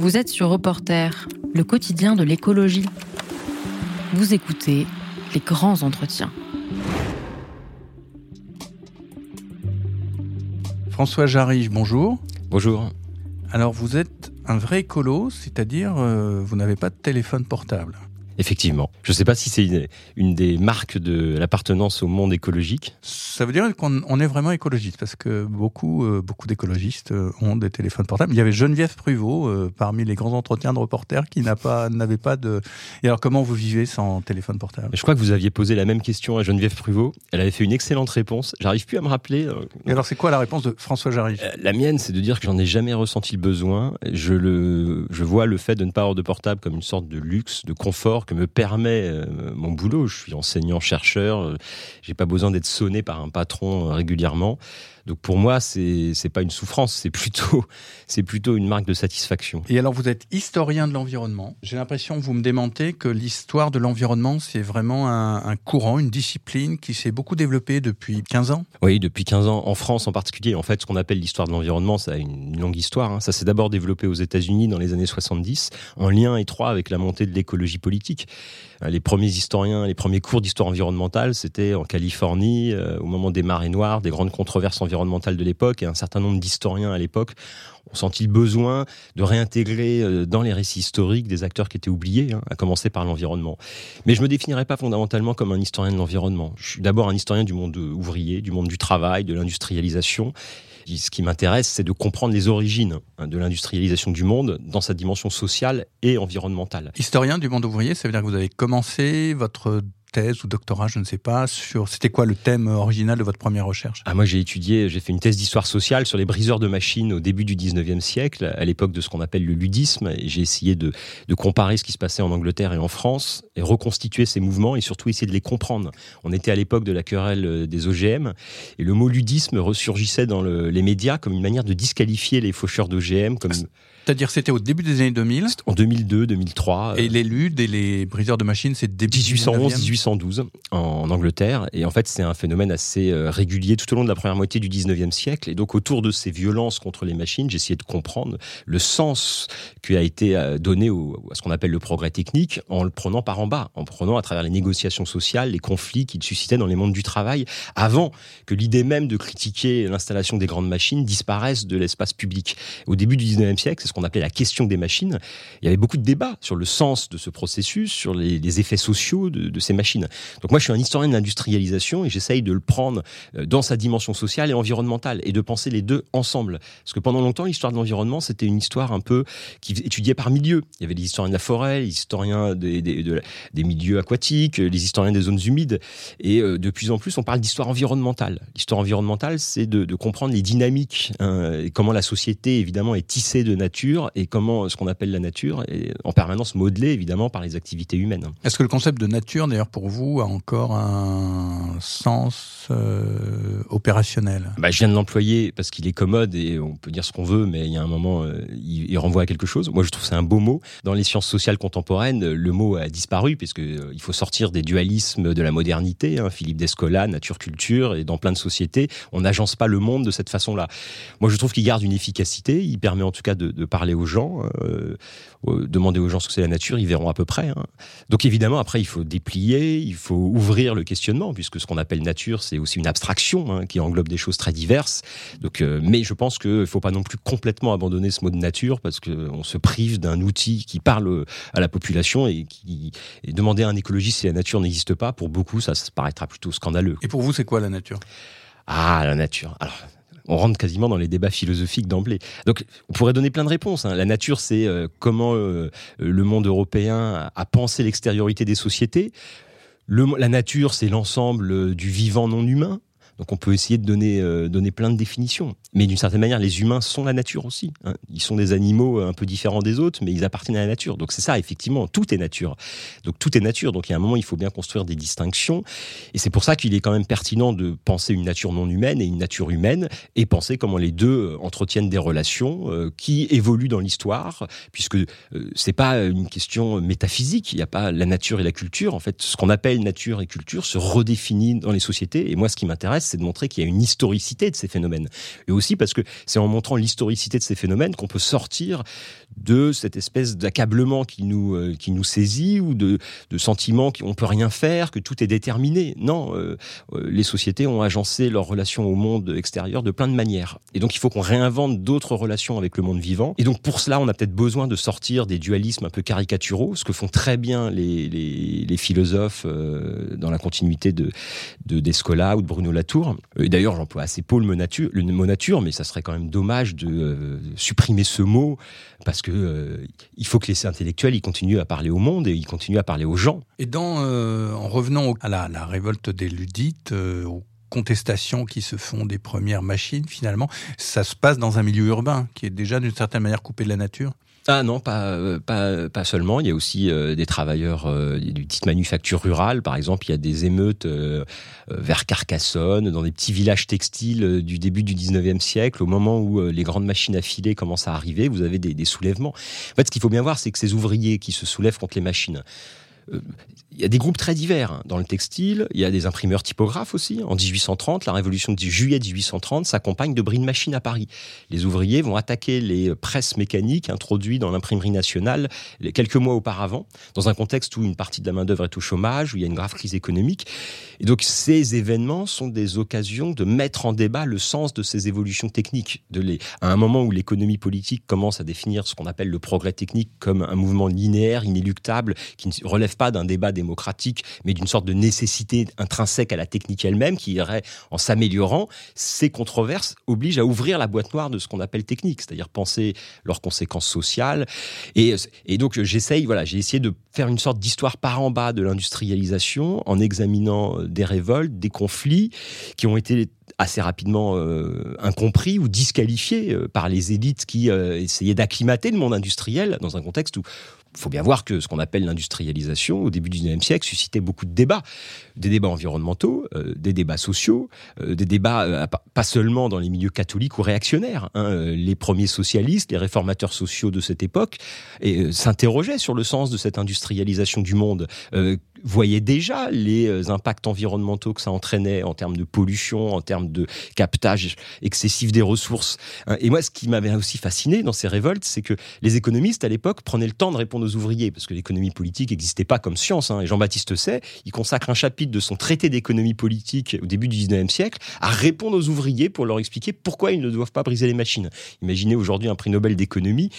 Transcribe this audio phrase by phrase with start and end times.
[0.00, 2.86] Vous êtes sur Reporter, le quotidien de l'écologie.
[4.14, 4.86] Vous écoutez
[5.34, 6.32] les grands entretiens.
[10.88, 12.18] François Jarige, bonjour.
[12.48, 12.88] Bonjour.
[13.52, 17.98] Alors vous êtes un vrai écolo, c'est-à-dire euh, vous n'avez pas de téléphone portable.
[18.40, 18.90] Effectivement.
[19.02, 19.86] Je ne sais pas si c'est
[20.16, 22.96] une, des marques de l'appartenance au monde écologique.
[23.02, 27.54] Ça veut dire qu'on est vraiment écologiste, parce que beaucoup, euh, beaucoup d'écologistes euh, ont
[27.54, 28.32] des téléphones portables.
[28.32, 32.16] Il y avait Geneviève Pruvot, euh, parmi les grands entretiens de reporters, qui pas, n'avait
[32.16, 32.62] pas de...
[33.02, 34.88] Et alors comment vous vivez sans téléphone portable?
[34.94, 37.12] Je crois que vous aviez posé la même question à Geneviève Pruvot.
[37.32, 38.54] Elle avait fait une excellente réponse.
[38.58, 39.48] J'arrive plus à me rappeler.
[39.86, 41.36] Et alors c'est quoi la réponse de François Jarry?
[41.62, 43.92] La mienne, c'est de dire que j'en ai jamais ressenti le besoin.
[44.10, 47.06] Je, le, je vois le fait de ne pas avoir de portable comme une sorte
[47.06, 50.06] de luxe, de confort me permet euh, mon boulot.
[50.06, 51.56] Je suis enseignant chercheur, euh,
[52.02, 54.58] j'ai pas besoin d'être sonné par un patron euh, régulièrement.
[55.06, 57.64] Donc pour moi, c'est c'est pas une souffrance, c'est plutôt
[58.06, 59.62] c'est plutôt une marque de satisfaction.
[59.68, 61.56] Et alors vous êtes historien de l'environnement.
[61.62, 66.10] J'ai l'impression vous me démentez que l'histoire de l'environnement c'est vraiment un, un, courant, une
[66.10, 68.64] discipline qui s'est beaucoup développée depuis 15 ans.
[68.82, 70.54] Oui, depuis 15 ans en France en particulier.
[70.54, 73.12] En fait, ce qu'on appelle l'histoire de l'environnement, ça a une longue histoire.
[73.12, 73.20] Hein.
[73.20, 76.98] Ça s'est d'abord développé aux États-Unis dans les années 70, en lien étroit avec la
[76.98, 78.28] montée de l'écologie politique.
[78.88, 83.42] Les premiers historiens, les premiers cours d'histoire environnementale, c'était en Californie, euh, au moment des
[83.42, 86.98] marées noires, des grandes controverses environnementales environnementale de l'époque et un certain nombre d'historiens à
[86.98, 87.32] l'époque
[87.90, 88.86] ont senti le besoin
[89.16, 92.90] de réintégrer euh, dans les récits historiques des acteurs qui étaient oubliés, hein, à commencer
[92.90, 93.58] par l'environnement.
[94.06, 96.54] Mais je me définirais pas fondamentalement comme un historien de l'environnement.
[96.56, 100.32] Je suis d'abord un historien du monde ouvrier, du monde du travail, de l'industrialisation.
[100.86, 104.94] Ce qui m'intéresse, c'est de comprendre les origines hein, de l'industrialisation du monde dans sa
[104.94, 106.92] dimension sociale et environnementale.
[106.98, 110.88] Historien du monde ouvrier, ça veut dire que vous avez commencé votre thèse ou doctorat,
[110.88, 114.02] je ne sais pas, sur c'était quoi le thème original de votre première recherche?
[114.04, 117.12] Ah, Moi, j'ai étudié, j'ai fait une thèse d'histoire sociale sur les briseurs de machines
[117.12, 120.12] au début du 19e siècle, à l'époque de ce qu'on appelle le ludisme.
[120.18, 120.92] J'ai essayé de,
[121.28, 124.76] de, comparer ce qui se passait en Angleterre et en France, et reconstituer ces mouvements,
[124.76, 125.90] et surtout essayer de les comprendre.
[126.24, 128.32] On était à l'époque de la querelle des OGM,
[128.78, 132.52] et le mot ludisme ressurgissait dans le, les médias comme une manière de disqualifier les
[132.52, 133.52] faucheurs d'OGM, comme...
[134.10, 136.94] C'est-à-dire c'était au début des années 2000 En 2002, 2003.
[136.96, 141.68] Et les LUD et les briseurs de machines, c'est début 1811, 1812 en Angleterre.
[141.72, 144.34] Et en fait, c'est un phénomène assez euh, régulier tout au long de la première
[144.34, 145.48] moitié du 19e siècle.
[145.48, 149.46] Et donc, autour de ces violences contre les machines, j'ai essayé de comprendre le sens
[149.80, 153.22] qui a été euh, donné à ce qu'on appelle le progrès technique en le prenant
[153.22, 156.66] par en bas, en prenant à travers les négociations sociales, les conflits qu'il suscitait dans
[156.66, 157.44] les mondes du travail,
[157.76, 158.10] avant
[158.46, 162.56] que l'idée même de critiquer l'installation des grandes machines disparaisse de l'espace public.
[162.88, 165.18] Au début du 19e siècle, ce qu'on appelait la question des machines.
[165.62, 168.76] Il y avait beaucoup de débats sur le sens de ce processus, sur les, effets
[168.76, 170.08] sociaux de, ces machines.
[170.42, 173.02] Donc moi, je suis un historien de l'industrialisation et j'essaye de le prendre
[173.36, 176.58] euh, dans sa dimension sociale et environnementale et de penser les deux ensemble.
[176.84, 179.24] Parce que pendant longtemps, l'histoire de l'environnement, c'était une histoire un peu
[179.60, 180.62] qui étudiait par milieu.
[180.78, 183.14] Il y avait les historiens de la forêt, les historiens des,
[183.54, 185.80] milieux aquatiques, les historiens des zones humides.
[186.18, 188.40] Et euh, de plus en plus, on parle d'histoire environnementale.
[188.54, 193.54] L'histoire environnementale, c'est de, comprendre les dynamiques, hein, comment la société, évidemment, est tissée de
[193.54, 193.79] nature
[194.14, 197.96] et comment ce qu'on appelle la nature est en permanence modelé évidemment par les activités
[197.96, 198.26] humaines.
[198.44, 204.52] Est-ce que le concept de nature, d'ailleurs pour vous, a encore un sens euh, opérationnel?
[204.58, 207.24] Bah, Je viens de l'employer parce qu'il est commode et on peut dire ce qu'on
[207.24, 209.70] veut, mais il y a un moment, euh, il, renvoie à quelque chose.
[209.70, 210.60] Moi, je trouve c'est un beau mot.
[210.84, 214.62] Dans les sciences sociales contemporaines, le mot a disparu puisque euh, il faut sortir des
[214.62, 216.18] dualismes de la modernité.
[216.18, 220.10] Hein, Philippe Descola, nature-culture, et dans plein de sociétés, on n'agence pas le monde de
[220.10, 220.68] cette façon-là.
[221.20, 222.62] Moi, je trouve qu'il garde une efficacité.
[222.64, 224.96] Il permet en tout cas de, de parler aux gens, euh,
[225.46, 227.48] demander aux gens ce que c'est la nature, ils verront à peu près.
[227.48, 227.64] Hein.
[228.10, 232.02] Donc évidemment, après, il faut déplier, il faut ouvrir le questionnement, puisque ce qu'on appelle
[232.02, 235.02] nature, c'est aussi une abstraction hein, qui englobe des choses très diverses.
[235.40, 238.30] Donc, euh, mais je pense qu'il ne faut pas non plus complètement abandonner ce mot
[238.30, 242.90] de nature, parce qu'on se prive d'un outil qui parle à la population et qui
[243.24, 246.26] et demander à un écologiste si la nature n'existe pas, pour beaucoup, ça, ça paraîtra
[246.26, 246.96] plutôt scandaleux.
[247.02, 248.00] Et pour vous, c'est quoi la nature?
[248.66, 249.56] Ah, la nature.
[249.60, 249.74] Alors,
[250.28, 252.18] on rentre quasiment dans les débats philosophiques d'emblée.
[252.46, 253.84] Donc, on pourrait donner plein de réponses.
[253.84, 253.94] Hein.
[253.94, 259.12] La nature, c'est euh, comment euh, le monde européen a pensé l'extériorité des sociétés.
[259.88, 262.80] la nature, c'est l'ensemble du vivant non humain.
[263.20, 265.54] Donc on peut essayer de donner, euh, donner plein de définitions.
[265.74, 267.70] Mais d'une certaine manière, les humains sont la nature aussi.
[267.84, 267.92] Hein.
[268.08, 270.96] Ils sont des animaux un peu différents des autres, mais ils appartiennent à la nature.
[270.96, 272.56] Donc c'est ça, effectivement, tout est nature.
[273.04, 273.72] Donc tout est nature.
[273.72, 275.62] Donc il y a un moment, il faut bien construire des distinctions.
[276.14, 279.02] Et c'est pour ça qu'il est quand même pertinent de penser une nature non humaine
[279.02, 283.68] et une nature humaine, et penser comment les deux entretiennent des relations euh, qui évoluent
[283.68, 285.06] dans l'histoire, puisque euh,
[285.54, 287.52] c'est pas une question métaphysique.
[287.52, 288.94] Il n'y a pas la nature et la culture.
[288.94, 292.30] En fait, ce qu'on appelle nature et culture se redéfinit dans les sociétés.
[292.30, 294.68] Et moi, ce qui m'intéresse, c'est de montrer qu'il y a une historicité de ces
[294.68, 295.08] phénomènes.
[295.48, 298.82] Et aussi parce que c'est en montrant l'historicité de ces phénomènes qu'on peut sortir
[299.36, 302.98] de cette espèce d'accablement qui nous euh, qui nous saisit ou de,
[303.30, 305.94] de sentiment qu'on peut rien faire, que tout est déterminé.
[305.98, 306.56] Non, euh,
[306.92, 310.58] euh, les sociétés ont agencé leurs relations au monde extérieur de plein de manières.
[310.74, 313.34] Et donc il faut qu'on réinvente d'autres relations avec le monde vivant.
[313.38, 316.74] Et donc pour cela, on a peut-être besoin de sortir des dualismes un peu caricaturaux,
[316.74, 319.46] ce que font très bien les, les, philosophes
[320.16, 321.10] dans la continuité de
[321.66, 322.99] Descola ou de Bruno Latour.
[323.36, 324.46] D'ailleurs, j'emploie assez peu le
[325.12, 328.58] mot nature, mais ça serait quand même dommage de supprimer ce mot
[329.04, 329.86] parce que euh,
[330.16, 332.82] il faut que les intellectuels ils continuent à parler au monde et ils continuent à
[332.82, 333.40] parler aux gens.
[333.58, 338.76] Et euh, en revenant à la, la, révolte des ludites, euh, aux contestations qui se
[338.76, 342.80] font des premières machines, finalement, ça se passe dans un milieu urbain qui est déjà
[342.80, 344.12] d'une certaine manière coupé de la nature.
[344.52, 346.40] Ah non, pas, euh, pas, pas seulement.
[346.40, 349.62] Il y a aussi euh, des travailleurs euh, du petite manufacture rurale.
[349.62, 350.88] Par exemple, il y a des émeutes
[351.68, 356.40] vers Carcassonne, dans des petits villages textiles du début du 19e siècle, au moment où
[356.40, 358.26] les grandes machines à filer commencent à arriver.
[358.26, 359.30] Vous avez des, des soulèvements.
[359.30, 361.94] En fait, ce qu'il faut bien voir, c'est que ces ouvriers qui se soulèvent contre
[361.94, 362.42] les machines,
[363.80, 364.82] il y a des groupes très divers hein.
[364.84, 365.66] dans le textile.
[365.72, 367.22] Il y a des imprimeurs typographes aussi.
[367.26, 371.08] En 1830, la révolution de juillet 1830 s'accompagne de bris de machines à Paris.
[371.48, 375.48] Les ouvriers vont attaquer les presses mécaniques introduites dans l'imprimerie nationale
[375.94, 379.32] quelques mois auparavant, dans un contexte où une partie de la main-d'œuvre est au chômage,
[379.32, 380.46] où il y a une grave crise économique.
[381.00, 385.08] Et donc, ces événements sont des occasions de mettre en débat le sens de ces
[385.08, 386.04] évolutions techniques.
[386.10, 389.38] De les, à un moment où l'économie politique commence à définir ce qu'on appelle le
[389.38, 393.69] progrès technique comme un mouvement linéaire, inéluctable, qui ne relève pas d'un débat démocratique,
[394.44, 399.30] mais d'une sorte de nécessité intrinsèque à la technique elle-même qui irait en s'améliorant, ces
[399.30, 402.94] controverses obligent à ouvrir la boîte noire de ce qu'on appelle technique, c'est-à-dire penser
[403.24, 404.46] leurs conséquences sociales.
[404.94, 405.14] Et,
[405.58, 409.82] donc j'essaye, voilà, j'ai essayé de faire une sorte d'histoire par en bas de l'industrialisation
[409.86, 412.30] en examinant euh, des révoltes, des conflits
[412.76, 413.28] qui ont été
[413.58, 419.14] assez rapidement euh, incompris ou disqualifiés euh, par les élites qui essayaient d'acclimater le monde
[419.14, 420.42] industriel dans un contexte où
[420.96, 424.44] faut bien voir que ce qu'on appelle l'industrialisation au début du XIXe siècle suscitait beaucoup
[424.44, 424.82] de débats,
[425.36, 427.68] des débats environnementaux, euh, des débats sociaux,
[428.00, 431.30] euh, des débats euh, pas seulement dans les milieux catholiques ou réactionnaires.
[431.34, 434.58] Hein, les premiers socialistes, les réformateurs sociaux de cette époque,
[435.30, 438.06] s'interrogeaient sur le sens de cette industrialisation du monde
[438.84, 443.50] voyait déjà les euh, impacts environnementaux que ça entraînait en termes de pollution, en termes
[443.50, 443.66] de
[443.96, 445.96] captage excessif des ressources.
[446.26, 449.64] Hein, et moi, ce qui m'avait aussi fasciné dans ces révoltes, c'est que les économistes
[449.64, 452.78] à l'époque prenaient le temps de répondre aux ouvriers, parce que l'économie politique n'existait pas
[452.78, 453.30] comme science.
[453.30, 453.40] Hein.
[453.40, 457.36] Et Jean-Baptiste Say, il consacre un chapitre de son traité d'économie politique au début du
[457.36, 461.06] 19e siècle à répondre aux ouvriers pour leur expliquer pourquoi ils ne doivent pas briser
[461.06, 461.50] les machines.
[461.82, 463.50] Imaginez aujourd'hui un prix Nobel d'économie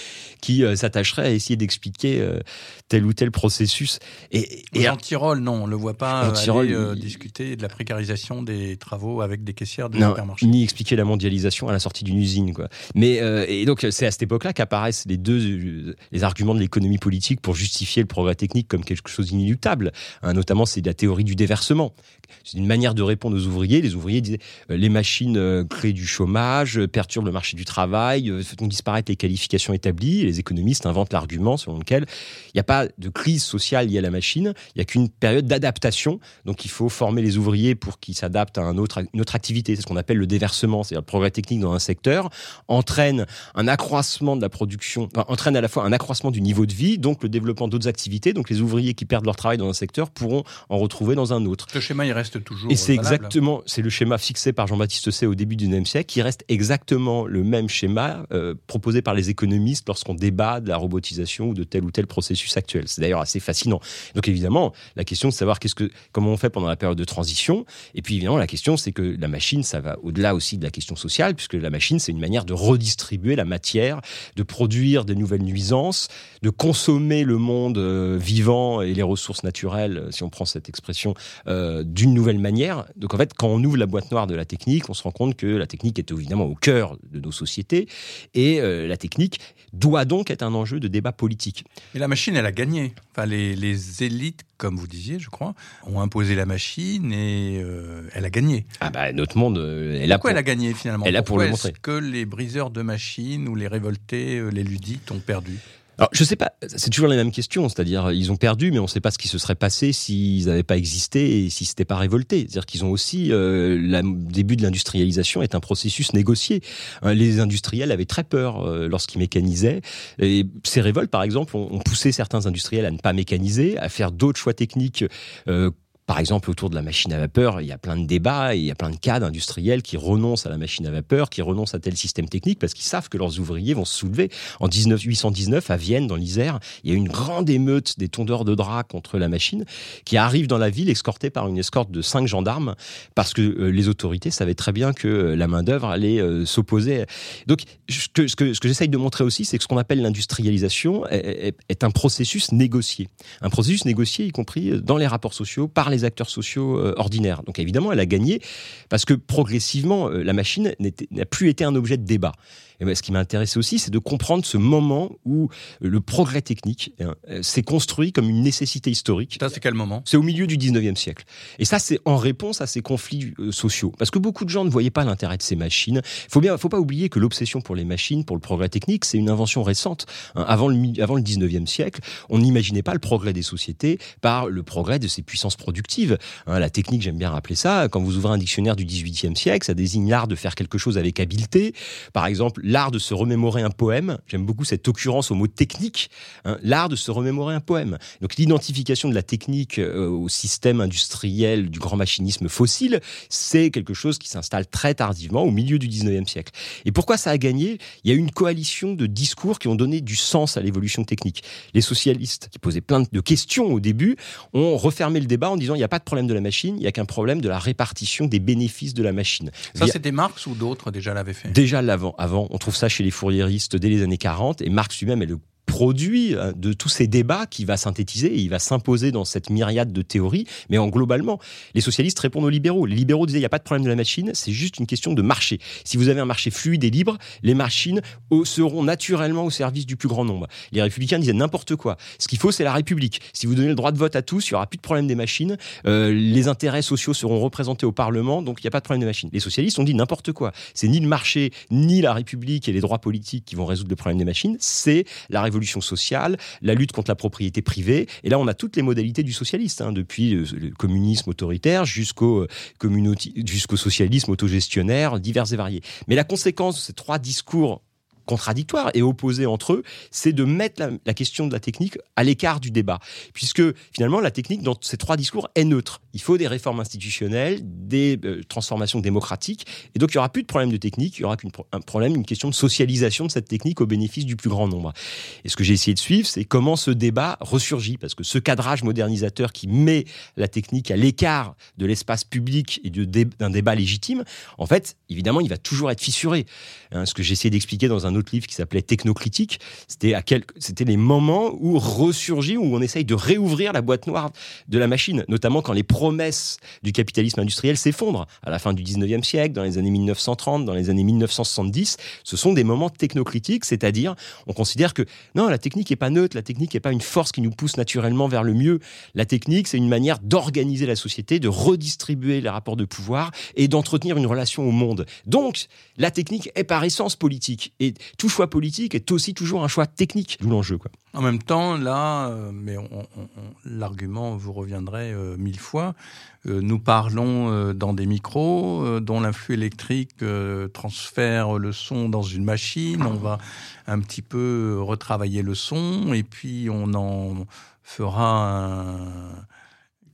[0.42, 2.40] qui euh, s'attacherait à essayer d'expliquer euh,
[2.88, 4.00] tel ou tel processus.
[4.32, 4.88] Et, et
[5.20, 9.44] Non, on ne le voit pas aller, euh, discuter de la précarisation des travaux avec
[9.44, 10.46] des caissières de supermarchés.
[10.46, 12.54] Ni expliquer la mondialisation à la sortie d'une usine.
[12.54, 12.70] Quoi.
[12.96, 16.98] Mais, euh, et donc, c'est à cette époque-là qu'apparaissent les deux les arguments de l'économie
[16.98, 19.92] politique pour justifier le progrès technique comme quelque chose d'inéluctable.
[20.22, 21.94] Hein, notamment, c'est la théorie du déversement.
[22.44, 23.82] C'est une manière de répondre aux ouvriers.
[23.82, 28.68] Les ouvriers disaient euh, les machines créent du chômage, perturbent le marché du travail, font
[28.68, 30.24] disparaître les qualifications établies.
[30.24, 32.06] les économistes inventent l'argument selon lequel
[32.48, 35.01] il n'y a pas de crise sociale liée à la machine, il n'y a qu'une
[35.02, 36.20] une période d'adaptation.
[36.46, 39.76] Donc il faut former les ouvriers pour qu'ils s'adaptent à un autre, une autre activité.
[39.76, 42.30] C'est ce qu'on appelle le déversement, c'est-à-dire le progrès technique dans un secteur
[42.68, 43.26] entraîne
[43.56, 46.98] un accroissement de la production, entraîne à la fois un accroissement du niveau de vie,
[46.98, 48.34] donc le développement d'autres activités.
[48.34, 51.46] Donc les ouvriers qui perdent leur travail dans un secteur pourront en retrouver dans un
[51.46, 51.68] autre.
[51.72, 52.72] Ce schéma, il reste toujours.
[52.72, 56.08] Et c'est exactement, c'est le schéma fixé par Jean-Baptiste Say au début du XIXe siècle,
[56.08, 60.78] qui reste exactement le même schéma euh, proposé par les économistes lorsqu'on débat de la
[60.78, 62.84] robotisation ou de tel ou tel processus actuel.
[62.88, 63.80] C'est d'ailleurs assez fascinant.
[64.16, 67.06] Donc évidemment, la question de savoir qu'est-ce que, comment on fait pendant la période de
[67.06, 67.66] transition.
[67.96, 70.72] Et puis évidemment, la question, c'est que la machine, ça va au-delà aussi de la
[70.72, 74.02] question sociale, puisque la machine, c'est une manière de redistribuer la matière,
[74.36, 76.08] de produire des nouvelles nuisances,
[76.42, 81.14] de consommer le monde euh, vivant et les ressources naturelles, si on prend cette expression,
[81.48, 82.86] euh, d'une nouvelle manière.
[82.96, 85.12] Donc en fait, quand on ouvre la boîte noire de la technique, on se rend
[85.12, 87.88] compte que la technique est évidemment au cœur de nos sociétés
[88.34, 89.40] et euh, la technique
[89.74, 91.66] doit donc être un enjeu de débat politique.
[91.94, 92.94] Mais la machine, elle a gagné.
[93.12, 95.56] Enfin, les, les élites comme vous disiez, je crois,
[95.88, 98.68] ont imposé la machine et euh, elle a gagné.
[98.80, 101.04] Ah bah notre monde, euh, elle a Pourquoi elle a gagné finalement?
[101.08, 101.74] Elle a pour le montrer?
[101.82, 105.58] que les briseurs de machines ou les révoltés, euh, les ludites ont perdu?
[105.98, 108.84] Alors, je sais pas, c'est toujours la même question, c'est-à-dire ils ont perdu, mais on
[108.84, 111.86] ne sait pas ce qui se serait passé s'ils n'avaient pas existé et si c'était
[111.86, 112.40] pas révolté.
[112.40, 116.62] C'est-à-dire qu'ils ont aussi euh, le début de l'industrialisation est un processus négocié.
[117.02, 119.82] Hein, les industriels avaient très peur euh, lorsqu'ils mécanisaient.
[120.18, 124.12] Et ces révoltes, par exemple, ont, poussé certains industriels à ne pas mécaniser, à faire
[124.12, 125.06] d'autres choix techniques.
[125.48, 125.72] Euh,
[126.12, 128.66] Par exemple, autour de la machine à vapeur, il y a plein de débats il
[128.66, 131.74] y a plein de cas d'industriels qui renoncent à la machine à vapeur, qui renoncent
[131.74, 134.30] à tel système technique parce qu'ils savent que leurs ouvriers vont se soulever.
[134.60, 138.56] En 1819, à Vienne, dans l'Isère, il y a une grande émeute des tondeurs de
[138.56, 139.64] draps contre la machine
[140.04, 142.76] qui arrive dans la ville escortée par une escorte de cinq gendarmes
[143.16, 147.06] parce que euh, les autorités savaient très bien que euh, la main-d'œuvre allait euh, s'opposer.
[147.48, 151.92] Donc, ce que, j'essaye de montrer aussi, c'est que ce qu'on appelle l'industrialisation est, un
[151.92, 153.08] processus négocié.
[153.42, 157.44] Un processus négocié, y compris dans les rapports sociaux, par les acteurs sociaux ordinaires.
[157.44, 158.42] Donc, évidemment, elle a gagné
[158.90, 160.76] parce que progressivement, la machine
[161.12, 162.34] n'a plus été un objet de débat.
[162.82, 166.94] Et ben, ce qui m'intéressait aussi, c'est de comprendre ce moment où le progrès technique
[167.00, 169.38] hein, s'est construit comme une nécessité historique.
[169.40, 170.02] Ça, c'est quel moment?
[170.06, 171.24] C'est au milieu du 19e siècle.
[171.60, 173.94] Et ça, c'est en réponse à ces conflits euh, sociaux.
[174.00, 176.02] Parce que beaucoup de gens ne voyaient pas l'intérêt de ces machines.
[176.04, 179.06] Il faut bien, faut pas oublier que l'obsession pour les machines, pour le progrès technique,
[179.06, 180.08] c'est une invention récente.
[180.34, 184.48] Hein, avant, le, avant le 19e siècle, on n'imaginait pas le progrès des sociétés par
[184.48, 186.18] le progrès de ces puissances productives.
[186.48, 189.68] Hein, la technique, j'aime bien rappeler ça, quand vous ouvrez un dictionnaire du 18e siècle,
[189.68, 191.76] ça désigne l'art de faire quelque chose avec habileté.
[192.12, 194.18] Par exemple, l'art de se remémorer un poème.
[194.28, 196.10] J'aime beaucoup cette occurrence au mot technique.
[196.46, 197.98] Hein, l'art de se remémorer un poème.
[198.22, 203.94] Donc l'identification de la technique euh, au système industriel du grand machinisme fossile, c'est quelque
[203.94, 206.54] chose qui s'installe très tardivement au milieu du 19e siècle.
[206.86, 207.78] Et pourquoi ça a gagné?
[208.04, 211.04] Il y a eu une coalition de discours qui ont donné du sens à l'évolution
[211.04, 211.44] technique.
[211.74, 214.16] Les socialistes, qui posaient plein de questions au début,
[214.54, 216.76] ont refermé le débat en disant il n'y a pas de problème de la machine,
[216.78, 219.52] il n'y a qu'un problème de la répartition des bénéfices de la machine.
[219.76, 221.50] Ça, c'était Marx ou d'autres déjà l'avaient fait?
[221.50, 222.16] Déjà l'avant.
[222.18, 225.40] Avant, trouve ça chez les fourriéristes dès les années 40, et Marx lui-même est le
[225.72, 229.50] produit euh, de tous ces débats qui va synthétiser et il va s'imposer dans cette
[229.50, 230.46] myriade de théories.
[230.70, 231.40] Mais en globalement,
[231.76, 232.86] les socialistes répondent aux libéraux.
[232.86, 234.86] Les libéraux disaient il n'y a pas de problème de la machine, c'est juste une
[234.86, 235.60] question de marché.
[235.86, 238.02] Si vous avez un marché fluide et libre, les machines
[238.44, 240.48] seront naturellement au service du plus grand nombre.
[240.74, 241.96] Les républicains disaient n'importe quoi.
[242.20, 243.22] Ce qu'il faut, c'est la République.
[243.32, 245.08] Si vous donnez le droit de vote à tous, il n'y aura plus de problème
[245.08, 245.56] des machines.
[245.86, 249.02] Euh, les intérêts sociaux seront représentés au Parlement, donc il n'y a pas de problème
[249.02, 249.30] des machines.
[249.32, 250.52] Les socialistes ont dit n'importe quoi.
[250.74, 253.96] C'est ni le marché, ni la République et les droits politiques qui vont résoudre le
[253.96, 255.61] problème des machines, c'est la révolution
[256.62, 258.08] la lutte contre la propriété privée.
[258.24, 261.86] Et là, on a toutes les modalités du socialiste, hein, depuis le communisme autoritaire euh,
[261.86, 265.82] jusqu'au socialisme autogestionnaire, divers et variés.
[266.08, 267.82] Mais la conséquence de ces trois discours
[268.26, 272.60] contradictoires et opposés entre eux, c'est de mettre la, question de la technique à l'écart
[272.60, 273.00] du débat.
[273.34, 273.62] Puisque
[273.94, 276.02] finalement, la technique, dans ces trois discours, est neutre.
[276.14, 279.66] Il faut des réformes institutionnelles, des euh, transformations démocratiques.
[279.96, 282.16] Et donc, il n'y aura plus de problème de technique, il y aura qu'un problème,
[282.16, 284.94] une question de socialisation de cette technique au bénéfice du plus grand nombre.
[285.44, 287.98] Et ce que j'ai essayé de suivre, c'est comment ce débat ressurgit.
[287.98, 290.06] Parce que ce cadrage modernisateur qui met
[290.38, 294.24] la technique à l'écart de l'espace public et d'un débat légitime,
[294.58, 296.46] en fait, évidemment, il va toujours être fissuré.
[296.92, 299.60] Hein, ce que j'ai essayé d'expliquer dans un autre livre qui s'appelait Technocritique.
[299.88, 300.44] C'était à quel...
[300.58, 304.32] c'était les moments où ressurgit, où on essaye de réouvrir la boîte noire
[304.68, 308.84] de la machine, notamment quand les promesses du capitalisme industriel s'effondrent à la fin du
[308.84, 311.98] 19e siècle, dans les années 1930, dans les années 1970.
[312.24, 314.16] Ce sont des moments technocritiques, c'est-à-dire
[314.48, 315.04] on considère que
[315.36, 317.78] non, la technique n'est pas neutre, la technique n'est pas une force qui nous pousse
[317.78, 318.80] naturellement vers le mieux.
[319.16, 323.68] La technique, c'est une manière d'organiser la société, de redistribuer les rapports de pouvoir et
[323.68, 325.06] d'entretenir une relation au monde.
[325.26, 327.74] Donc, la technique est par essence politique.
[327.80, 330.78] Et tout choix politique est aussi toujours un choix technique, d'où l'enjeu.
[330.78, 330.92] Quoi.
[331.14, 332.78] En même temps, là, euh, mais
[333.66, 335.94] l'argument vous reviendrait euh, mille fois.
[336.48, 340.24] Euh, nous parlons dans des micros dont l'influx électrique
[340.74, 343.04] transfère le son dans une machine.
[343.04, 343.38] On va
[343.88, 347.46] un petit peu retravailler le son et puis on en
[347.84, 349.46] fera un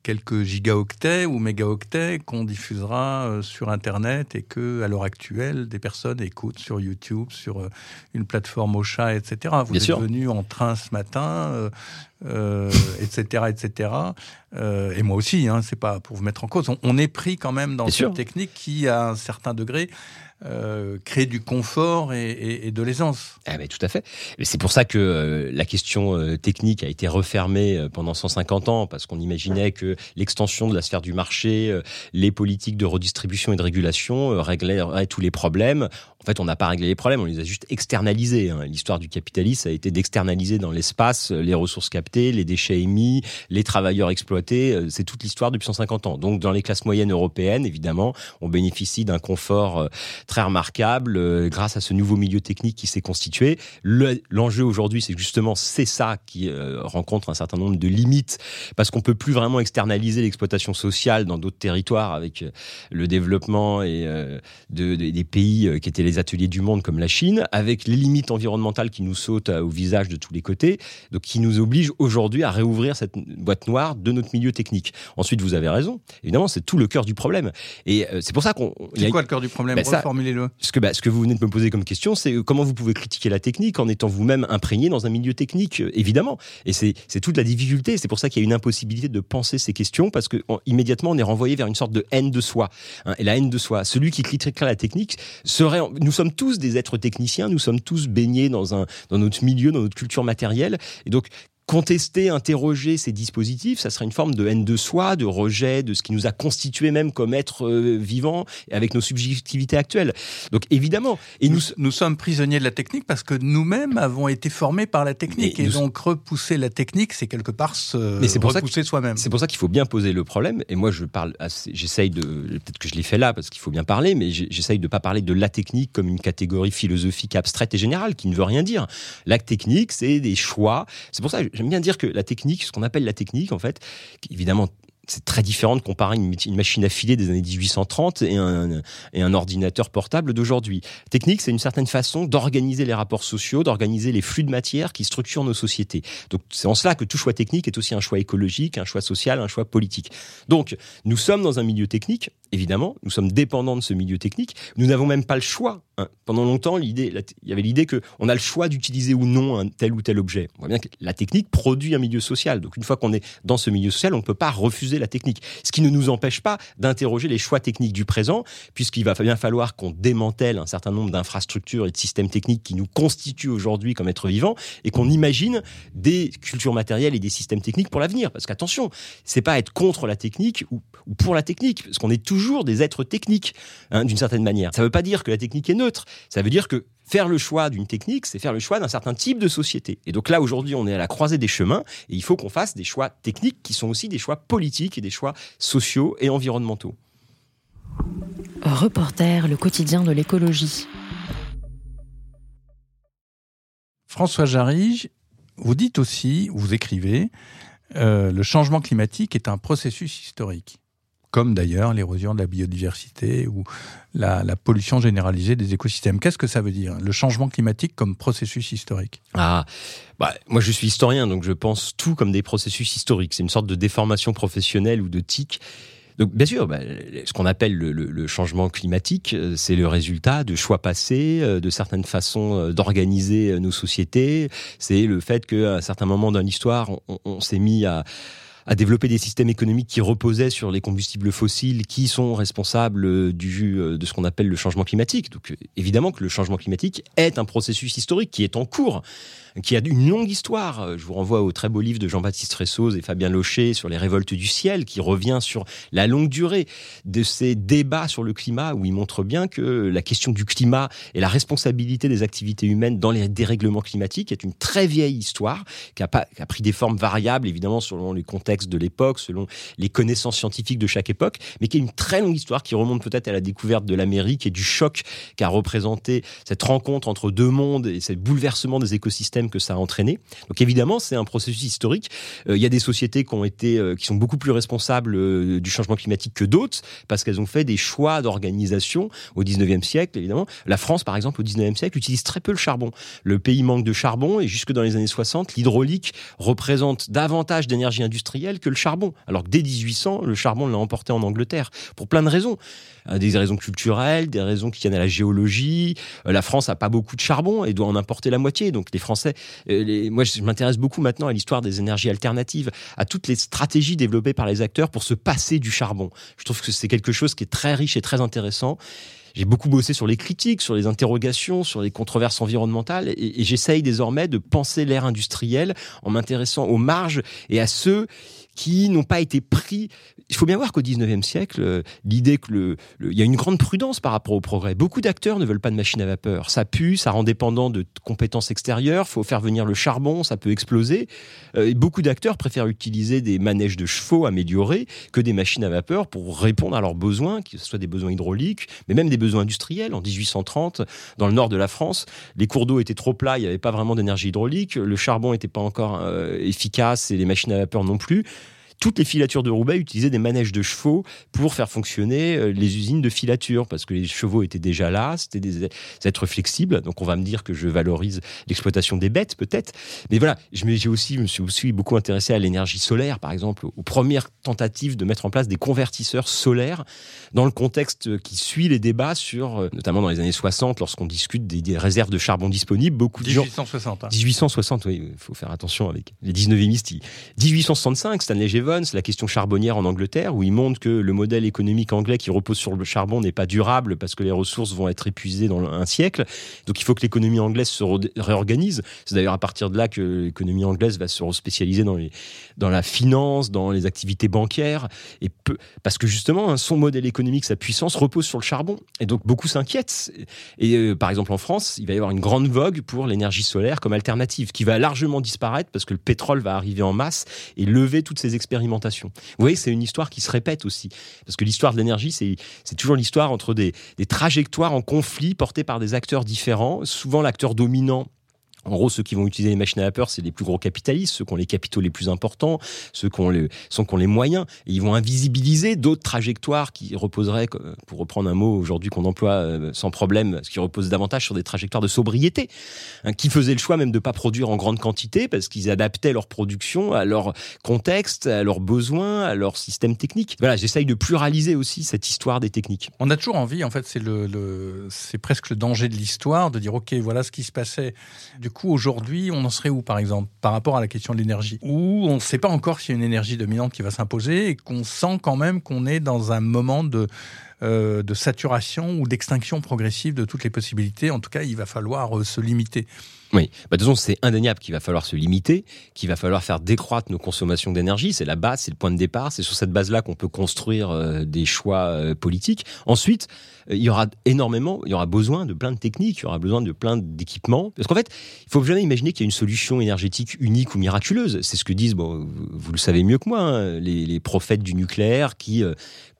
[0.07, 5.79] quelques gigaoctets ou mégaoctets qu'on diffusera euh, sur Internet et que, à l'heure actuelle, des
[5.79, 7.69] personnes écoutent sur YouTube, sur euh,
[8.13, 9.53] une plateforme au chat, etc.
[9.65, 11.69] Vous êtes venu en train ce matin,
[13.01, 13.89] etc., etc.
[14.55, 16.69] et moi aussi, hein, c'est pas pour vous mettre en cause.
[16.83, 19.89] On, est pris quand même dans cette technique qui, à un certain degré,
[20.45, 23.37] euh, créer du confort et, de l'aisance.
[23.47, 24.05] Ah tout à fait.
[24.43, 28.85] C'est pour ça que euh, la question euh, technique a été refermée pendant 150 ans,
[28.85, 31.75] parce qu'on imaginait que l'extension de la sphère du marché,
[32.13, 35.89] les politiques de redistribution et de régulation régleraient tous les problèmes.
[36.27, 38.49] En fait, on n'a pas réglé les problèmes, on les a juste externalisés.
[38.49, 38.65] Hein.
[38.65, 43.63] L'histoire du capitalisme a été d'externaliser dans l'espace les ressources captées, les déchets émis, les
[43.63, 44.77] travailleurs exploités.
[44.89, 46.17] C'est toute l'histoire depuis 150 ans.
[46.17, 49.89] Donc, dans les classes moyennes européennes, évidemment, on bénéficie d'un confort
[50.25, 53.57] très remarquable euh, grâce à ce nouveau milieu technique qui s'est constitué.
[53.83, 58.37] L'enjeu aujourd'hui, c'est justement c'est ça qui euh, rencontre un certain nombre de limites
[58.75, 62.51] parce qu'on peut plus vraiment externaliser l'exploitation sociale dans d'autres territoires avec euh,
[62.91, 64.07] le développement et
[64.69, 67.95] de, des pays qui étaient les des ateliers du monde comme la Chine, avec les
[67.95, 70.79] limites environnementales qui nous sautent au visage de tous les côtés,
[71.11, 74.93] donc qui nous obligent aujourd'hui à réouvrir cette boîte noire de notre milieu technique.
[75.15, 75.99] Ensuite, vous avez raison.
[76.23, 77.51] Évidemment, c'est tout le cœur du problème.
[77.85, 78.73] Et c'est pour ça qu'on.
[78.95, 80.49] C'est quoi le cœur du problème ben Reformulez-le.
[80.59, 82.73] Ce que, bah, ce que vous venez de me poser comme question, c'est comment vous
[82.73, 86.37] pouvez critiquer la technique en étant vous-même imprégné dans un milieu technique, évidemment.
[86.65, 87.97] Et c'est toute la difficulté.
[87.97, 91.11] C'est pour ça qu'il y a une impossibilité de penser ces questions parce que immédiatement
[91.11, 92.69] on est renvoyé vers une sorte de haine de soi.
[93.05, 93.15] Hein.
[93.17, 95.79] et la haine de soi, celui qui critiquerait la technique serait.
[96.07, 97.49] Nous sommes tous des êtres techniciens.
[97.49, 100.77] Nous sommes tous baignés dans un dans notre milieu, dans notre culture matérielle.
[101.05, 101.27] Et donc
[101.67, 105.93] contester, interroger ces dispositifs, ça serait une forme de haine de soi, de rejet de
[105.93, 110.13] ce qui nous a constitué même comme être euh, vivant avec nos subjectivités actuelles.
[110.53, 114.49] Donc évidemment, et nous, nous, sommes prisonniers de la technique parce que nous-mêmes avons été
[114.49, 118.39] formés par la technique et, donc repousser la technique, c'est quelque part se Mais c'est
[118.39, 119.17] pour repousser soi-même.
[119.17, 120.63] C'est pour ça qu'il faut bien poser le problème.
[120.69, 121.33] Et moi, je parle,
[121.73, 124.79] j'essaye de, peut-être que je l'ai fait là parce qu'il faut bien parler, mais j'essaye
[124.79, 128.35] de pas parler de la technique comme une catégorie philosophique abstraite et générale qui ne
[128.35, 128.87] veut rien dire.
[129.25, 130.85] La technique, c'est des choix.
[131.11, 133.59] C'est pour ça j'aime bien dire que la technique, ce qu'on appelle la technique, en
[133.59, 133.79] fait,
[134.29, 134.69] évidemment,
[135.07, 138.81] c'est très différent de comparer une, machine à filer des années 1830 et un,
[139.13, 140.81] et un ordinateur portable d'aujourd'hui.
[141.09, 145.05] Technique, c'est une certaine façon d'organiser les rapports sociaux, d'organiser les flux de matière qui
[145.05, 146.01] structurent nos sociétés.
[146.29, 149.01] Donc c'est en cela que tout choix technique est aussi un choix écologique, un choix
[149.01, 150.11] social, un choix politique.
[150.49, 154.55] Donc nous sommes dans un milieu technique, évidemment, nous sommes dépendants de ce milieu technique.
[154.77, 155.83] Nous n'avons même pas le choix.
[155.97, 156.07] Hein.
[156.25, 159.67] Pendant longtemps, il y avait l'idée que on a le choix d'utiliser ou non un
[159.67, 160.47] tel ou tel objet.
[160.57, 162.61] On voit bien que la technique produit un milieu social.
[162.61, 165.07] Donc une fois qu'on est dans ce milieu social, on ne peut pas refuser la
[165.07, 165.41] technique.
[165.63, 169.35] Ce qui ne nous empêche pas d'interroger les choix techniques du présent, puisqu'il va bien
[169.35, 173.93] falloir qu'on démantèle un certain nombre d'infrastructures et de systèmes techniques qui nous constituent aujourd'hui
[173.93, 175.61] comme êtres vivants et qu'on imagine
[175.95, 178.31] des cultures matérielles et des systèmes techniques pour l'avenir.
[178.31, 178.89] Parce qu'attention,
[179.23, 180.81] c'est pas être contre la technique ou,
[181.17, 183.55] pour la technique, parce qu'on est toujours des êtres techniques
[183.89, 184.69] hein, d'une certaine manière.
[184.75, 186.05] Ça ne veut pas dire que la technique est neutre.
[186.29, 189.15] Ça veut dire que faire le choix d'une technique, c'est faire le choix d'un certain
[189.15, 189.97] type de société.
[190.05, 192.49] Et donc là, aujourd'hui, on est à la croisée des chemins et il faut qu'on
[192.49, 196.29] fasse des choix techniques qui sont aussi des choix politiques et des choix sociaux et
[196.29, 196.93] environnementaux.
[198.61, 200.85] Reporter, le quotidien de l'écologie.
[204.05, 205.09] François Jarige,
[205.55, 207.31] vous dites aussi, vous écrivez,
[207.95, 210.77] euh, le changement climatique est un processus historique
[211.31, 213.63] comme d'ailleurs l'érosion de la biodiversité ou
[214.13, 216.19] la, pollution généralisée des écosystèmes.
[216.19, 219.21] Qu'est-ce que ça veut dire, le changement climatique comme processus historique?
[219.33, 219.65] Ah,
[220.19, 223.33] bah, moi je suis historien, donc je pense tout comme des processus historiques.
[223.33, 225.59] C'est une sorte de déformation professionnelle ou de tic.
[226.17, 226.79] Donc, bien sûr, bah,
[227.25, 231.69] ce qu'on appelle le, changement climatique, euh, c'est le résultat de choix passés, euh, de
[231.69, 234.49] certaines façons euh, d'organiser nos sociétés.
[234.79, 236.89] C'est le fait qu'à un certain moment dans l'histoire,
[237.23, 238.03] on s'est mis à
[238.67, 243.33] à développer des systèmes économiques qui reposaient sur les combustibles fossiles qui sont responsables euh,
[243.33, 245.31] du, euh, de ce qu'on appelle le changement climatique.
[245.31, 249.01] Donc évidemment que le changement climatique est un processus historique qui est en cours
[249.63, 250.97] qui a une longue histoire.
[250.97, 253.97] Je vous renvoie au très beau livre de Jean-Baptiste Ressoz et Fabien Locher sur les
[253.97, 256.67] révoltes du ciel, qui revient sur la longue durée
[257.05, 260.89] de ces débats sur le climat, où il montre bien que la question du climat
[261.13, 265.63] et la responsabilité des activités humaines dans les dérèglements climatiques est une très vieille histoire,
[265.95, 269.19] qui a, pas, qui a pris des formes variables, évidemment, selon les contextes de l'époque,
[269.19, 272.75] selon les connaissances scientifiques de chaque époque, mais qui est une très longue histoire qui
[272.75, 275.03] remonte peut-être à la découverte de l'Amérique et du choc
[275.35, 279.77] qu'a représenté cette rencontre entre deux mondes et ce bouleversement des écosystèmes que ça a
[279.77, 280.19] entraîné.
[280.49, 282.09] Donc évidemment, c'est un processus historique.
[282.49, 285.15] Euh, il y a des sociétés qui ont été, euh, qui sont beaucoup plus responsables
[285.15, 289.83] euh, du changement climatique que d'autres parce qu'elles ont fait des choix d'organisation au 19e
[289.83, 290.45] siècle, évidemment.
[290.65, 292.91] La France, par exemple, au 19e siècle, utilise très peu le charbon.
[293.23, 298.03] Le pays manque de charbon et jusque dans les années 60, l'hydraulique représente davantage d'énergie
[298.03, 299.13] industrielle que le charbon.
[299.27, 302.57] Alors que dès 1800, le charbon l'a emporté en Angleterre, pour plein de raisons.
[303.09, 305.95] Euh, des raisons culturelles, des raisons qui tiennent à la géologie.
[306.25, 308.71] Euh, la France n'a pas beaucoup de charbon et doit en importer la moitié.
[308.71, 309.33] Donc les Français,
[309.69, 313.97] euh, moi je m'intéresse beaucoup maintenant à l'histoire des énergies alternatives, à toutes les stratégies
[313.97, 316.09] développées par les acteurs pour se passer du charbon.
[316.37, 318.77] Je trouve que c'est quelque chose qui est très riche et très intéressant
[319.35, 323.43] j'ai beaucoup bossé sur les critiques, sur les interrogations, sur les controverses environnementales, et, et
[323.43, 328.07] j'essaye désormais de penser l'ère industrielle en m'intéressant aux marges et à ceux
[328.57, 329.87] qui n'ont pas été pris.
[330.29, 333.35] Il faut bien voir qu'au 19e siècle, euh, l'idée que le, il y a une
[333.35, 334.73] grande prudence par rapport au progrès.
[334.73, 336.49] Beaucoup d'acteurs ne veulent pas de machines à vapeur.
[336.49, 339.07] Ça pue, ça rend dépendant de compétences extérieures.
[339.07, 341.07] Faut faire venir le charbon, ça peut exploser.
[341.55, 346.07] Euh, beaucoup d'acteurs préfèrent utiliser des manèges de chevaux améliorés que des machines à vapeur
[346.07, 349.43] pour répondre à leurs besoins, que ce soit des besoins hydrauliques, mais même des besoins
[349.43, 349.93] industriels.
[349.93, 350.81] En 1830,
[351.19, 353.59] dans le nord de la France, les cours d'eau étaient trop plats, il n'y avait
[353.59, 357.59] pas vraiment d'énergie hydraulique, le charbon n'était pas encore euh, efficace et les machines à
[357.59, 358.25] vapeur non plus
[358.79, 362.77] toutes les filatures de Roubaix utilisaient des manèges de chevaux pour faire fonctionner euh, les
[362.77, 365.69] usines de filature, parce que les chevaux étaient déjà là, c'était des
[366.03, 366.81] êtres flexibles.
[366.81, 369.71] Donc on va me dire que je valorise l'exploitation des bêtes, peut-être.
[370.11, 373.83] Mais voilà, j'ai aussi, me suis aussi beaucoup intéressé à l'énergie solaire, par exemple, aux
[373.83, 376.83] premières tentatives de mettre en place des convertisseurs solaires
[377.33, 381.05] dans le contexte qui suit les débats sur, euh, notamment dans les années 60, lorsqu'on
[381.05, 384.03] discute des, réserves de charbon disponibles, beaucoup de 1860.
[384.03, 384.09] Hein.
[384.11, 386.67] 1860, oui, il faut faire attention avec les 19e
[387.37, 392.17] 1865, Stanley La question charbonnière en Angleterre, où il montre que le modèle économique anglais
[392.17, 395.47] qui repose sur le charbon n'est pas durable parce que les ressources vont être épuisées
[395.47, 396.25] dans un siècle.
[396.65, 397.85] Donc il faut que l'économie anglaise se
[398.17, 398.81] réorganise.
[399.05, 403.51] C'est d'ailleurs à partir de là que l'économie anglaise va se spécialiser dans, la finance,
[403.51, 404.89] dans les activités bancaires,
[405.81, 408.77] parce que justement, hein, son modèle économique, sa puissance repose sur le charbon.
[408.99, 410.11] Et donc beaucoup s'inquiètent.
[410.57, 413.43] Et euh, par exemple en France, il va y avoir une grande vogue pour l'énergie
[413.43, 417.23] solaire comme alternative, qui va largement disparaître parce que le pétrole va arriver en masse
[417.55, 418.35] et lever toutes ces
[419.37, 420.89] Vous voyez, c'est une histoire qui se répète aussi.
[421.25, 425.63] Parce que l'histoire de l'énergie, c'est toujours l'histoire entre des, des trajectoires en conflit portées
[425.63, 426.85] par des acteurs différents.
[426.85, 428.07] Souvent, l'acteur dominant
[428.67, 431.13] en gros, ceux qui vont utiliser les machines à vapeur, c'est les plus gros capitalistes,
[431.13, 432.59] ceux qui ont les capitaux les plus importants,
[432.93, 433.47] ceux qui ont les,
[433.97, 434.45] les moyens.
[434.65, 437.47] Ils vont invisibiliser d'autres trajectoires qui reposeraient,
[437.87, 441.35] pour reprendre un mot aujourd'hui qu'on emploie euh, sans problème, ce qui repose davantage sur
[441.35, 442.49] des trajectoires de sobriété,
[443.03, 445.69] hein, qui faisaient le choix même de ne pas produire en grande quantité parce qu'ils
[445.69, 450.35] adaptaient leur production à leur contexte, à leurs besoins, à leur système technique.
[450.39, 452.89] Voilà, j'essaye de pluraliser aussi cette histoire des techniques.
[452.99, 454.89] On a toujours envie, en fait, c'est le,
[455.21, 457.93] presque le danger de l'histoire, de dire, OK, voilà ce qui se passait.
[458.39, 461.59] Du aujourd'hui, on en serait où, par exemple, par rapport à la question de l'énergie?
[461.61, 464.49] Où on ne sait pas encore s'il y a une énergie dominante qui va s'imposer
[464.49, 467.07] et qu'on sent quand même qu'on est dans un moment de,
[467.63, 471.11] euh, saturation ou d'extinction progressive de toutes les possibilités.
[471.11, 472.87] En tout cas, il va falloir euh, se limiter.
[473.33, 476.43] Oui, bah, de toute façon, c'est indéniable qu'il va falloir se limiter, qu'il va falloir
[476.43, 478.13] faire décroître nos consommations d'énergie.
[478.13, 479.31] C'est la base, c'est le point de départ.
[479.31, 482.65] C'est sur cette base-là qu'on peut construire euh, des choix politiques.
[482.85, 483.27] Ensuite,
[483.69, 486.39] il y aura énormément, il y aura besoin de plein de techniques, il y aura
[486.39, 487.71] besoin de plein d'équipements.
[487.71, 488.09] Parce qu'en fait,
[488.45, 491.39] il faut jamais imaginer qu'il y a une solution énergétique unique ou miraculeuse.
[491.41, 494.73] C'est ce que disent, bon, vous le savez mieux que moi, hein, les, prophètes du
[494.73, 495.63] nucléaire qui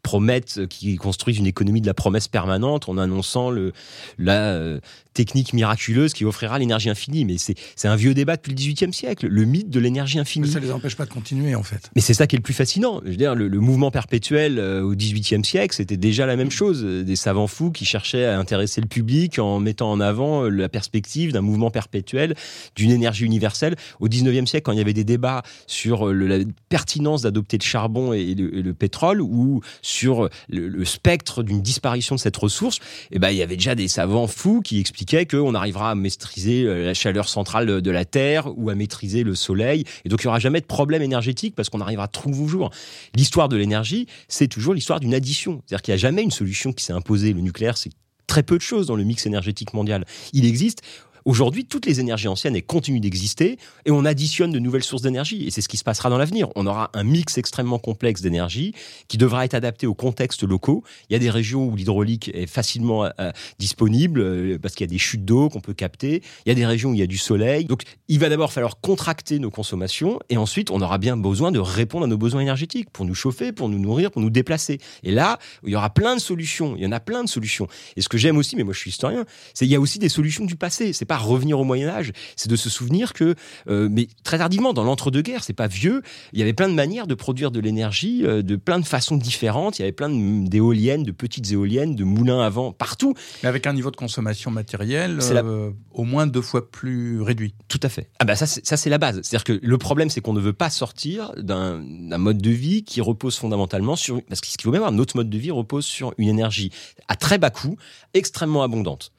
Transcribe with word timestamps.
promettent, 0.07 0.67
qui 0.67 0.95
construisent 0.95 1.37
une 1.37 1.47
économie 1.47 1.81
de 1.81 1.85
la 1.85 1.93
promesse 1.93 2.29
permanente 2.29 2.87
en 2.87 2.97
annonçant 2.97 3.49
le, 3.49 3.73
la 4.17 4.53
euh, 4.53 4.79
technique 5.13 5.51
miraculeuse 5.51 6.13
qui 6.13 6.23
offrira 6.23 6.57
l'énergie 6.59 6.89
infinie. 6.89 7.25
Mais 7.25 7.35
c'est 7.37 7.87
un 7.89 7.95
vieux 7.97 8.13
débat 8.13 8.37
depuis 8.37 8.51
le 8.51 8.55
XVIIIe 8.55 8.93
siècle, 8.93 9.27
le 9.27 9.43
mythe 9.43 9.69
de 9.69 9.81
l'énergie 9.81 10.17
infinie. 10.17 10.47
Mais 10.47 10.53
ça 10.53 10.61
ne 10.61 10.65
les 10.65 10.71
empêche 10.71 10.95
pas 10.95 11.03
de 11.03 11.09
continuer, 11.09 11.55
en 11.55 11.63
fait. 11.63 11.91
Mais 11.93 12.01
c'est 12.01 12.13
ça 12.13 12.25
qui 12.25 12.37
est 12.37 12.39
le 12.39 12.43
plus 12.43 12.53
fascinant. 12.53 13.01
Je 13.03 13.09
veux 13.09 13.17
dire, 13.17 13.35
le, 13.35 13.49
mouvement 13.59 13.91
perpétuel 13.91 14.59
euh, 14.59 14.81
au 14.81 14.95
XVIIIe 14.95 15.43
siècle, 15.43 15.75
c'était 15.75 15.97
déjà 15.97 16.25
la 16.25 16.37
même 16.37 16.51
chose. 16.51 16.83
Des 16.83 17.15
savants 17.17 17.47
fous 17.47 17.71
qui 17.71 17.83
cherchaient 17.83 18.25
à 18.25 18.39
intéresser 18.39 18.79
le 18.79 18.87
public 18.87 19.39
en 19.39 19.59
mettant 19.59 19.91
en 19.91 19.99
avant 19.99 20.45
euh, 20.45 20.49
la 20.49 20.69
perspective 20.69 21.33
d'un 21.33 21.41
mouvement 21.41 21.69
perpétuel, 21.69 22.33
d'une 22.77 22.91
énergie 22.91 23.25
universelle. 23.25 23.75
Au 23.99 24.07
XIXe 24.07 24.49
siècle, 24.49 24.63
quand 24.63 24.71
il 24.71 24.77
y 24.77 24.81
avait 24.81 24.93
des 24.93 25.03
débats 25.03 25.43
sur 25.65 26.13
la 26.13 26.37
pertinence 26.69 27.23
d'adopter 27.23 27.57
le 27.57 27.63
charbon 27.63 28.13
et 28.13 28.35
le, 28.35 28.55
et 28.59 28.61
le 28.61 28.73
pétrole, 28.73 29.21
ou 29.21 29.61
sur 29.81 29.96
le, 30.03 30.85
spectre 30.85 31.43
d'une 31.43 31.61
disparition 31.61 32.15
de 32.15 32.19
cette 32.19 32.37
ressource, 32.37 32.79
eh 33.11 33.19
ben, 33.19 33.29
il 33.29 33.37
y 33.37 33.41
avait 33.41 33.57
déjà 33.57 33.75
des 33.75 33.87
savants 33.87 34.27
fous 34.27 34.61
qui 34.61 34.79
expliquaient 34.79 35.25
qu'on 35.25 35.55
arrivera 35.55 35.91
à 35.91 35.95
maîtriser 35.95 36.63
euh, 36.63 36.85
la 36.85 36.93
chaleur 36.93 37.29
centrale 37.29 37.81
de 37.81 37.91
la 37.91 38.05
Terre 38.05 38.47
ou 38.57 38.69
à 38.69 38.75
maîtriser 38.75 39.23
le 39.23 39.35
Soleil. 39.35 39.83
Et 40.05 40.09
donc, 40.09 40.23
il 40.23 40.27
n'y 40.27 40.29
aura 40.29 40.39
jamais 40.39 40.61
de 40.61 40.65
problème 40.65 41.01
énergétique 41.01 41.55
parce 41.55 41.69
qu'on 41.69 41.81
arrivera 41.81 42.07
toujours. 42.07 42.71
L'histoire 43.15 43.49
de 43.49 43.57
l'énergie, 43.57 44.07
c'est 44.27 44.47
toujours 44.47 44.73
l'histoire 44.73 44.99
d'une 44.99 45.13
addition. 45.13 45.61
C'est-à-dire 45.65 45.81
qu'il 45.81 45.93
n'y 45.93 45.99
a 45.99 46.01
jamais 46.01 46.23
une 46.23 46.31
solution 46.31 46.73
qui 46.73 46.83
s'est 46.83 46.93
imposée. 46.93 47.33
Le 47.33 47.41
nucléaire, 47.41 47.77
c'est 47.77 47.91
très 48.27 48.43
peu 48.43 48.57
de 48.57 48.61
choses 48.61 48.87
dans 48.87 48.95
le 48.95 49.03
mix 49.03 49.25
énergétique 49.25 49.73
mondial. 49.73 50.05
Il 50.33 50.45
existe 50.45 50.81
Aujourd'hui, 51.27 51.65
toutes 51.65 51.85
les 51.85 51.99
énergies 51.99 52.29
anciennes 52.29 52.61
continuent 52.61 53.01
d'exister 53.01 53.57
et 53.83 53.91
on 53.91 54.05
additionne 54.05 54.49
de 54.53 54.59
nouvelles 54.59 54.85
sources 54.85 55.01
d'énergie. 55.01 55.45
Et 55.45 55.51
c'est 55.51 55.59
ce 55.59 55.67
qui 55.67 55.75
se 55.75 55.83
passera 55.83 56.09
dans 56.09 56.17
l'avenir. 56.17 56.47
On 56.55 56.65
aura 56.65 56.89
un 56.93 57.03
mix 57.03 57.37
extrêmement 57.37 57.79
complexe 57.79 58.21
d'énergie 58.21 58.73
qui 59.09 59.17
devra 59.17 59.43
être 59.43 59.53
adapté 59.53 59.87
aux 59.87 59.93
contextes 59.93 60.43
locaux. 60.43 60.85
Il 61.09 61.13
y 61.13 61.15
a 61.17 61.19
des 61.19 61.29
régions 61.29 61.67
où 61.67 61.75
l'hydraulique 61.75 62.31
est 62.33 62.47
facilement 62.47 63.09
euh, 63.19 63.31
disponible 63.59 64.21
euh, 64.21 64.57
parce 64.57 64.73
qu'il 64.73 64.85
y 64.85 64.89
a 64.89 64.93
des 64.93 64.97
chutes 64.97 65.25
d'eau 65.25 65.49
qu'on 65.49 65.59
peut 65.59 65.73
capter. 65.73 66.23
Il 66.45 66.49
y 66.49 66.51
a 66.53 66.55
des 66.55 66.65
régions 66.65 66.91
où 66.91 66.93
il 66.93 67.01
y 67.01 67.03
a 67.03 67.07
du 67.07 67.17
soleil. 67.17 67.65
Donc, 67.65 67.81
il 68.07 68.19
va 68.19 68.29
d'abord 68.29 68.53
falloir 68.53 68.79
contracter 68.79 69.39
nos 69.39 69.51
consommations 69.51 70.19
et 70.29 70.37
ensuite, 70.37 70.71
on 70.71 70.79
aura 70.79 70.97
bien 70.97 71.17
besoin 71.17 71.51
de 71.51 71.59
répondre 71.59 72.05
à 72.05 72.07
nos 72.07 72.17
besoins 72.17 72.39
énergétiques 72.39 72.89
pour 72.89 73.03
nous 73.03 73.15
chauffer, 73.15 73.51
pour 73.51 73.67
nous 73.67 73.79
nourrir, 73.79 74.11
pour 74.11 74.21
nous 74.21 74.29
déplacer. 74.29 74.79
Et 75.03 75.11
là, 75.11 75.39
il 75.65 75.71
y 75.71 75.75
aura 75.75 75.89
plein 75.89 76.15
de 76.15 76.21
solutions. 76.21 76.77
Il 76.77 76.83
y 76.83 76.87
en 76.87 76.93
a 76.93 77.01
plein 77.01 77.21
de 77.21 77.29
solutions. 77.29 77.67
Et 77.97 78.01
ce 78.01 78.07
que 78.07 78.17
j'aime 78.17 78.37
aussi, 78.37 78.55
mais 78.55 78.63
moi 78.63 78.73
je 78.73 78.79
suis 78.79 78.91
historien, 78.91 79.25
c'est 79.53 79.65
il 79.65 79.71
y 79.71 79.75
a 79.75 79.79
aussi 79.81 79.99
des 79.99 80.07
solutions 80.07 80.45
du 80.45 80.55
passé. 80.55 80.93
C'est 80.93 81.03
pas 81.03 81.16
revenir 81.17 81.59
au 81.59 81.63
Moyen 81.63 81.89
Âge, 81.89 82.11
c'est 82.35 82.49
de 82.49 82.55
se 82.55 82.69
souvenir 82.69 83.13
que, 83.13 83.35
euh, 83.69 83.87
mais 83.91 84.07
très 84.23 84.37
tardivement, 84.37 84.73
dans 84.73 84.83
l'entre-deux-guerres, 84.83 85.43
c'est 85.43 85.53
pas 85.53 85.67
vieux, 85.67 86.01
il 86.33 86.39
y 86.39 86.41
avait 86.41 86.53
plein 86.53 86.69
de 86.69 86.73
manières 86.73 87.07
de 87.07 87.15
produire 87.15 87.51
de 87.51 87.59
l'énergie, 87.59 88.25
euh, 88.25 88.41
de 88.41 88.55
plein 88.55 88.79
de 88.79 88.85
façons 88.85 89.17
différentes. 89.17 89.79
Il 89.79 89.81
y 89.81 89.83
avait 89.83 89.91
plein 89.91 90.09
d'éoliennes, 90.09 91.03
de, 91.03 91.11
petites 91.11 91.51
éoliennes, 91.51 91.95
de 91.95 92.03
moulins 92.03 92.41
à 92.41 92.49
vent 92.49 92.71
partout. 92.71 93.13
Mais 93.43 93.49
avec 93.49 93.67
un 93.67 93.73
niveau 93.73 93.91
de 93.91 93.95
consommation 93.95 94.51
matérielle 94.51 95.19
euh, 95.31 95.71
au 95.91 96.03
moins 96.03 96.27
deux 96.27 96.41
fois 96.41 96.69
plus 96.69 97.21
réduit. 97.21 97.53
Tout 97.67 97.79
à 97.83 97.89
fait. 97.89 98.09
Ah 98.19 98.25
bah 98.25 98.35
ça, 98.35 98.45
ça 98.45 98.77
c'est 98.77 98.89
la 98.89 98.97
base. 98.97 99.21
C'est-à-dire 99.23 99.43
que 99.43 99.59
le 99.61 99.77
problème, 99.77 100.09
c'est 100.09 100.21
qu'on 100.21 100.33
ne 100.33 100.41
veut 100.41 100.53
pas 100.53 100.69
sortir 100.69 101.31
d'un 101.37 101.81
mode 102.17 102.41
de 102.41 102.49
vie 102.49 102.83
qui 102.83 103.01
repose 103.01 103.37
fondamentalement 103.37 103.95
sur, 103.95 104.21
parce 104.23 104.41
qu'il 104.41 104.61
faut 104.61 104.71
même 104.71 104.81
voir, 104.81 104.91
notre 104.91 105.15
mode 105.15 105.29
de 105.29 105.37
vie 105.37 105.51
repose 105.51 105.85
sur 105.85 106.13
une 106.17 106.29
énergie 106.29 106.71
à 107.07 107.15
très 107.15 107.37
bas 107.37 107.49
coût, 107.49 107.77
extrêmement 108.13 108.63
abondante. 108.63 109.11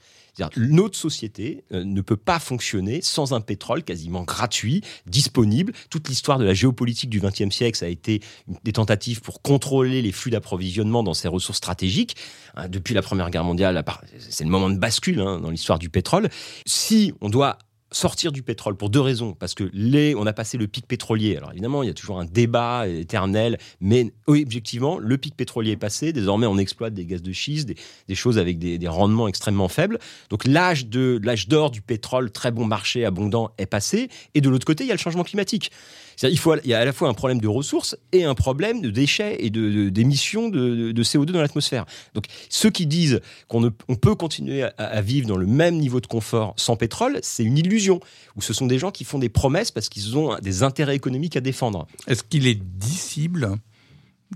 Notre 0.57 0.97
société 0.97 1.65
euh, 1.73 1.85
ne 1.85 2.01
peut 2.01 2.17
pas 2.17 2.39
fonctionner 2.39 3.01
sans 3.03 3.35
un 3.35 3.41
pétrole 3.41 3.83
quasiment 3.83 4.23
gratuit, 4.23 4.83
disponible. 5.07 5.73
Toute 5.91 6.09
l'histoire 6.09 6.39
de 6.39 6.45
la 6.45 6.55
géopolitique 6.55 7.11
du 7.11 7.21
XXe 7.21 7.51
siècle, 7.51 7.79
ça 7.79 7.87
a 7.87 7.89
été 7.89 8.21
des 8.65 8.73
tentatives 8.73 9.21
pour 9.21 9.43
contrôler 9.43 10.03
les 10.03 10.13
flux 10.13 10.31
d'approvisionnement 10.31 11.03
dans 11.03 11.15
ces 11.15 11.29
ressources 11.29 11.59
stratégiques. 11.59 12.17
Hein, 12.55 12.69
depuis 12.69 12.95
la 12.95 13.03
Première 13.03 13.31
Guerre 13.31 13.45
mondiale, 13.45 13.85
c'est 14.19 14.45
le 14.45 14.51
moment 14.51 14.71
de 14.71 14.79
bascule 14.79 15.21
hein, 15.21 15.41
dans 15.41 15.51
l'histoire 15.51 15.79
du 15.79 15.91
pétrole. 15.91 16.29
Si 16.67 17.13
on 17.21 17.29
doit 17.29 17.59
sortir 17.91 18.33
du 18.33 18.43
pétrole 18.43 18.77
pour 18.77 18.91
deux 18.91 19.01
raisons. 19.01 19.35
Parce 19.39 19.55
que 19.55 19.71
les, 19.73 20.15
on 20.15 20.27
a 20.27 20.33
passé 20.33 20.59
le 20.59 20.67
pic 20.67 20.87
pétrolier. 20.87 21.37
Alors 21.37 21.53
évidemment, 21.53 21.83
il 21.83 21.87
y 21.87 21.91
a 21.91 21.95
toujours 21.95 22.21
un 22.21 22.25
débat 22.25 22.87
éternel, 22.89 23.59
mais 23.81 24.13
objectivement, 24.27 24.99
le 24.99 25.19
pic 25.19 25.37
pétrolier 25.37 25.73
est 25.73 25.77
passé. 25.77 26.13
Désormais, 26.13 26.47
on 26.47 26.59
exploite 26.59 26.95
des 26.95 27.05
gaz 27.05 27.23
de 27.23 27.33
schiste, 27.33 27.69
des, 28.09 28.15
choses 28.15 28.39
avec 28.39 28.59
des, 28.59 28.89
rendements 28.89 29.29
extrêmement 29.29 29.69
faibles. 29.69 29.99
Donc 30.31 30.47
l'âge 30.47 30.87
de 30.87 31.21
l'âge 31.23 31.49
d'or 31.49 31.71
du 31.71 31.81
pétrole, 31.81 32.31
très 32.31 32.51
bon 32.51 32.65
marché, 32.65 33.05
abondant, 33.05 33.51
est 33.59 33.67
passé. 33.67 34.09
Et 34.35 34.41
de 34.41 34.49
l'autre 34.49 34.67
côté, 34.67 34.85
il 34.85 34.89
y 34.89 34.91
a 34.91 34.95
le 34.95 35.01
changement 35.01 35.25
climatique. 35.25 35.71
Il, 36.23 36.39
faut, 36.39 36.57
il 36.57 36.69
y 36.69 36.75
a 36.75 36.81
à 36.81 36.85
la 36.85 36.93
fois 36.93 37.09
un 37.09 37.15
problème 37.15 37.41
de 37.41 37.47
ressources 37.47 37.97
et 38.11 38.25
un 38.25 38.35
problème 38.35 38.81
de 38.81 38.91
déchets 38.91 39.37
et 39.39 39.51
d'émissions 39.51 40.49
de, 40.49 40.91
de, 40.91 41.03
CO2 41.05 41.27
dans 41.27 41.41
l'atmosphère. 41.41 41.87
Donc 42.15 42.25
ceux 42.49 42.71
qui 42.71 42.87
disent 42.87 43.21
qu'on 43.47 43.71
on 43.89 43.95
peut 43.95 44.17
continuer 44.17 44.65
à 44.65 45.01
vivre 45.01 45.29
dans 45.29 45.37
le 45.37 45.47
même 45.47 45.77
niveau 45.77 46.01
de 46.01 46.09
confort 46.09 46.55
sans 46.57 46.75
pétrole, 46.75 47.21
c'est 47.23 47.45
une 47.45 47.57
illusion 47.57 47.78
où 48.37 48.43
ce 48.43 48.53
sont 48.53 48.67
des 48.67 48.79
gens 48.79 48.91
qui 48.91 49.05
font 49.05 49.19
des 49.19 49.29
promesses 49.29 49.71
parce 49.71 49.89
qu'ils 49.89 50.17
ont 50.17 50.37
des 50.41 50.63
intérêts 50.63 50.97
économiques 50.97 51.37
à 51.37 51.41
défendre. 51.41 51.87
Est-ce 52.07 52.23
qu'il 52.23 52.47
est 52.47 52.61
dissible 52.61 53.57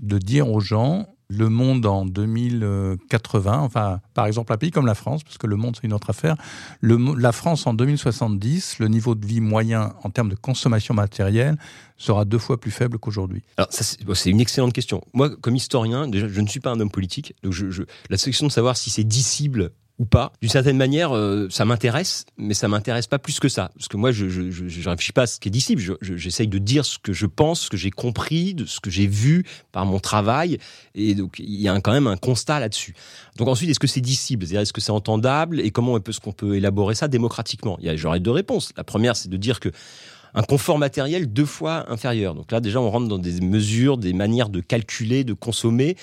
de 0.01 0.17
dire 0.17 0.49
aux 0.49 0.59
gens 0.59 1.07
le 1.29 1.49
monde 1.49 1.85
en 1.85 2.05
2080, 2.05 3.59
enfin, 3.59 4.01
par 4.13 4.27
exemple, 4.27 4.53
un 4.53 4.57
pays 4.57 4.71
comme 4.71 4.85
la 4.85 4.95
France, 4.95 5.23
parce 5.23 5.37
que 5.37 5.47
le 5.47 5.55
monde, 5.55 5.75
c'est 5.75 5.87
une 5.87 5.93
autre 5.93 6.09
affaire, 6.09 6.35
le, 6.81 6.97
la 7.17 7.31
France 7.31 7.65
en 7.65 7.73
2070, 7.73 8.79
le 8.79 8.87
niveau 8.87 9.15
de 9.15 9.25
vie 9.25 9.41
moyen 9.41 9.93
en 10.03 10.09
termes 10.09 10.29
de 10.29 10.35
consommation 10.35 10.93
matérielle 10.93 11.57
sera 11.97 12.25
deux 12.25 12.37
fois 12.37 12.59
plus 12.59 12.71
faible 12.71 12.99
qu'aujourd'hui? 12.99 13.43
Alors, 13.57 13.69
c'est 13.71 14.29
une 14.29 14.41
excellente 14.41 14.73
question. 14.73 15.01
Moi, 15.13 15.29
comme 15.37 15.55
historien, 15.55 16.07
déjà, 16.07 16.27
je 16.27 16.41
ne 16.41 16.47
suis 16.47 16.59
pas 16.59 16.71
un 16.71 16.79
homme 16.79 16.91
politique, 16.91 17.33
donc 17.43 17.53
je, 17.53 17.69
je, 17.71 17.83
la 18.09 18.17
question 18.17 18.47
de 18.47 18.51
savoir 18.51 18.77
si 18.77 18.89
c'est 18.89 19.03
dissible 19.03 19.71
ou 20.03 20.05
pas. 20.05 20.33
D'une 20.41 20.49
certaine 20.49 20.75
manière, 20.75 21.15
euh, 21.15 21.47
ça 21.49 21.63
m'intéresse, 21.63 22.25
mais 22.37 22.53
ça 22.53 22.67
m'intéresse 22.67 23.07
pas 23.07 23.19
plus 23.19 23.39
que 23.39 23.47
ça. 23.47 23.71
Parce 23.75 23.87
que 23.87 23.95
moi, 23.95 24.11
je 24.11 24.27
je 24.27 24.89
réfléchis 24.89 25.13
pas 25.13 25.23
à 25.23 25.27
ce 25.27 25.39
qui 25.39 25.47
est 25.47 25.51
dissible. 25.51 25.81
J'essaye 26.01 26.47
de 26.47 26.57
dire 26.57 26.83
ce 26.83 26.99
que 26.99 27.13
je 27.13 27.25
pense, 27.25 27.61
ce 27.61 27.69
que 27.69 27.77
j'ai 27.77 27.89
compris, 27.89 28.53
de 28.53 28.65
ce 28.65 28.81
que 28.81 28.89
j'ai 28.89 29.07
vu 29.07 29.45
par 29.71 29.85
mon 29.85 29.99
travail. 29.99 30.59
Et 30.93 31.15
donc, 31.15 31.39
il 31.39 31.61
y 31.61 31.69
a 31.69 31.79
quand 31.79 31.93
même 31.93 32.07
un 32.07 32.17
constat 32.17 32.59
là-dessus. 32.59 32.95
Donc 33.37 33.47
ensuite, 33.47 33.69
est-ce 33.69 33.79
que 33.79 33.87
c'est 33.87 34.01
dissible 34.01 34.45
C'est-à-dire, 34.45 34.61
est-ce 34.61 34.73
que 34.73 34.81
c'est 34.81 34.91
entendable? 34.91 35.61
Et 35.61 35.71
comment 35.71 35.97
est-ce 35.97 36.19
qu'on 36.19 36.33
peut 36.33 36.55
élaborer 36.55 36.95
ça 36.95 37.07
démocratiquement? 37.07 37.77
Il 37.79 37.85
y 37.85 37.89
a, 37.89 37.95
j'aurais 37.95 38.19
deux 38.19 38.31
réponses. 38.31 38.73
La 38.75 38.83
première, 38.83 39.15
c'est 39.15 39.29
de 39.29 39.37
dire 39.37 39.59
que 39.59 39.69
un 40.33 40.43
confort 40.43 40.77
matériel 40.77 41.31
deux 41.31 41.45
fois 41.45 41.91
inférieur. 41.91 42.35
Donc 42.35 42.51
là, 42.51 42.59
déjà, 42.59 42.81
on 42.81 42.89
rentre 42.89 43.07
dans 43.07 43.19
des 43.19 43.41
mesures, 43.41 43.97
des 43.97 44.13
manières 44.13 44.49
de 44.49 44.61
calculer, 44.61 45.23
de 45.23 45.33
consommer. 45.33 45.95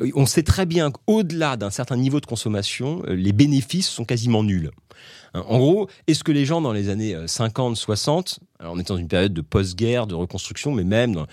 Euh, 0.00 0.10
on 0.14 0.26
sait 0.26 0.42
très 0.42 0.66
bien 0.66 0.90
qu'au-delà 0.90 1.56
d'un 1.56 1.70
certain 1.70 1.96
niveau 1.96 2.20
de 2.20 2.26
consommation, 2.26 3.02
euh, 3.06 3.14
les 3.14 3.32
bénéfices 3.32 3.88
sont 3.88 4.04
quasiment 4.04 4.42
nuls. 4.42 4.70
Hein, 5.34 5.44
en 5.48 5.58
gros, 5.58 5.88
est-ce 6.06 6.24
que 6.24 6.32
les 6.32 6.44
gens 6.44 6.60
dans 6.60 6.72
les 6.72 6.88
années 6.88 7.16
50, 7.26 7.72
euh, 7.72 7.76
60, 7.76 8.40
alors 8.58 8.74
on 8.74 8.78
est 8.78 8.88
dans 8.88 8.96
une 8.96 9.08
période 9.08 9.32
de 9.32 9.40
post-guerre, 9.40 10.06
de 10.06 10.14
reconstruction, 10.14 10.72
mais 10.72 10.84
même 10.84 11.14
dans 11.14 11.26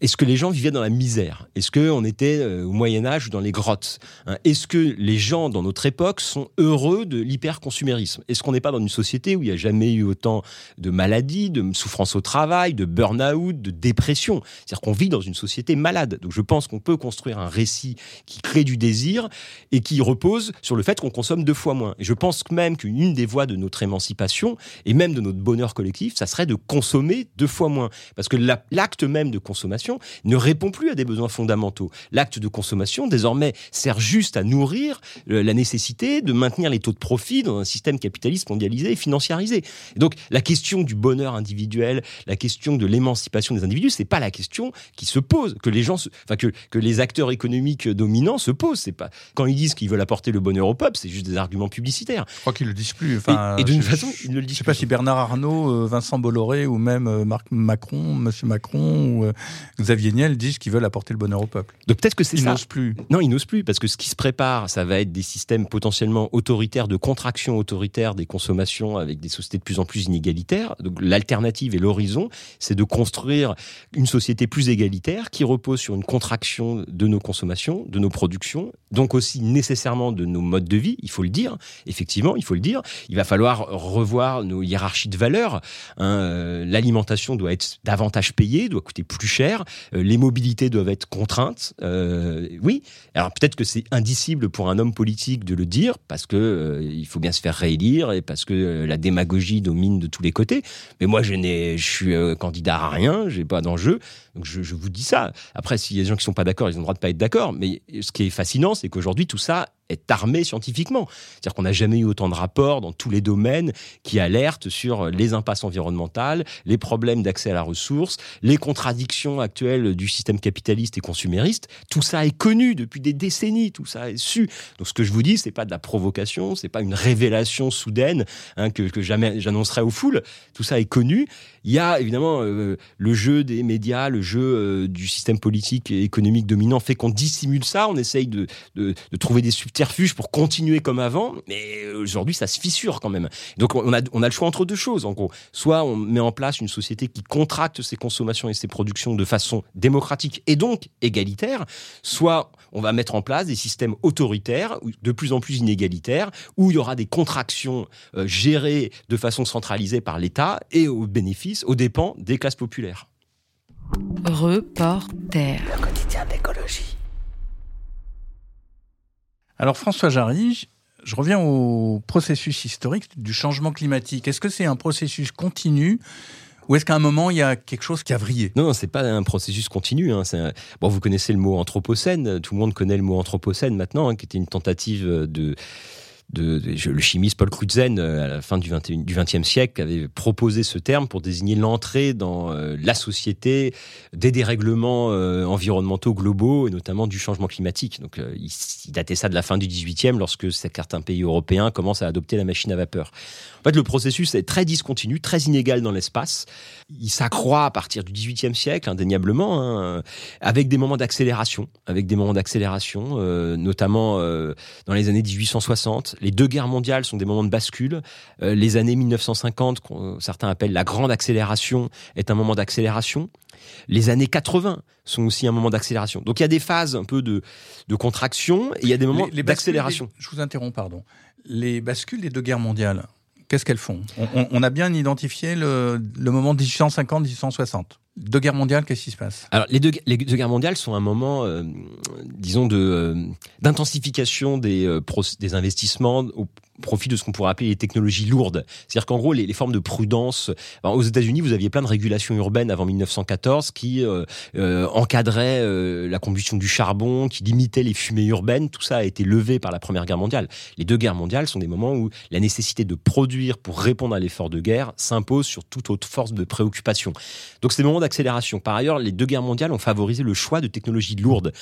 est-ce 0.00 0.16
que 0.16 0.24
les 0.24 0.36
gens 0.36 0.50
vivaient 0.50 0.70
dans 0.70 0.80
la 0.80 0.90
misère? 0.90 1.48
Est-ce 1.54 1.70
qu'on 1.70 2.04
était 2.04 2.38
euh, 2.38 2.64
au 2.64 2.72
Moyen 2.72 3.04
Âge 3.04 3.30
dans 3.30 3.40
les 3.40 3.52
grottes 3.52 3.98
hein? 4.26 4.38
Est-ce 4.44 4.66
que 4.66 4.94
les 4.98 5.18
gens 5.18 5.50
dans 5.50 5.62
notre 5.62 5.86
époque 5.86 6.20
sont 6.20 6.48
heureux 6.58 7.06
de 7.06 7.18
l'hyperconsumérisme? 7.18 8.22
Est-ce 8.28 8.42
qu'on 8.42 8.52
n'est 8.52 8.60
pas 8.60 8.70
dans 8.70 8.78
une 8.78 8.88
société 8.88 9.36
où 9.36 9.42
il 9.42 9.46
n'y 9.46 9.52
a 9.52 9.56
jamais 9.56 9.92
eu 9.92 10.02
autant 10.02 10.42
de 10.78 10.90
maladies, 10.90 11.50
de 11.50 11.64
souffrance 11.74 12.16
au 12.16 12.20
travail, 12.20 12.74
de 12.74 12.84
burn-out, 12.84 13.60
de 13.60 13.70
dépression? 13.70 14.42
C'est-à-dire 14.66 14.80
qu'on 14.80 14.92
vit 14.92 15.08
dans 15.08 15.20
une 15.20 15.34
société 15.34 15.76
malade. 15.76 16.18
Donc 16.20 16.32
je 16.32 16.40
pense 16.40 16.68
qu'on 16.68 16.80
peut 16.80 16.96
construire 16.96 17.38
un 17.38 17.48
récit 17.48 17.96
qui 18.26 18.40
crée 18.40 18.64
du 18.64 18.76
désir 18.76 19.28
et 19.72 19.80
qui 19.80 20.00
repose 20.00 20.52
sur 20.62 20.76
le 20.76 20.82
fait 20.82 21.00
qu'on 21.00 21.10
consomme 21.10 21.44
deux 21.44 21.54
fois 21.54 21.74
moins. 21.74 21.94
Et 21.98 22.04
je 22.04 22.14
pense 22.14 22.42
même 22.50 22.76
qu'une 22.76 23.14
des 23.14 23.26
voies 23.26 23.46
de 23.46 23.56
notre 23.56 23.82
émancipation 23.82 24.56
et 24.84 24.94
même 24.94 25.14
de 25.14 25.20
notre 25.20 25.38
bonheur 25.38 25.74
collectif, 25.74 26.14
ça 26.16 26.26
serait 26.26 26.46
de 26.46 26.54
consommer 26.54 27.28
deux 27.36 27.46
fois 27.46 27.68
moins. 27.68 27.90
Parce 28.16 28.28
que 28.28 28.36
l'acte 28.70 29.04
même 29.04 29.30
de 29.30 29.38
consommation 29.58 29.98
ne 30.24 30.36
répond 30.36 30.70
plus 30.70 30.90
à 30.90 30.94
des 30.94 31.04
besoins 31.04 31.28
fondamentaux. 31.28 31.90
L'acte 32.12 32.38
de 32.38 32.46
consommation, 32.46 33.08
désormais, 33.08 33.54
sert 33.72 33.98
juste 33.98 34.36
à 34.36 34.44
nourrir 34.44 35.00
euh, 35.30 35.42
la 35.42 35.52
nécessité 35.52 36.22
de 36.22 36.32
maintenir 36.32 36.70
les 36.70 36.78
taux 36.78 36.92
de 36.92 36.98
profit 36.98 37.42
dans 37.42 37.58
un 37.58 37.64
système 37.64 37.98
capitaliste 37.98 38.48
mondialisé 38.50 38.92
et 38.92 38.96
financiarisé. 38.96 39.64
donc, 39.96 40.14
la 40.30 40.40
question 40.40 40.82
du 40.82 40.94
bonheur 40.94 41.34
individuel, 41.34 42.02
la 42.26 42.36
question 42.36 42.76
de 42.76 42.86
l'émancipation 42.86 43.56
des 43.56 43.64
individus, 43.64 43.90
c'est 43.90 44.04
pas 44.04 44.20
la 44.20 44.30
question 44.30 44.70
qui 44.94 45.06
se 45.06 45.18
pose, 45.18 45.56
que 45.60 45.70
les 45.70 45.82
gens, 45.82 45.94
enfin, 45.94 46.36
que, 46.36 46.52
que 46.70 46.78
les 46.78 47.00
acteurs 47.00 47.32
économiques 47.32 47.88
dominants 47.88 48.38
se 48.38 48.52
posent. 48.52 48.78
C'est 48.78 48.92
pas, 48.92 49.10
quand 49.34 49.46
ils 49.46 49.56
disent 49.56 49.74
qu'ils 49.74 49.90
veulent 49.90 50.00
apporter 50.00 50.30
le 50.30 50.38
bonheur 50.38 50.68
au 50.68 50.74
peuple, 50.74 50.96
c'est 50.96 51.08
juste 51.08 51.26
des 51.26 51.36
arguments 51.36 51.68
publicitaires. 51.68 52.26
Je 52.36 52.40
crois 52.42 52.52
qu'ils 52.52 52.68
le 52.68 52.74
disent 52.74 52.92
plus. 52.92 53.16
Enfin, 53.16 53.56
et, 53.56 53.64
d'une 53.64 53.82
façon, 53.82 54.08
ils 54.24 54.30
ne 54.30 54.36
le 54.36 54.42
disent 54.42 54.56
Je 54.56 54.58
sais 54.58 54.64
pas 54.64 54.74
si 54.74 54.86
Bernard 54.86 55.18
Arnault, 55.18 55.70
euh, 55.70 55.86
Vincent 55.86 56.18
Bolloré 56.18 56.66
ou 56.66 56.78
même 56.78 57.08
euh, 57.08 57.24
Marc 57.24 57.46
Macron, 57.50 58.14
Monsieur 58.14 58.46
Macron 58.46 59.18
ou 59.18 59.24
Xavier 59.80 60.12
Niel 60.12 60.36
disent 60.36 60.58
qu'ils 60.58 60.72
veulent 60.72 60.84
apporter 60.84 61.14
le 61.14 61.18
bonheur 61.18 61.42
au 61.42 61.46
peuple. 61.46 61.74
Donc 61.86 61.98
peut-être 62.00 62.14
que 62.14 62.24
c'est 62.24 62.36
ça. 62.36 62.42
Ils 62.42 62.46
n'osent 62.46 62.64
plus. 62.64 62.96
Non, 63.10 63.20
ils 63.20 63.28
n'osent 63.28 63.44
plus 63.44 63.64
parce 63.64 63.78
que 63.78 63.86
ce 63.86 63.96
qui 63.96 64.08
se 64.08 64.16
prépare, 64.16 64.68
ça 64.68 64.84
va 64.84 65.00
être 65.00 65.12
des 65.12 65.22
systèmes 65.22 65.66
potentiellement 65.66 66.28
autoritaires, 66.32 66.88
de 66.88 66.96
contraction 66.96 67.56
autoritaire 67.58 68.14
des 68.14 68.26
consommations 68.26 68.98
avec 68.98 69.20
des 69.20 69.28
sociétés 69.28 69.58
de 69.58 69.62
plus 69.62 69.78
en 69.78 69.84
plus 69.84 70.04
inégalitaires. 70.04 70.74
Donc 70.80 70.98
l'alternative 71.00 71.74
et 71.74 71.78
l'horizon, 71.78 72.28
c'est 72.58 72.74
de 72.74 72.84
construire 72.84 73.54
une 73.94 74.06
société 74.06 74.46
plus 74.46 74.68
égalitaire 74.68 75.30
qui 75.30 75.44
repose 75.44 75.80
sur 75.80 75.94
une 75.94 76.04
contraction 76.04 76.84
de 76.86 77.06
nos 77.06 77.20
consommations, 77.20 77.84
de 77.88 77.98
nos 77.98 78.10
productions, 78.10 78.72
donc 78.90 79.14
aussi 79.14 79.40
nécessairement 79.40 80.12
de 80.12 80.24
nos 80.24 80.40
modes 80.40 80.68
de 80.68 80.76
vie. 80.76 80.96
Il 81.02 81.10
faut 81.10 81.22
le 81.22 81.28
dire. 81.28 81.56
Effectivement, 81.86 82.36
il 82.36 82.44
faut 82.44 82.54
le 82.54 82.60
dire. 82.60 82.82
Il 83.08 83.16
va 83.16 83.24
falloir 83.24 83.68
revoir 83.70 84.44
nos 84.44 84.62
hiérarchies 84.62 85.08
de 85.08 85.16
valeurs. 85.16 85.60
Hein. 85.96 86.18
Euh, 86.18 86.64
l'alimentation 86.64 87.36
doit 87.36 87.52
être 87.52 87.78
davantage 87.84 88.32
payée, 88.32 88.68
doit 88.68 88.80
coûter 88.80 89.04
plus 89.04 89.28
cher. 89.28 89.37
Euh, 89.40 89.64
les 89.92 90.18
mobilités 90.18 90.70
doivent 90.70 90.88
être 90.88 91.08
contraintes. 91.08 91.74
Euh, 91.82 92.48
oui. 92.62 92.82
Alors 93.14 93.32
peut-être 93.32 93.56
que 93.56 93.64
c'est 93.64 93.84
indicible 93.90 94.48
pour 94.48 94.70
un 94.70 94.78
homme 94.78 94.94
politique 94.94 95.44
de 95.44 95.54
le 95.54 95.66
dire 95.66 95.98
parce 95.98 96.26
que 96.26 96.36
euh, 96.36 96.82
il 96.82 97.06
faut 97.06 97.20
bien 97.20 97.32
se 97.32 97.40
faire 97.40 97.54
réélire 97.54 98.12
et 98.12 98.22
parce 98.22 98.44
que 98.44 98.84
la 98.84 98.96
démagogie 98.96 99.60
domine 99.60 99.98
de 99.98 100.06
tous 100.06 100.22
les 100.22 100.32
côtés. 100.32 100.62
Mais 101.00 101.06
moi, 101.06 101.22
je 101.22 101.76
suis 101.78 102.14
candidat 102.38 102.76
à 102.76 102.88
rien, 102.88 103.28
j'ai 103.28 103.44
pas 103.44 103.60
d'enjeu. 103.60 104.00
Donc 104.34 104.44
je, 104.44 104.62
je, 104.62 104.74
vous 104.74 104.88
dis 104.88 105.02
ça. 105.02 105.32
Après, 105.54 105.78
s'il 105.78 105.96
y 105.96 106.00
a 106.00 106.02
des 106.02 106.08
gens 106.08 106.16
qui 106.16 106.24
sont 106.24 106.32
pas 106.32 106.44
d'accord, 106.44 106.68
ils 106.68 106.74
ont 106.74 106.78
le 106.78 106.82
droit 106.82 106.94
de 106.94 106.98
pas 106.98 107.10
être 107.10 107.16
d'accord. 107.16 107.52
Mais 107.52 107.82
ce 108.00 108.12
qui 108.12 108.24
est 108.24 108.30
fascinant, 108.30 108.74
c'est 108.74 108.88
qu'aujourd'hui 108.88 109.26
tout 109.26 109.38
ça 109.38 109.68
est 109.88 110.10
armé 110.10 110.44
scientifiquement. 110.44 111.08
C'est-à-dire 111.08 111.54
qu'on 111.54 111.62
n'a 111.62 111.72
jamais 111.72 111.98
eu 111.98 112.04
autant 112.04 112.28
de 112.28 112.34
rapports 112.34 112.80
dans 112.80 112.92
tous 112.92 113.10
les 113.10 113.20
domaines 113.20 113.72
qui 114.02 114.20
alertent 114.20 114.68
sur 114.68 115.06
les 115.10 115.34
impasses 115.34 115.64
environnementales, 115.64 116.44
les 116.66 116.78
problèmes 116.78 117.22
d'accès 117.22 117.50
à 117.50 117.54
la 117.54 117.62
ressource, 117.62 118.16
les 118.42 118.56
contradictions 118.56 119.40
actuelles 119.40 119.94
du 119.94 120.08
système 120.08 120.40
capitaliste 120.40 120.98
et 120.98 121.00
consumériste. 121.00 121.68
Tout 121.90 122.02
ça 122.02 122.26
est 122.26 122.36
connu 122.36 122.74
depuis 122.74 123.00
des 123.00 123.12
décennies, 123.12 123.72
tout 123.72 123.86
ça 123.86 124.10
est 124.10 124.16
su. 124.16 124.48
Donc 124.78 124.88
ce 124.88 124.92
que 124.92 125.04
je 125.04 125.12
vous 125.12 125.22
dis, 125.22 125.38
c'est 125.38 125.50
pas 125.50 125.64
de 125.64 125.70
la 125.70 125.78
provocation, 125.78 126.54
c'est 126.54 126.68
pas 126.68 126.82
une 126.82 126.94
révélation 126.94 127.70
soudaine 127.70 128.24
hein, 128.56 128.70
que, 128.70 128.82
que 128.82 129.02
jamais 129.02 129.40
j'annoncerai 129.40 129.80
aux 129.80 129.90
foules. 129.90 130.22
Tout 130.54 130.62
ça 130.62 130.78
est 130.78 130.84
connu. 130.84 131.26
Il 131.64 131.72
y 131.72 131.78
a 131.78 132.00
évidemment 132.00 132.42
euh, 132.42 132.76
le 132.96 133.14
jeu 133.14 133.44
des 133.44 133.62
médias, 133.62 134.08
le 134.08 134.22
jeu 134.22 134.40
euh, 134.40 134.88
du 134.88 135.06
système 135.06 135.38
politique 135.38 135.90
et 135.90 136.02
économique 136.02 136.46
dominant 136.46 136.80
fait 136.80 136.94
qu'on 136.94 137.10
dissimule 137.10 137.64
ça. 137.64 137.88
On 137.88 137.96
essaye 137.96 138.26
de, 138.26 138.46
trouver 139.18 139.42
des 139.42 139.50
subtilités 139.50 139.68
subterfuge 139.68 140.14
pour 140.14 140.30
continuer 140.30 140.80
comme 140.80 140.98
avant, 140.98 141.34
mais 141.46 141.86
aujourd'hui 141.92 142.34
ça 142.34 142.46
se 142.46 142.58
fissure 142.58 143.00
quand 143.00 143.10
même. 143.10 143.28
Donc 143.58 143.74
on 143.74 143.92
a, 143.92 144.00
on 144.12 144.22
a 144.22 144.26
le 144.26 144.32
choix 144.32 144.48
entre 144.48 144.64
deux 144.64 144.76
choses 144.76 145.04
en 145.04 145.12
gros. 145.12 145.30
Soit 145.52 145.84
on 145.84 145.94
met 145.94 146.20
en 146.20 146.32
place 146.32 146.60
une 146.60 146.68
société 146.68 147.06
qui 147.06 147.22
contracte 147.22 147.82
ses 147.82 147.96
consommations 147.96 148.48
et 148.48 148.54
ses 148.54 148.66
productions 148.66 149.14
de 149.14 149.24
façon 149.26 149.62
démocratique 149.74 150.42
et 150.46 150.56
donc 150.56 150.88
égalitaire, 151.02 151.66
soit 152.02 152.50
on 152.72 152.80
va 152.80 152.92
mettre 152.92 153.14
en 153.14 153.22
place 153.22 153.46
des 153.46 153.54
systèmes 153.54 153.94
autoritaires, 154.02 154.78
de 155.02 155.12
plus 155.12 155.32
en 155.32 155.40
plus 155.40 155.58
inégalitaires, 155.58 156.30
où 156.56 156.70
il 156.70 156.74
y 156.74 156.78
aura 156.78 156.94
des 156.94 157.06
contractions 157.06 157.86
euh, 158.16 158.26
gérées 158.26 158.92
de 159.08 159.16
façon 159.16 159.44
centralisée 159.44 160.00
par 160.00 160.18
l'État 160.18 160.60
et 160.70 160.88
au 160.88 161.06
bénéfice, 161.06 161.57
aux 161.64 161.74
dépens 161.74 162.14
des 162.18 162.38
classes 162.38 162.56
populaires. 162.56 163.08
Reporter. 164.24 165.60
Le 165.64 165.82
quotidien 165.82 166.26
d'écologie. 166.26 166.96
Alors 169.58 169.76
François 169.76 170.08
Jarry, 170.08 170.68
je 171.02 171.16
reviens 171.16 171.38
au 171.38 172.00
processus 172.06 172.64
historique 172.64 173.20
du 173.20 173.32
changement 173.32 173.72
climatique. 173.72 174.28
Est-ce 174.28 174.40
que 174.40 174.48
c'est 174.48 174.66
un 174.66 174.76
processus 174.76 175.32
continu 175.32 176.00
ou 176.68 176.76
est-ce 176.76 176.84
qu'à 176.84 176.94
un 176.94 176.98
moment, 176.98 177.30
il 177.30 177.38
y 177.38 177.42
a 177.42 177.56
quelque 177.56 177.82
chose 177.82 178.02
qui 178.02 178.12
a 178.12 178.18
vrillé? 178.18 178.52
Non, 178.54 178.64
non 178.64 178.72
c'est 178.74 178.88
pas 178.88 179.00
un 179.00 179.22
processus 179.22 179.70
continu. 179.70 180.12
Hein. 180.12 180.22
Bon, 180.82 180.88
vous 180.88 181.00
connaissez 181.00 181.32
le 181.32 181.38
mot 181.38 181.56
anthropocène. 181.56 182.40
Tout 182.40 182.54
le 182.54 182.60
monde 182.60 182.74
connaît 182.74 182.98
le 182.98 183.02
mot 183.02 183.18
anthropocène 183.18 183.74
maintenant, 183.74 184.08
hein, 184.08 184.16
qui 184.16 184.26
était 184.26 184.36
une 184.36 184.46
tentative 184.46 185.06
de 185.06 185.56
le 186.36 186.98
chimiste 186.98 187.38
Paul 187.38 187.48
Crutzen, 187.48 187.98
euh, 187.98 188.24
à 188.24 188.28
la 188.28 188.42
fin 188.42 188.58
du 188.58 188.70
XXe 188.70 189.42
siècle, 189.42 189.80
avait 189.80 190.08
proposé 190.08 190.62
ce 190.62 190.78
terme 190.78 191.08
pour 191.08 191.22
désigner 191.22 191.54
l'entrée 191.54 192.12
dans 192.12 192.52
euh, 192.52 192.76
la 192.82 192.94
société 192.94 193.74
des 194.12 194.30
dérèglements 194.30 195.10
euh, 195.10 195.46
environnementaux 195.46 196.12
globaux 196.12 196.68
et 196.68 196.70
notamment 196.70 197.06
du 197.06 197.18
changement 197.18 197.46
climatique. 197.46 198.00
Donc, 198.00 198.20
il, 198.36 198.50
datait 198.92 199.14
ça 199.14 199.28
de 199.28 199.34
la 199.34 199.42
fin 199.42 199.56
du 199.56 199.66
XVIIIe, 199.66 200.18
lorsque 200.18 200.52
certains 200.52 201.00
pays 201.00 201.22
européens 201.22 201.70
commencent 201.70 202.02
à 202.02 202.06
adopter 202.06 202.36
la 202.36 202.44
machine 202.44 202.72
à 202.72 202.76
vapeur. 202.76 203.10
En 203.60 203.62
fait, 203.62 203.74
le 203.74 203.82
processus 203.82 204.34
est 204.34 204.46
très 204.46 204.64
discontinu, 204.64 205.20
très 205.20 205.40
inégal 205.40 205.80
dans 205.80 205.92
l'espace. 205.92 206.46
Il 207.00 207.10
s'accroît 207.10 207.64
à 207.64 207.70
partir 207.70 208.04
du 208.04 208.12
XVIIIe 208.12 208.54
siècle, 208.54 208.90
indéniablement, 208.90 209.62
hein, 209.62 210.02
avec 210.40 210.68
des 210.68 210.76
moments 210.76 210.96
d'accélération, 210.96 211.68
avec 211.86 212.06
des 212.06 212.16
moments 212.16 212.34
d'accélération, 212.34 213.16
notamment 213.56 214.18
dans 214.18 214.94
les 214.94 215.08
années 215.08 215.22
1860 215.22 216.17
les 216.20 216.30
deux 216.30 216.46
guerres 216.46 216.68
mondiales 216.68 217.04
sont 217.04 217.16
des 217.16 217.24
moments 217.24 217.44
de 217.44 217.48
bascule. 217.48 218.02
Euh, 218.42 218.54
les 218.54 218.76
années 218.76 218.96
1950, 218.96 219.80
que 219.80 219.94
certains 220.20 220.48
appellent 220.48 220.72
la 220.72 220.84
grande 220.84 221.10
accélération, 221.10 221.90
est 222.16 222.30
un 222.30 222.34
moment 222.34 222.54
d'accélération. 222.54 223.30
Les 223.88 224.10
années 224.10 224.26
80 224.26 224.82
sont 225.04 225.22
aussi 225.24 225.46
un 225.46 225.52
moment 225.52 225.70
d'accélération. 225.70 226.22
Donc 226.24 226.40
il 226.40 226.42
y 226.42 226.44
a 226.44 226.48
des 226.48 226.58
phases 226.58 226.96
un 226.96 227.04
peu 227.04 227.22
de, 227.22 227.42
contraction 227.98 228.72
et 228.74 228.80
il 228.82 228.88
y 228.88 228.92
a 228.92 228.96
des 228.96 229.06
moments 229.06 229.28
d'accélération. 229.28 230.10
Je 230.18 230.28
vous 230.30 230.40
interromps, 230.40 230.74
pardon. 230.74 231.02
Les 231.44 231.80
bascules 231.80 232.20
des 232.20 232.30
deux 232.30 232.42
guerres 232.42 232.58
mondiales, 232.58 233.06
qu'est-ce 233.48 233.64
qu'elles 233.64 233.78
font? 233.78 234.00
On, 234.34 234.62
a 234.62 234.70
bien 234.70 234.92
identifié 234.92 235.54
le, 235.54 236.00
le 236.18 236.30
moment 236.30 236.54
1850-1860 236.54 237.84
deux 238.18 238.40
guerres 238.40 238.54
mondiales, 238.54 238.84
qu'est-ce 238.84 239.04
qui 239.04 239.10
se 239.10 239.16
passe? 239.16 239.46
Alors, 239.50 239.66
les 239.70 239.80
deux, 239.80 239.90
guerres 239.90 240.48
mondiales 240.48 240.76
sont 240.76 240.94
un 240.94 241.00
moment, 241.00 241.44
euh, 241.44 241.62
disons, 242.24 242.66
de 242.66 242.76
euh, 242.76 243.14
d'intensification 243.62 244.58
des, 244.58 244.86
euh, 244.86 245.00
des 245.40 245.54
investissements 245.54 246.20
au 246.34 246.48
profit 246.82 247.08
de 247.08 247.16
ce 247.16 247.24
qu'on 247.24 247.32
pourrait 247.32 247.50
appeler 247.50 247.70
les 247.70 247.76
technologies 247.76 248.26
lourdes. 248.26 248.64
C'est-à-dire 248.86 249.06
qu'en 249.06 249.18
gros, 249.18 249.32
les, 249.32 249.52
formes 249.52 249.72
de 249.72 249.80
prudence. 249.80 250.52
aux 250.84 251.02
États-Unis, 251.02 251.40
vous 251.40 251.52
aviez 251.52 251.70
plein 251.70 251.82
de 251.82 251.88
régulations 251.88 252.36
urbaines 252.36 252.70
avant 252.70 252.86
1914 252.86 253.72
qui 253.72 254.04
encadraient 254.54 256.08
la 256.08 256.18
combustion 256.20 256.56
du 256.56 256.68
charbon, 256.68 257.26
qui 257.26 257.42
limitaient 257.42 257.82
les 257.82 257.94
fumées 257.94 258.26
urbaines. 258.26 258.70
Tout 258.70 258.82
ça 258.82 258.98
a 258.98 259.02
été 259.02 259.24
levé 259.24 259.58
par 259.58 259.72
la 259.72 259.80
Première 259.80 260.06
Guerre 260.06 260.18
mondiale. 260.18 260.46
Les 260.76 260.84
deux 260.84 260.96
guerres 260.96 261.16
mondiales 261.16 261.48
sont 261.48 261.58
des 261.58 261.66
moments 261.66 261.94
où 261.94 262.10
la 262.30 262.38
nécessité 262.38 262.84
de 262.84 262.94
produire 262.94 263.58
pour 263.58 263.80
répondre 263.80 264.14
à 264.14 264.20
l'effort 264.20 264.48
de 264.48 264.60
guerre 264.60 264.92
s'impose 264.96 265.46
sur 265.46 265.64
toute 265.64 265.90
autre 265.90 266.06
force 266.06 266.32
de 266.32 266.44
préoccupation. 266.44 267.12
Donc, 267.60 267.72
c'est 267.72 267.82
des 267.82 267.88
moments 267.88 267.98
Par 268.62 268.74
ailleurs, 268.74 268.98
les 268.98 269.12
deux 269.12 269.26
guerres 269.26 269.42
mondiales 269.42 269.72
ont 269.72 269.78
favorisé 269.78 270.22
le 270.22 270.34
choix 270.34 270.60
de 270.60 270.66
technologies 270.66 271.16
lourdes. 271.16 271.52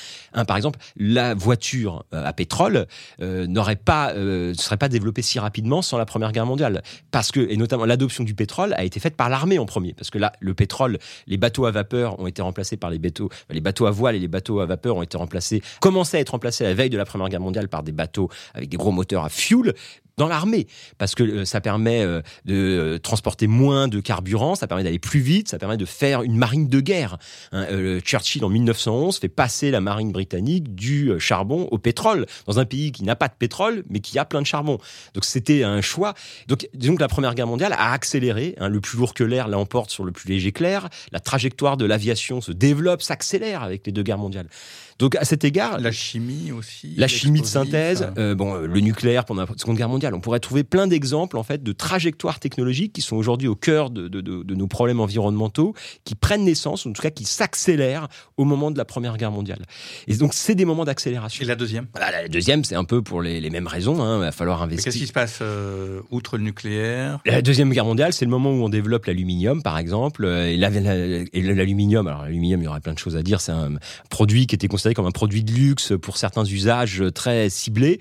Par 0.46 0.56
exemple, 0.56 0.78
la 0.96 1.34
voiture 1.34 2.04
à 2.12 2.32
pétrole 2.32 2.86
n'aurait 3.20 3.76
pas, 3.76 4.14
ne 4.14 4.54
serait 4.54 4.76
pas 4.76 4.88
développée 4.88 5.22
si 5.22 5.38
rapidement 5.38 5.82
sans 5.82 5.98
la 5.98 6.06
Première 6.06 6.32
Guerre 6.32 6.46
mondiale. 6.46 6.82
Parce 7.10 7.30
que, 7.30 7.40
et 7.40 7.56
notamment 7.56 7.84
l'adoption 7.84 8.24
du 8.24 8.34
pétrole 8.34 8.74
a 8.74 8.84
été 8.84 9.00
faite 9.00 9.16
par 9.16 9.28
l'armée 9.28 9.58
en 9.58 9.66
premier. 9.66 9.92
Parce 9.92 10.10
que 10.10 10.18
là, 10.18 10.32
le 10.40 10.54
pétrole, 10.54 10.98
les 11.26 11.36
bateaux 11.36 11.66
à 11.66 11.70
vapeur 11.70 12.18
ont 12.20 12.26
été 12.26 12.42
remplacés 12.42 12.76
par 12.76 12.90
les 12.90 12.98
bateaux, 12.98 13.30
les 13.50 13.60
bateaux 13.60 13.86
à 13.86 13.90
voile 13.90 14.14
et 14.14 14.18
les 14.18 14.28
bateaux 14.28 14.60
à 14.60 14.66
vapeur 14.66 14.96
ont 14.96 15.02
été 15.02 15.16
remplacés, 15.16 15.62
commençaient 15.80 16.18
à 16.18 16.20
être 16.20 16.30
remplacés 16.30 16.64
à 16.64 16.68
la 16.68 16.74
veille 16.74 16.90
de 16.90 16.98
la 16.98 17.04
Première 17.04 17.28
Guerre 17.28 17.40
mondiale 17.40 17.68
par 17.68 17.82
des 17.82 17.92
bateaux 17.92 18.28
avec 18.54 18.68
des 18.68 18.76
gros 18.76 18.92
moteurs 18.92 19.24
à 19.24 19.28
fuel 19.28 19.74
dans 20.16 20.28
l'armée, 20.28 20.66
parce 20.96 21.14
que 21.14 21.22
euh, 21.22 21.44
ça 21.44 21.60
permet 21.60 22.02
euh, 22.02 22.22
de 22.46 22.54
euh, 22.54 22.98
transporter 22.98 23.46
moins 23.46 23.86
de 23.86 24.00
carburant, 24.00 24.54
ça 24.54 24.66
permet 24.66 24.82
d'aller 24.82 24.98
plus 24.98 25.20
vite, 25.20 25.48
ça 25.48 25.58
permet 25.58 25.76
de 25.76 25.84
faire 25.84 26.22
une 26.22 26.36
marine 26.36 26.68
de 26.68 26.80
guerre. 26.80 27.18
Hein, 27.52 27.66
Churchill, 28.00 28.42
en 28.44 28.48
1911, 28.48 29.18
fait 29.18 29.28
passer 29.28 29.70
la 29.70 29.80
marine 29.80 30.12
britannique 30.12 30.74
du 30.74 31.12
charbon 31.18 31.68
au 31.70 31.78
pétrole, 31.78 32.26
dans 32.46 32.58
un 32.58 32.64
pays 32.64 32.92
qui 32.92 33.04
n'a 33.04 33.14
pas 33.14 33.28
de 33.28 33.34
pétrole, 33.38 33.84
mais 33.90 34.00
qui 34.00 34.18
a 34.18 34.24
plein 34.24 34.40
de 34.40 34.46
charbon. 34.46 34.78
Donc 35.14 35.24
c'était 35.24 35.64
un 35.64 35.82
choix. 35.82 36.14
Donc 36.48 36.66
disons 36.72 36.96
que 36.96 37.00
la 37.00 37.08
Première 37.08 37.34
Guerre 37.34 37.46
mondiale 37.46 37.74
a 37.74 37.92
accéléré, 37.92 38.54
hein, 38.58 38.68
le 38.68 38.80
plus 38.80 38.98
lourd 38.98 39.12
que 39.12 39.24
l'air 39.24 39.48
l'emporte 39.48 39.90
sur 39.90 40.04
le 40.04 40.12
plus 40.12 40.28
léger 40.28 40.52
que 40.52 40.62
l'air, 40.62 40.88
la 41.12 41.20
trajectoire 41.20 41.76
de 41.76 41.84
l'aviation 41.84 42.40
se 42.40 42.52
développe, 42.52 43.02
s'accélère 43.02 43.62
avec 43.62 43.86
les 43.86 43.92
deux 43.92 44.02
guerres 44.02 44.18
mondiales. 44.18 44.48
Donc 44.98 45.14
à 45.16 45.24
cet 45.24 45.44
égard, 45.44 45.78
la 45.78 45.92
chimie 45.92 46.52
aussi, 46.52 46.94
la 46.96 47.06
chimie 47.06 47.42
de 47.42 47.46
synthèse, 47.46 48.08
euh, 48.16 48.34
bon, 48.34 48.54
euh, 48.54 48.66
le 48.66 48.80
nucléaire 48.80 49.26
pendant 49.26 49.42
la 49.42 49.48
Seconde 49.56 49.76
Guerre 49.76 49.90
mondiale, 49.90 50.14
on 50.14 50.20
pourrait 50.20 50.40
trouver 50.40 50.64
plein 50.64 50.86
d'exemples 50.86 51.36
en 51.36 51.42
fait 51.42 51.62
de 51.62 51.72
trajectoires 51.72 52.40
technologiques 52.40 52.94
qui 52.94 53.02
sont 53.02 53.16
aujourd'hui 53.16 53.46
au 53.46 53.54
cœur 53.54 53.90
de, 53.90 54.08
de, 54.08 54.22
de, 54.22 54.42
de, 54.42 54.54
nos 54.54 54.66
problèmes 54.66 55.00
environnementaux, 55.00 55.74
qui 56.04 56.14
prennent 56.14 56.44
naissance, 56.44 56.86
ou 56.86 56.90
en 56.90 56.92
tout 56.92 57.02
cas 57.02 57.10
qui 57.10 57.24
s'accélèrent 57.24 58.08
au 58.38 58.44
moment 58.44 58.70
de 58.70 58.78
la 58.78 58.86
Première 58.86 59.18
Guerre 59.18 59.32
mondiale. 59.32 59.62
Et 60.08 60.16
donc 60.16 60.32
c'est 60.32 60.54
des 60.54 60.64
moments 60.64 60.86
d'accélération. 60.86 61.42
Et 61.42 61.46
la 61.46 61.56
deuxième? 61.56 61.86
Voilà, 61.94 62.22
La 62.22 62.28
deuxième, 62.28 62.64
c'est 62.64 62.76
un 62.76 62.84
peu 62.84 63.02
pour 63.02 63.20
les, 63.20 63.40
les 63.40 63.50
mêmes 63.50 63.66
raisons. 63.66 64.02
Hein, 64.02 64.16
il 64.16 64.20
va 64.20 64.32
falloir 64.32 64.62
investir. 64.62 64.84
Qu'est-ce 64.84 64.98
qui 64.98 65.06
se 65.06 65.12
passe 65.12 65.40
euh, 65.42 66.00
outre 66.10 66.38
le 66.38 66.44
nucléaire? 66.44 67.20
La 67.26 67.42
deuxième 67.42 67.70
Guerre 67.70 67.84
mondiale, 67.84 68.14
c'est 68.14 68.24
le 68.24 68.30
moment 68.30 68.50
où 68.50 68.64
on 68.64 68.70
développe 68.70 69.04
l'aluminium, 69.04 69.62
par 69.62 69.76
exemple, 69.76 70.24
et 70.24 70.56
l'aluminium. 70.56 72.06
Alors 72.06 72.22
l'aluminium, 72.22 72.62
il 72.62 72.64
y 72.64 72.68
aurait 72.68 72.80
plein 72.80 72.94
de 72.94 72.98
choses 72.98 73.16
à 73.16 73.22
dire. 73.22 73.42
C'est 73.42 73.52
un 73.52 73.72
produit 74.08 74.46
qui 74.46 74.54
était 74.54 74.68
considéré 74.68 74.85
comme 74.94 75.06
un 75.06 75.10
produit 75.10 75.42
de 75.42 75.52
luxe 75.52 75.92
pour 76.00 76.16
certains 76.16 76.44
usages 76.44 77.02
très 77.14 77.48
ciblés. 77.50 78.00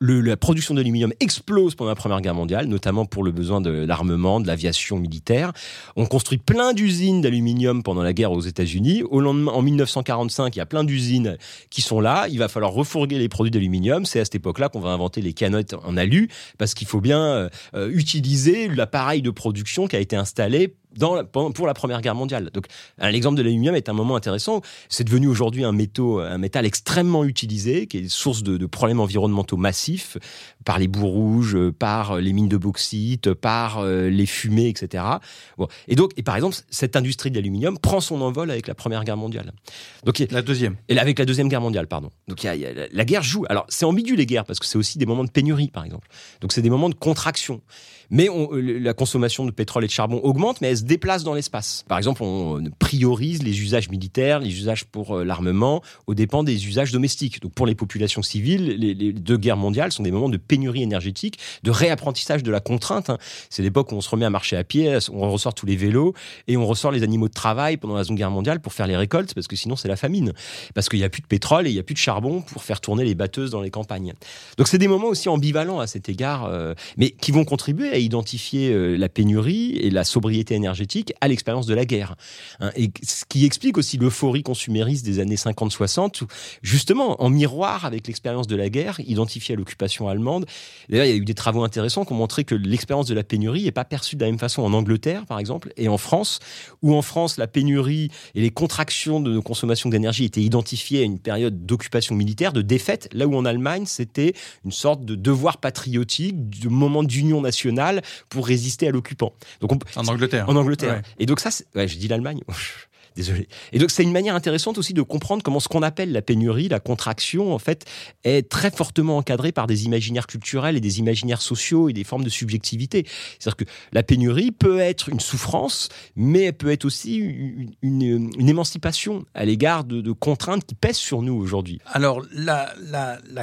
la 0.00 0.36
production 0.36 0.74
d'aluminium 0.74 1.12
explose 1.20 1.74
pendant 1.74 1.90
la 1.90 1.94
Première 1.94 2.20
Guerre 2.20 2.34
mondiale, 2.34 2.66
notamment 2.66 3.04
pour 3.04 3.22
le 3.22 3.30
besoin 3.30 3.60
de 3.60 3.70
l'armement, 3.70 4.40
de 4.40 4.46
l'aviation 4.46 4.98
militaire. 4.98 5.52
On 5.96 6.06
construit 6.06 6.38
plein 6.38 6.72
d'usines 6.72 7.20
d'aluminium 7.20 7.82
pendant 7.82 8.02
la 8.02 8.12
guerre 8.12 8.32
aux 8.32 8.40
États-Unis. 8.40 9.04
Au 9.10 9.20
lendemain, 9.20 9.52
en 9.52 9.62
1945, 9.62 10.56
il 10.56 10.58
y 10.58 10.62
a 10.62 10.66
plein 10.66 10.84
d'usines 10.84 11.36
qui 11.70 11.82
sont 11.82 12.00
là. 12.00 12.26
Il 12.28 12.38
va 12.38 12.48
falloir 12.48 12.72
refourguer 12.72 13.18
les 13.18 13.28
produits 13.28 13.52
d'aluminium. 13.52 14.04
C'est 14.04 14.20
à 14.20 14.24
cette 14.24 14.34
époque-là 14.34 14.68
qu'on 14.68 14.80
va 14.80 14.90
inventer 14.90 15.22
les 15.22 15.32
canottes 15.32 15.74
en 15.84 15.96
alu, 15.96 16.28
parce 16.58 16.74
qu'il 16.74 16.88
faut 16.88 17.00
bien 17.00 17.48
euh, 17.74 17.90
utiliser 17.92 18.68
l'appareil 18.68 19.22
de 19.22 19.30
production 19.30 19.86
qui 19.86 19.96
a 19.96 20.00
été 20.00 20.16
installé 20.16 20.74
dans 20.96 21.24
pour 21.24 21.66
la 21.66 21.74
Première 21.74 22.00
Guerre 22.00 22.14
mondiale. 22.14 22.50
Donc, 22.52 22.66
l'exemple 22.98 23.36
de 23.36 23.42
l'aluminium 23.42 23.74
est 23.74 23.88
un 23.88 23.92
moment 23.92 24.16
intéressant. 24.16 24.60
C'est 24.88 25.04
devenu 25.04 25.28
aujourd'hui 25.28 25.64
un, 25.64 25.72
métaux, 25.72 26.20
un 26.20 26.38
métal 26.38 26.66
extrêmement 26.66 27.24
utilisé, 27.24 27.86
qui 27.86 27.98
est 27.98 28.08
source 28.08 28.42
de, 28.42 28.56
de, 28.56 28.66
problèmes 28.66 29.00
environnementaux 29.00 29.56
massifs 29.56 30.18
par 30.64 30.78
les 30.78 30.88
boues 30.88 31.06
rouges, 31.06 31.58
par 31.78 32.16
les 32.16 32.32
mines 32.32 32.48
de 32.48 32.56
bauxite, 32.56 33.34
par 33.34 33.78
euh, 33.78 34.08
les 34.08 34.26
fumées, 34.26 34.68
etc. 34.68 35.04
Bon. 35.58 35.68
Et 35.88 35.96
donc, 35.96 36.12
et 36.16 36.22
par 36.22 36.36
exemple, 36.36 36.56
cette 36.70 36.96
industrie 36.96 37.30
de 37.30 37.36
l'aluminium 37.36 37.78
prend 37.78 38.00
son 38.00 38.20
envol 38.20 38.50
avec 38.50 38.66
la 38.66 38.74
Première 38.74 39.04
Guerre 39.04 39.16
mondiale. 39.16 39.52
Donc, 40.04 40.18
la 40.30 40.42
deuxième. 40.42 40.76
Et 40.88 40.98
avec 40.98 41.18
la 41.18 41.24
deuxième 41.24 41.48
guerre 41.48 41.60
mondiale, 41.60 41.86
pardon. 41.86 42.10
Donc, 42.28 42.42
y 42.44 42.46
y 42.46 42.66
a, 42.66 42.72
la 42.90 43.04
guerre 43.04 43.22
joue. 43.22 43.44
Alors, 43.48 43.66
c'est 43.68 43.84
ambigu 43.84 44.16
les 44.16 44.26
guerres 44.26 44.44
parce 44.44 44.58
que 44.58 44.66
c'est 44.66 44.78
aussi 44.78 44.98
des 44.98 45.06
moments 45.06 45.24
de 45.24 45.30
pénurie, 45.30 45.68
par 45.68 45.84
exemple. 45.84 46.08
Donc, 46.40 46.52
c'est 46.52 46.62
des 46.62 46.70
moments 46.70 46.88
de 46.88 46.94
contraction. 46.94 47.60
Mais 48.12 48.28
on, 48.28 48.50
la 48.52 48.92
consommation 48.92 49.46
de 49.46 49.50
pétrole 49.50 49.84
et 49.84 49.86
de 49.86 49.92
charbon 49.92 50.20
augmente, 50.22 50.60
mais 50.60 50.68
elle 50.68 50.76
se 50.76 50.82
déplace 50.84 51.24
dans 51.24 51.32
l'espace. 51.32 51.84
Par 51.88 51.96
exemple, 51.96 52.22
on 52.22 52.62
priorise 52.78 53.42
les 53.42 53.62
usages 53.62 53.88
militaires, 53.88 54.38
les 54.38 54.50
usages 54.50 54.84
pour 54.84 55.16
euh, 55.16 55.24
l'armement, 55.24 55.82
aux 56.06 56.14
dépens 56.14 56.44
des 56.44 56.66
usages 56.66 56.92
domestiques. 56.92 57.40
Donc 57.40 57.54
pour 57.54 57.66
les 57.66 57.74
populations 57.74 58.22
civiles, 58.22 58.66
les, 58.78 59.12
deux 59.12 59.38
guerres 59.38 59.56
mondiales 59.56 59.92
sont 59.92 60.02
des 60.02 60.10
moments 60.10 60.28
de 60.28 60.36
pénurie 60.36 60.82
énergétique, 60.82 61.38
de 61.62 61.70
réapprentissage 61.70 62.42
de 62.42 62.50
la 62.50 62.60
contrainte. 62.60 63.08
Hein. 63.08 63.16
C'est 63.48 63.62
l'époque 63.62 63.92
où 63.92 63.94
on 63.94 64.02
se 64.02 64.10
remet 64.10 64.26
à 64.26 64.30
marcher 64.30 64.58
à 64.58 64.64
pied, 64.64 64.98
on 65.10 65.30
ressort 65.30 65.54
tous 65.54 65.64
les 65.64 65.76
vélos 65.76 66.12
et 66.48 66.58
on 66.58 66.66
ressort 66.66 66.92
les 66.92 67.02
animaux 67.02 67.28
de 67.28 67.34
travail 67.34 67.78
pendant 67.78 67.96
la 67.96 68.04
Seconde 68.04 68.18
Guerre 68.18 68.30
mondiale 68.30 68.60
pour 68.60 68.74
faire 68.74 68.86
les 68.86 68.96
récoltes, 68.96 69.32
parce 69.32 69.48
que 69.48 69.56
sinon 69.56 69.74
c'est 69.74 69.88
la 69.88 69.96
famine. 69.96 70.34
Parce 70.74 70.90
qu'il 70.90 70.98
n'y 70.98 71.04
a 71.06 71.08
plus 71.08 71.22
de 71.22 71.26
pétrole 71.26 71.66
et 71.66 71.70
il 71.70 71.74
n'y 71.74 71.80
a 71.80 71.82
plus 71.82 71.94
de 71.94 71.98
charbon 71.98 72.42
pour 72.42 72.62
faire 72.62 72.82
tourner 72.82 73.04
les 73.04 73.14
batteuses 73.14 73.50
dans 73.50 73.62
les 73.62 73.70
campagnes. 73.70 74.12
Donc 74.58 74.68
c'est 74.68 74.78
des 74.78 74.88
moments 74.88 75.08
aussi 75.08 75.30
ambivalents 75.30 75.80
à 75.80 75.86
cet 75.86 76.10
égard, 76.10 76.44
euh, 76.44 76.74
mais 76.98 77.10
qui 77.10 77.32
vont 77.32 77.44
contribuer 77.44 77.90
à 77.90 78.01
identifier 78.02 78.70
euh, 78.70 78.96
la 78.96 79.08
pénurie 79.08 79.76
et 79.76 79.90
la 79.90 80.04
sobriété 80.04 80.54
énergétique 80.54 81.12
à 81.20 81.28
l'expérience 81.28 81.66
de 81.66 81.74
la 81.74 81.84
guerre. 81.84 82.16
Hein. 82.60 82.70
et 82.76 82.90
ce 83.02 83.24
qui 83.28 83.44
explique 83.44 83.78
aussi 83.78 83.96
l'euphorie 83.96 84.42
consumériste 84.42 85.04
des 85.04 85.18
années 85.18 85.36
50-60, 85.36 86.22
justement, 86.62 87.22
en 87.22 87.30
miroir 87.30 87.84
avec 87.84 88.06
l'expérience 88.06 88.46
de 88.46 88.56
la 88.56 88.68
guerre, 88.68 89.00
identifiée 89.00 89.54
à 89.54 89.58
l'occupation 89.58 90.08
allemande. 90.08 90.46
D'ailleurs, 90.88 91.06
il 91.06 91.10
y 91.10 91.12
a 91.12 91.16
eu 91.16 91.24
des 91.24 91.34
travaux 91.34 91.64
intéressants 91.64 92.04
qui 92.04 92.12
ont 92.12 92.16
montré 92.16 92.44
que 92.44 92.54
l'expérience 92.54 93.06
de 93.06 93.14
la 93.14 93.24
pénurie 93.24 93.64
n'est 93.64 93.72
pas 93.72 93.84
perçue 93.84 94.16
de 94.16 94.20
la 94.20 94.30
même 94.30 94.38
façon 94.38 94.62
en 94.62 94.72
Angleterre, 94.72 95.26
par 95.26 95.38
exemple, 95.38 95.72
et 95.76 95.88
en 95.88 95.98
France, 95.98 96.38
où 96.82 96.94
en 96.94 97.02
France, 97.02 97.36
la 97.36 97.46
pénurie 97.46 98.10
et 98.34 98.40
les 98.40 98.50
contractions 98.50 99.20
de 99.20 99.32
nos 99.32 99.42
consommations 99.42 99.90
d'énergie 99.90 100.24
étaient 100.24 100.42
identifiées 100.42 101.00
à 101.00 101.04
une 101.04 101.18
période 101.18 101.66
d'occupation 101.66 102.14
militaire, 102.14 102.52
de 102.52 102.62
défaite, 102.62 103.08
là 103.12 103.26
où 103.26 103.36
en 103.36 103.44
Allemagne, 103.44 103.84
c'était 103.86 104.34
une 104.64 104.72
sorte 104.72 105.04
de 105.04 105.14
devoir 105.14 105.58
patriotique, 105.58 106.60
de 106.60 106.68
moment 106.68 107.02
d'union 107.02 107.40
nationale 107.40 107.91
pour 108.28 108.46
résister 108.46 108.88
à 108.88 108.90
l'occupant. 108.90 109.32
Donc 109.60 109.72
en 109.96 110.06
Angleterre. 110.06 110.48
En 110.48 110.56
Angleterre. 110.56 111.02
Et 111.18 111.26
donc 111.26 111.40
ça, 111.40 111.50
ouais, 111.74 111.88
je 111.92 111.98
dis 111.98 112.08
l'Allemagne. 112.08 112.40
Désolé. 113.16 113.48
Et 113.72 113.78
donc 113.78 113.90
c'est 113.90 114.02
une 114.02 114.12
manière 114.12 114.34
intéressante 114.34 114.78
aussi 114.78 114.94
de 114.94 115.02
comprendre 115.02 115.42
comment 115.42 115.60
ce 115.60 115.68
qu'on 115.68 115.82
appelle 115.82 116.12
la 116.12 116.22
pénurie, 116.22 116.68
la 116.68 116.80
contraction, 116.80 117.54
en 117.54 117.58
fait, 117.58 117.84
est 118.24 118.48
très 118.48 118.70
fortement 118.70 119.18
encadrée 119.18 119.52
par 119.52 119.66
des 119.66 119.84
imaginaires 119.84 120.26
culturels 120.26 120.76
et 120.76 120.80
des 120.80 120.98
imaginaires 120.98 121.42
sociaux 121.42 121.88
et 121.88 121.92
des 121.92 122.04
formes 122.04 122.24
de 122.24 122.30
subjectivité. 122.30 123.06
C'est-à-dire 123.38 123.56
que 123.56 123.64
la 123.92 124.02
pénurie 124.02 124.50
peut 124.50 124.78
être 124.78 125.08
une 125.08 125.20
souffrance, 125.20 125.88
mais 126.16 126.44
elle 126.44 126.54
peut 126.54 126.70
être 126.70 126.84
aussi 126.84 127.16
une, 127.82 128.30
émancipation 128.48 129.24
à 129.34 129.44
l'égard 129.44 129.84
de, 129.84 130.12
contraintes 130.12 130.64
qui 130.64 130.74
pèsent 130.74 130.96
sur 130.96 131.22
nous 131.22 131.34
aujourd'hui. 131.34 131.80
Alors 131.86 132.22
la, 132.32 132.72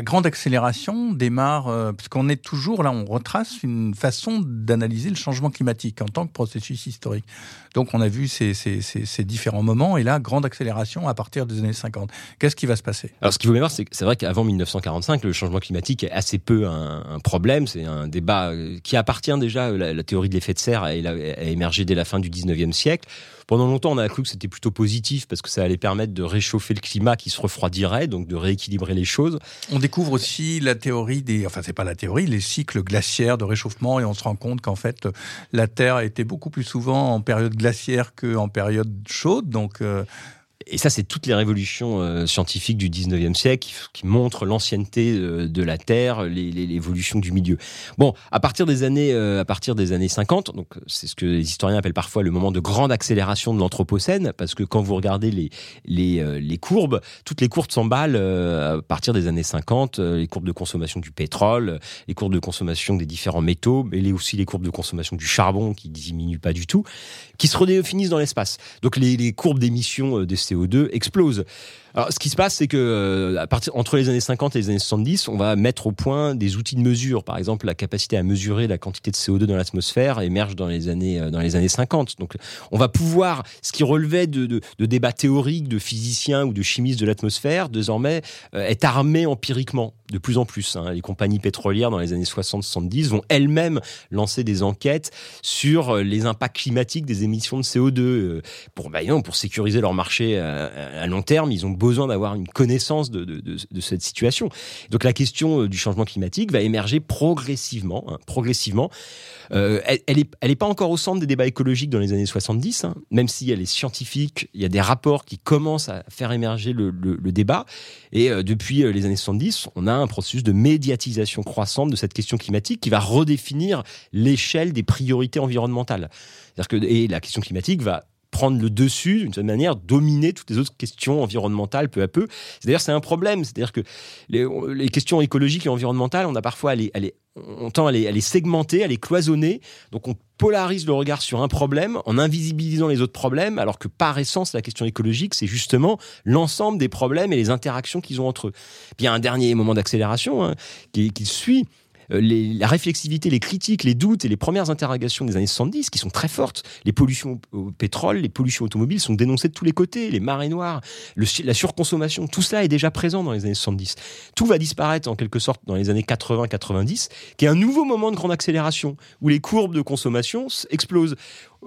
grande 0.02 0.26
accélération 0.26 1.12
démarre, 1.12 1.68
euh, 1.68 1.92
puisqu'on 1.92 2.30
est 2.30 2.42
toujours 2.42 2.84
là, 2.84 2.92
on 2.92 3.06
retrace 3.06 3.64
une 3.64 3.94
façon 3.94 4.42
d'analyser 4.44 5.10
le 5.10 5.16
changement 5.16 5.50
climatique 5.50 6.02
en 6.02 6.06
tant 6.06 6.26
que 6.26 6.32
processus 6.32 6.88
historique. 6.88 7.26
Donc 7.74 7.94
on 7.94 8.02
a 8.02 8.08
vu 8.08 8.28
ces 8.28 9.24
différents 9.24 9.59
moment, 9.64 9.98
et 9.98 10.04
là, 10.04 10.20
grande 10.20 10.46
accélération 10.46 11.08
à 11.08 11.14
partir 11.14 11.46
des 11.46 11.60
années 11.60 11.74
50. 11.74 12.10
Qu'est-ce 12.40 12.56
qui 12.56 12.66
va 12.66 12.76
se 12.76 12.84
passer? 12.84 13.12
Alors, 13.22 13.34
ce 13.34 13.40
qu'il 13.40 13.48
faut 13.48 13.54
bien 13.54 13.62
voir, 13.62 13.72
c'est 13.72 13.86
c'est 13.92 14.06
vrai 14.06 14.16
qu'avant 14.16 14.44
1945, 14.44 15.24
le 15.24 15.34
changement 15.34 15.60
climatique 15.60 16.04
est 16.04 16.12
assez 16.12 16.38
peu 16.38 16.68
un, 16.68 17.20
problème. 17.24 17.68
C'est 17.68 17.86
un 17.86 18.08
débat 18.08 18.50
euh, 18.50 18.78
qui 18.84 18.96
appartient 18.96 19.38
déjà, 19.40 19.72
la, 19.72 19.94
la 19.94 20.04
théorie 20.04 20.30
de 20.30 20.36
l'effet 20.36 20.54
de 20.54 20.60
serre 20.60 20.84
a, 20.84 20.88
a, 20.88 21.44
émergé 21.44 21.86
dès 21.86 21.96
la 21.96 22.06
fin 22.06 22.20
du 22.20 22.30
19e 22.30 22.72
siècle. 22.72 23.08
Pendant 23.50 23.66
longtemps, 23.66 23.94
on 23.94 23.98
a 23.98 24.08
cru 24.08 24.22
que 24.22 24.30
c'était 24.30 24.48
plutôt 24.48 24.70
positif 24.70 25.28
parce 25.28 25.42
que 25.42 25.50
ça 25.50 25.64
allait 25.64 25.76
permettre 25.76 26.14
de 26.14 26.22
réchauffer 26.22 26.76
le 26.76 26.82
climat 26.82 27.16
qui 27.16 27.32
se 27.32 27.42
refroidirait, 27.42 28.06
donc 28.06 28.28
de 28.28 28.36
rééquilibrer 28.36 28.94
les 28.94 29.06
choses. 29.06 29.40
On 29.72 29.80
découvre 29.80 30.12
aussi 30.12 30.60
la 30.60 30.76
théorie 30.76 31.24
des, 31.24 31.48
enfin 31.48 31.62
c'est 31.64 31.74
pas 31.74 31.84
la 31.84 31.96
théorie, 31.96 32.28
les 32.28 32.42
cycles 32.42 32.84
glaciaires 32.84 33.40
de 33.40 33.46
réchauffement 33.46 34.00
et 34.00 34.06
on 34.06 34.14
se 34.14 34.24
rend 34.24 34.36
compte 34.36 34.62
qu'en 34.62 34.76
fait 34.76 35.08
la 35.52 35.66
Terre 35.68 35.98
était 36.02 36.24
beaucoup 36.24 36.52
plus 36.52 36.62
souvent 36.62 37.16
en 37.16 37.22
période 37.22 37.56
glaciaire 37.56 38.14
qu'en 38.14 38.50
période 38.50 38.94
chaude, 39.08 39.50
donc. 39.50 39.82
Euh, 39.82 40.04
et 40.72 40.78
ça, 40.78 40.90
c'est 40.90 41.04
toutes 41.04 41.26
les 41.26 41.34
révolutions 41.34 42.02
euh, 42.02 42.26
scientifiques 42.26 42.78
du 42.78 42.90
19e 42.90 43.34
siècle 43.34 43.70
qui, 43.94 44.06
montrent 44.06 44.46
l'ancienneté 44.46 45.14
euh, 45.14 45.48
de 45.48 45.64
la 45.64 45.78
Terre, 45.78 46.24
l'évolution 46.24 47.20
du 47.20 47.32
milieu. 47.32 47.58
Bon, 47.98 48.14
à 48.32 48.40
partir 48.40 48.66
des 48.66 48.84
années, 48.84 49.14
à 49.14 49.46
partir 49.46 49.76
des 49.76 49.92
années 49.92 50.08
50, 50.08 50.56
donc 50.56 50.68
c'est 50.88 51.08
ce 51.08 51.16
que 51.16 51.26
les 51.26 51.42
historiens 51.42 51.78
appellent 51.78 51.94
parfois 51.94 52.24
le 52.24 52.32
moment 52.32 52.52
de 52.52 52.60
grande 52.60 52.92
accélération 52.92 53.54
de 53.54 53.60
l'Anthropocène, 53.60 54.32
parce 54.36 54.56
que 54.56 54.64
quand 54.64 54.82
vous 54.82 54.96
regardez 54.96 55.32
les, 55.32 55.50
les, 55.86 56.58
courbes, 56.58 57.02
toutes 57.26 57.42
les 57.42 57.50
courbes 57.50 57.72
s'emballent 57.72 58.16
à 58.16 58.82
partir 58.82 59.14
des 59.14 59.28
années 59.28 59.44
50, 59.44 60.00
les 60.00 60.28
courbes 60.28 60.46
de 60.46 60.52
consommation 60.52 61.00
du 61.00 61.12
pétrole, 61.12 61.80
les 62.08 62.14
courbes 62.14 62.34
de 62.34 62.40
consommation 62.40 62.96
des 62.96 63.06
différents 63.06 63.42
métaux, 63.42 63.84
mais 63.92 64.12
aussi 64.12 64.38
les 64.38 64.46
courbes 64.46 64.66
de 64.66 64.70
consommation 64.70 65.16
du 65.16 65.26
charbon 65.26 65.74
qui 65.74 65.90
diminuent 65.90 66.40
pas 66.40 66.54
du 66.54 66.68
tout, 66.68 66.84
qui 67.38 67.48
se 67.48 67.58
redéfinissent 67.58 68.10
dans 68.10 68.20
l'espace. 68.20 68.58
Donc 68.82 68.98
les, 68.98 69.18
les 69.18 69.34
courbes 69.34 69.60
d'émission 69.60 70.24
des 70.24 70.36
CO2 70.36 70.59
explosent. 70.68 71.48
Ce 72.10 72.20
qui 72.20 72.30
se 72.30 72.36
passe, 72.36 72.56
c'est 72.56 72.68
que 72.68 72.78
euh, 72.78 73.42
à 73.42 73.48
partir 73.48 73.76
entre 73.76 73.98
les 73.98 74.10
années 74.10 74.20
50 74.20 74.56
et 74.56 74.60
les 74.60 74.70
années 74.70 74.80
70, 74.80 75.28
on 75.28 75.38
va 75.38 75.56
mettre 75.56 75.88
au 75.88 75.92
point 75.92 76.36
des 76.36 76.56
outils 76.56 76.76
de 76.76 76.82
mesure. 76.82 77.24
Par 77.24 77.38
exemple, 77.38 77.66
la 77.66 77.74
capacité 77.74 78.18
à 78.18 78.24
mesurer 78.24 78.68
la 78.68 78.78
quantité 78.78 79.12
de 79.12 79.16
CO2 79.16 79.46
dans 79.46 79.56
l'atmosphère 79.56 80.22
émerge 80.22 80.56
dans 80.56 80.68
les 80.68 80.88
années 80.88 81.20
euh, 81.20 81.30
dans 81.30 81.40
les 81.40 81.56
années 81.56 81.68
50. 81.68 82.20
Donc, 82.20 82.36
on 82.72 82.78
va 82.78 82.88
pouvoir, 82.88 83.44
ce 83.62 83.72
qui 83.72 83.84
relevait 83.84 84.28
de, 84.28 84.46
de, 84.46 84.86
débats 84.86 85.14
théoriques 85.14 85.68
de 85.68 85.80
physiciens 85.80 86.46
ou 86.46 86.54
de 86.54 86.62
chimistes 86.62 87.00
de 87.00 87.06
l'atmosphère, 87.06 87.70
désormais 87.70 88.22
euh, 88.54 88.66
est 88.68 88.84
armé 88.84 89.26
empiriquement 89.26 89.94
de 90.12 90.18
plus 90.18 90.38
en 90.38 90.46
plus. 90.46 90.76
Hein. 90.76 90.92
Les 90.92 91.02
compagnies 91.02 91.40
pétrolières 91.40 91.92
dans 91.92 92.00
les 92.00 92.14
années 92.14 92.24
60-70 92.24 93.08
vont 93.10 93.22
elles-mêmes 93.30 93.80
lancer 94.12 94.44
des 94.44 94.64
enquêtes 94.64 95.12
sur 95.42 95.98
les 95.98 96.26
impacts 96.26 96.58
climatiques 96.58 97.06
des 97.06 97.24
émissions 97.24 97.58
de 97.58 97.64
CO2 97.64 98.42
pour 98.74 98.90
bah, 98.90 99.04
non, 99.04 99.22
pour 99.22 99.36
sécuriser 99.36 99.82
leur 99.82 99.94
marché 99.94 100.40
à, 100.40 100.66
à 100.66 101.08
long 101.08 101.22
terme. 101.22 101.52
Ils 101.52 101.66
ont 101.66 101.72
besoin 101.90 102.08
d'avoir 102.08 102.36
une 102.36 102.48
connaissance 102.48 103.10
de, 103.10 103.58
cette 103.80 104.02
situation. 104.02 104.50
Donc 104.92 105.04
la 105.04 105.14
question 105.14 105.62
euh, 105.62 105.68
du 105.68 105.78
changement 105.78 106.06
climatique 106.06 106.52
va 106.52 106.62
émerger 106.62 107.00
progressivement, 107.00 108.06
hein, 108.08 108.18
progressivement. 108.28 108.92
Euh, 109.52 109.82
elle, 109.86 110.24
elle, 110.42 110.56
pas 110.56 110.68
encore 110.68 110.92
au 110.92 110.98
centre 110.98 111.20
des 111.20 111.26
débats 111.26 111.48
écologiques 111.48 111.90
dans 111.90 112.00
les 112.00 112.14
années 112.14 112.28
70, 112.28 112.84
hein, 112.84 112.94
même 113.10 113.28
si 113.28 113.50
elle 113.50 113.62
est 113.62 113.66
scientifique. 113.66 114.50
Il 114.54 114.62
y 114.62 114.66
a 114.66 114.70
des 114.70 114.82
rapports 114.82 115.26
qui 115.26 115.40
commencent 115.40 115.90
à 115.90 116.04
faire 116.10 116.32
émerger 116.32 116.74
le, 116.74 116.92
débat. 117.32 117.66
Et 118.12 118.30
euh, 118.30 118.44
depuis 118.44 118.84
les 118.84 119.06
années 119.06 119.16
70, 119.16 119.70
on 119.76 119.88
a 119.88 119.94
un 119.94 120.08
processus 120.08 120.44
de 120.44 120.52
médiatisation 120.52 121.42
croissante 121.42 121.90
de 121.90 121.96
cette 121.96 122.14
question 122.14 122.38
climatique 122.38 122.82
qui 122.82 122.90
va 122.90 123.00
redéfinir 123.00 123.84
l'échelle 124.14 124.74
des 124.74 124.84
priorités 124.84 125.40
environnementales. 125.40 126.10
Que, 126.68 126.76
et 126.76 127.08
la 127.08 127.22
question 127.22 127.42
climatique 127.42 127.82
va 127.82 128.04
prendre 128.32 128.62
le 128.62 128.70
dessus, 128.70 129.20
d'une 129.20 129.34
certaine 129.34 129.48
manière, 129.48 129.76
dominer 129.76 130.34
toutes 130.34 130.50
les 130.50 130.58
autres 130.58 130.76
questions 130.78 131.22
environnementales 131.24 131.90
peu 131.90 132.02
à 132.02 132.08
peu. 132.08 132.28
D'ailleurs, 132.64 132.82
c'est 132.82 132.92
un 132.92 133.00
problème. 133.00 133.44
C'est-à-dire 133.44 133.72
que 133.72 133.82
les, 134.30 134.90
questions 134.90 135.22
écologiques 135.22 135.66
et 135.66 135.70
environnementales, 135.70 136.26
on 136.26 136.36
a 136.36 136.42
parfois 136.42 136.72
à 136.72 136.76
les, 136.76 136.92
à 136.94 137.00
les 137.00 137.16
on 137.36 137.70
tend 137.72 137.88
à 137.88 137.92
les, 137.92 138.12
les, 138.12 138.22
segmenter, 138.22 138.84
à 138.84 138.88
les 138.88 138.98
cloisonner. 138.98 139.62
Donc 139.92 140.08
on 140.08 140.16
polarise 140.38 140.86
le 140.86 140.94
regard 140.94 141.22
sur 141.22 141.42
un 141.42 141.48
problème 141.48 142.00
en 142.06 142.18
invisibilisant 142.18 142.88
les 142.88 143.02
autres 143.02 143.14
problèmes, 143.14 143.60
alors 143.60 143.78
que 143.78 143.88
par 143.88 144.18
essence, 144.18 144.54
la 144.54 144.62
question 144.62 144.86
écologique, 144.86 145.36
c'est 145.36 145.48
justement 145.48 146.00
l'ensemble 146.26 146.78
des 146.78 146.90
problèmes 146.90 147.34
et 147.34 147.36
les 147.36 147.50
interactions 147.50 148.02
qu'ils 148.02 148.22
ont 148.22 148.28
entre 148.28 148.48
eux. 148.48 148.52
Puis 148.52 149.02
il 149.02 149.04
y 149.06 149.08
a 149.08 149.14
un 149.14 149.20
dernier 149.20 149.54
moment 149.54 149.74
d'accélération 149.74 150.44
hein, 150.44 150.56
qui, 150.94 151.26
suit, 151.26 151.66
les, 152.10 152.54
la 152.54 152.68
réflexivité, 152.68 153.30
les 153.30 153.40
critiques, 153.40 153.84
les 153.84 153.96
doutes 153.96 154.26
et 154.26 154.28
les 154.28 154.38
premières 154.38 154.70
interrogations 154.70 155.26
des 155.26 155.36
années 155.36 155.48
70 155.48 155.90
qui 155.90 156.00
sont 156.00 156.10
très 156.10 156.28
fortes. 156.28 156.64
Les 156.86 156.94
pollutions 156.94 157.40
au 157.52 157.72
pétrole, 157.72 158.18
les 158.18 158.30
pollutions 158.30 158.66
automobiles 158.66 159.00
sont 159.00 159.14
dénoncées 159.14 159.50
de 159.50 159.54
tous 159.54 159.66
les 159.66 159.72
côtés, 159.72 160.10
les 160.10 160.20
marées 160.20 160.50
noires, 160.50 160.82
la 161.16 161.54
surconsommation, 161.54 162.28
tout 162.28 162.42
cela 162.42 162.64
est 162.64 162.68
déjà 162.68 162.92
présent 162.92 163.24
dans 163.24 163.32
les 163.32 163.46
années 163.46 163.54
70. 163.54 163.96
Tout 164.36 164.46
va 164.46 164.58
disparaître 164.58 165.10
en 165.10 165.16
quelque 165.16 165.40
sorte 165.40 165.62
dans 165.66 165.76
les 165.76 165.90
années 165.90 166.06
80-90, 166.08 167.10
qui 167.38 167.46
est 167.46 167.50
un 167.50 167.56
nouveau 167.56 167.86
moment 167.86 168.12
de 168.12 168.16
grande 168.16 168.32
accélération 168.32 168.98
où 169.22 169.30
les 169.30 169.40
courbes 169.40 169.76
de 169.76 169.82
consommation 169.82 170.48
explosent 170.70 171.16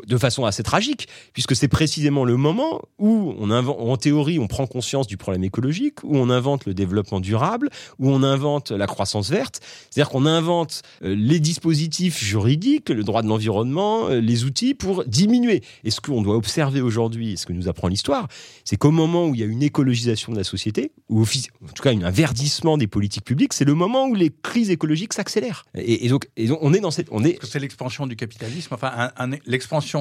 de 0.07 0.19
façon 0.19 0.45
assez 0.45 0.63
tragique, 0.63 1.09
puisque 1.33 1.55
c'est 1.55 1.69
précisément 1.69 2.25
le 2.25 2.37
moment 2.37 2.83
où 2.99 3.35
on 3.39 3.51
invente, 3.51 3.77
en 3.79 3.97
théorie, 3.97 4.39
on 4.39 4.47
prend 4.47 4.67
conscience 4.67 5.07
du 5.07 5.17
problème 5.17 5.45
écologique, 5.45 6.03
où 6.05 6.17
on 6.17 6.31
invente 6.31 6.67
le 6.67 6.75
développement 6.75 7.21
durable, 7.21 7.71
où 7.99 8.11
on 8.11 8.23
invente 8.23 8.71
la 8.71 8.87
croissance 8.87 9.31
verte. 9.31 9.61
C'est-à-dire 9.91 10.11
qu'on 10.11 10.27
invente 10.27 10.83
euh, 11.03 11.15
les 11.15 11.41
dispositifs 11.41 12.23
juridiques, 12.23 12.89
le 12.89 13.05
droit 13.05 13.23
de 13.23 13.29
l'environnement, 13.29 14.09
euh, 14.09 14.21
les 14.21 14.45
outils 14.45 14.75
pour 14.75 15.05
diminuer. 15.05 15.63
Et 15.85 15.91
ce 15.91 16.01
qu'on 16.01 16.23
doit 16.23 16.37
observer 16.37 16.81
aujourd'hui, 16.81 17.37
ce 17.37 17.47
que 17.47 17.53
nous 17.53 17.69
apprend 17.69 17.89
l'histoire, 17.89 18.29
c'est 18.65 18.77
qu'au 18.77 18.91
moment 18.91 19.27
où 19.27 19.35
il 19.35 19.41
y 19.41 19.45
a 19.45 19.47
une 19.47 19.63
écologisation 19.63 20.33
de 20.33 20.39
la 20.39 20.45
société, 20.45 20.93
ou 21.09 21.23
en 21.23 21.73
tout 21.75 21.83
cas 21.83 21.91
un 21.91 22.11
verdissement 22.11 22.79
des 22.79 22.87
politiques 22.87 23.25
publiques, 23.25 23.53
c'est 23.53 23.65
le 23.65 23.75
moment 23.75 24.07
où 24.07 24.15
les 24.15 24.31
crises 24.31 24.71
écologiques 24.71 25.13
s'accélèrent. 25.13 25.65
Et, 25.75 26.07
et, 26.07 26.09
donc, 26.09 26.29
et 26.37 26.47
donc, 26.47 26.59
on 26.63 26.73
est 26.73 26.81
dans 26.81 26.91
cette, 26.91 27.09
on 27.11 27.25
est. 27.25 27.39
C'est 27.45 27.61
l'expansion 27.61 28.07
du 28.07 28.17
capitalisme, 28.17 28.75
enfin, 28.75 29.11
un, 29.17 29.33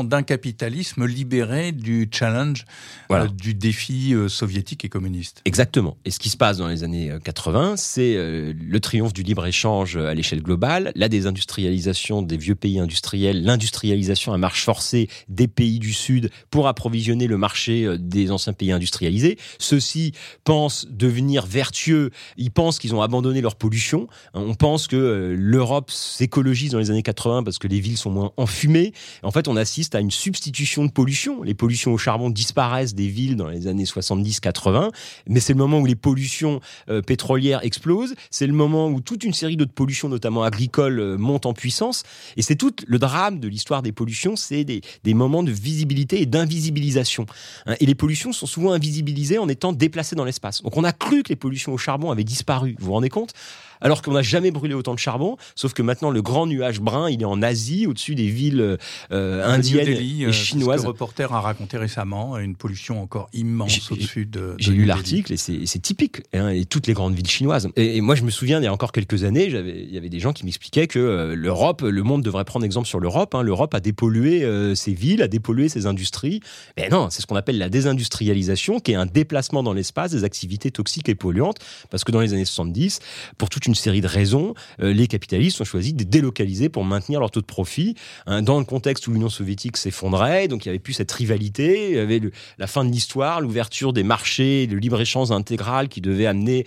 d'un 0.04 0.24
capitalisme 0.24 1.06
libéré 1.06 1.72
du 1.72 2.08
challenge, 2.12 2.66
voilà. 3.10 3.26
euh, 3.26 3.28
du 3.28 3.54
défi 3.54 4.14
euh, 4.14 4.30
soviétique 4.30 4.86
et 4.86 4.90
communiste. 4.90 5.42
Exactement. 5.46 5.98
Et 6.06 6.12
ce 6.12 6.20
qui 6.20 6.30
se 6.30 6.38
passe 6.38 6.58
dans 6.58 6.68
les 6.68 6.84
années 6.84 7.12
80, 7.24 7.76
c'est 7.78 8.16
euh, 8.16 8.54
le 8.60 8.80
triomphe 8.80 9.14
du 9.14 9.24
libre-échange 9.24 9.98
à 9.98 10.14
l'échelle 10.14 10.42
globale, 10.42 10.92
la 10.96 11.10
désindustrialisation 11.10 12.22
des 12.22 12.38
vieux 12.38 12.56
pays 12.56 12.80
industriels, 12.80 13.44
l'industrialisation 13.44 14.34
à 14.34 14.38
marche 14.38 14.64
forcée 14.64 15.10
des 15.28 15.48
pays 15.48 15.80
du 15.80 15.94
Sud 15.94 16.30
pour 16.50 16.68
approvisionner 16.68 17.28
le 17.28 17.38
marché 17.38 17.98
des 18.00 18.32
anciens 18.32 18.54
pays 18.54 18.72
industrialisés. 18.72 19.38
Ceux-ci 19.60 20.14
pensent 20.44 20.88
devenir 20.90 21.46
vertueux, 21.46 22.12
ils 22.38 22.52
pensent 22.52 22.80
qu'ils 22.80 22.96
ont 22.96 23.02
abandonné 23.02 23.42
leur 23.42 23.56
pollution. 23.56 24.08
On 24.34 24.56
pense 24.56 24.88
que 24.88 25.36
l'Europe 25.38 25.92
s'écologise 25.92 26.72
dans 26.72 26.80
les 26.80 26.92
années 26.92 27.04
80 27.04 27.44
parce 27.44 27.58
que 27.58 27.68
les 27.68 27.80
villes 27.80 27.98
sont 27.98 28.12
moins 28.12 28.32
enfumées. 28.38 28.94
En 29.24 29.32
fait, 29.32 29.48
on 29.48 29.56
a 29.56 29.66
assiste 29.72 29.96
à 29.96 30.02
une 30.02 30.12
substitution 30.12 30.84
de 30.84 30.92
pollution. 30.92 31.44
Les 31.44 31.54
pollutions 31.54 31.94
au 31.94 31.98
charbon 31.98 32.30
disparaissent 32.30 32.94
des 32.94 33.08
villes 33.08 33.38
dans 33.38 33.48
les 33.48 33.68
années 33.68 33.86
70-80, 33.86 34.92
mais 35.28 35.40
c'est 35.40 35.54
le 35.54 35.60
moment 35.60 35.80
où 35.80 35.86
les 35.86 35.96
pollutions 35.96 36.60
euh, 36.90 37.02
pétrolières 37.02 37.64
explosent. 37.64 38.14
C'est 38.32 38.48
le 38.48 38.54
moment 38.54 38.90
où 38.90 39.00
toute 39.00 39.24
une 39.24 39.32
série 39.32 39.56
d'autres 39.56 39.72
pollutions, 39.72 40.10
notamment 40.10 40.44
agricoles, 40.44 41.00
euh, 41.00 41.18
montent 41.18 41.46
en 41.46 41.54
puissance. 41.54 42.04
Et 42.36 42.42
c'est 42.42 42.58
tout 42.58 42.74
le 42.86 43.00
drame 43.00 43.40
de 43.40 43.48
l'histoire 43.48 43.82
des 43.82 43.94
pollutions, 43.94 44.36
c'est 44.36 44.66
des, 44.66 44.82
moments 45.14 45.44
de 45.44 45.52
visibilité 45.52 46.22
et 46.22 46.26
d'invisibilisation. 46.26 47.26
Hein, 47.66 47.76
et 47.80 47.86
les 47.86 47.96
pollutions 47.96 48.34
sont 48.34 48.48
souvent 48.48 48.74
invisibilisées 48.74 49.38
en 49.38 49.48
étant 49.48 49.72
déplacées 49.72 50.18
dans 50.18 50.26
l'espace. 50.26 50.64
Donc 50.64 50.76
on 50.76 50.84
a 50.84 50.92
cru 50.92 51.24
que 51.24 51.30
les 51.30 51.38
pollutions 51.38 51.74
au 51.74 51.78
charbon 51.78 52.12
avaient 52.12 52.26
disparu. 52.26 52.76
Vous 52.78 52.88
vous 52.88 52.94
rendez 52.94 53.10
compte? 53.10 53.34
Alors 53.82 54.02
qu'on 54.02 54.14
n'a 54.14 54.22
jamais 54.22 54.52
brûlé 54.52 54.74
autant 54.74 54.94
de 54.94 55.00
charbon, 55.00 55.38
sauf 55.56 55.74
que 55.74 55.82
maintenant 55.82 56.12
le 56.12 56.22
grand 56.22 56.48
nuage 56.48 56.80
brun, 56.80 57.10
il 57.10 57.22
est 57.22 57.26
en 57.26 57.42
Asie, 57.42 57.88
au-dessus 57.88 58.16
des 58.16 58.28
villes 58.28 58.78
euh, 59.12 59.46
indiennes 59.46 59.86
Delhi, 59.86 60.24
et 60.24 60.32
chinoises. 60.32 60.84
Le 60.84 60.90
reporter 60.90 61.34
a 61.34 61.42
raconté 61.42 61.78
récemment 61.78 62.38
une 62.38 62.56
pollution 62.56 63.02
encore 63.02 63.30
immense 63.34 63.92
au-dessus 63.92 64.26
de. 64.26 64.56
J'ai 64.58 64.72
lu 64.72 64.86
l'article 64.86 65.34
et 65.34 65.38
c'est 65.38 65.80
typique, 65.82 66.22
hein, 66.34 66.50
et 66.50 66.66
toutes 66.66 66.88
les 66.88 66.94
grandes 66.94 67.16
villes 67.16 67.30
chinoises. 67.30 67.70
Et, 67.76 67.98
et, 67.98 68.02
moi, 68.02 68.16
je 68.16 68.24
me 68.24 68.30
souviens, 68.30 68.60
il 68.60 68.64
y 68.64 68.68
a 68.68 68.74
encore 68.74 68.92
quelques 68.92 69.24
années, 69.24 69.46
il 69.46 69.92
y 69.92 69.98
avait 69.98 70.10
des 70.10 70.20
gens 70.20 70.34
qui 70.34 70.46
m'expliquaient 70.46 70.88
que 70.88 71.00
euh, 71.00 71.36
l'Europe, 71.36 71.82
le 71.82 72.04
monde 72.04 72.24
devrait 72.24 72.46
prendre 72.46 72.66
exemple 72.66 72.88
sur 72.88 73.00
l'Europe. 73.00 73.36
Hein, 73.36 73.42
L'Europe 73.42 73.74
a 73.74 73.80
dépollué 73.80 74.44
euh, 74.44 74.76
ses 74.76 74.94
villes, 74.94 75.22
a 75.22 75.28
dépollué 75.28 75.70
ses 75.70 75.86
industries. 75.86 76.42
Mais 76.78 76.90
non, 76.90 77.10
c'est 77.10 77.22
ce 77.22 77.28
qu'on 77.28 77.36
appelle 77.36 77.58
la 77.58 77.70
désindustrialisation, 77.70 78.80
qui 78.80 78.92
est 78.92 78.96
un 78.96 79.06
déplacement 79.06 79.64
dans 79.64 79.74
l'espace 79.74 80.12
des 80.12 80.24
activités 80.24 80.72
toxiques 80.72 81.10
et 81.10 81.16
polluantes, 81.16 81.58
parce 81.90 82.04
que 82.04 82.12
dans 82.12 82.22
les 82.22 82.34
années 82.34 82.46
70, 82.46 83.00
pour 83.38 83.50
toute 83.50 83.66
une 83.66 83.71
série 83.76 84.02
de 84.02 84.08
raisons, 84.08 84.54
euh, 84.82 84.94
les 84.94 85.08
capitalistes 85.08 85.62
ont 85.62 85.66
choisi 85.66 85.94
de 85.94 86.04
délocaliser 86.04 86.70
pour 86.70 86.84
maintenir 86.84 87.20
leur 87.20 87.32
taux 87.32 87.42
de 87.42 87.46
profit. 87.46 87.96
Hein, 88.26 88.42
dans 88.42 88.60
le 88.60 88.66
contexte 88.66 89.08
où 89.08 89.12
l'Union 89.12 89.30
soviétique 89.30 89.78
s'effondrait, 89.78 90.48
donc 90.48 90.66
il 90.66 90.68
y 90.68 90.70
avait 90.70 90.80
plus 90.80 90.94
cette 90.94 91.12
rivalité, 91.12 91.92
il 91.92 91.96
y 91.96 92.00
avait 92.00 92.22
la 92.58 92.68
fin 92.68 92.86
de 92.86 92.92
l'histoire, 92.92 93.42
l'ouverture 93.42 93.94
des 93.94 94.04
marchés, 94.04 94.68
le 94.68 94.78
libre-échange 94.78 95.32
intégral 95.32 95.90
qui 95.90 96.02
devait 96.02 96.26
amener 96.26 96.66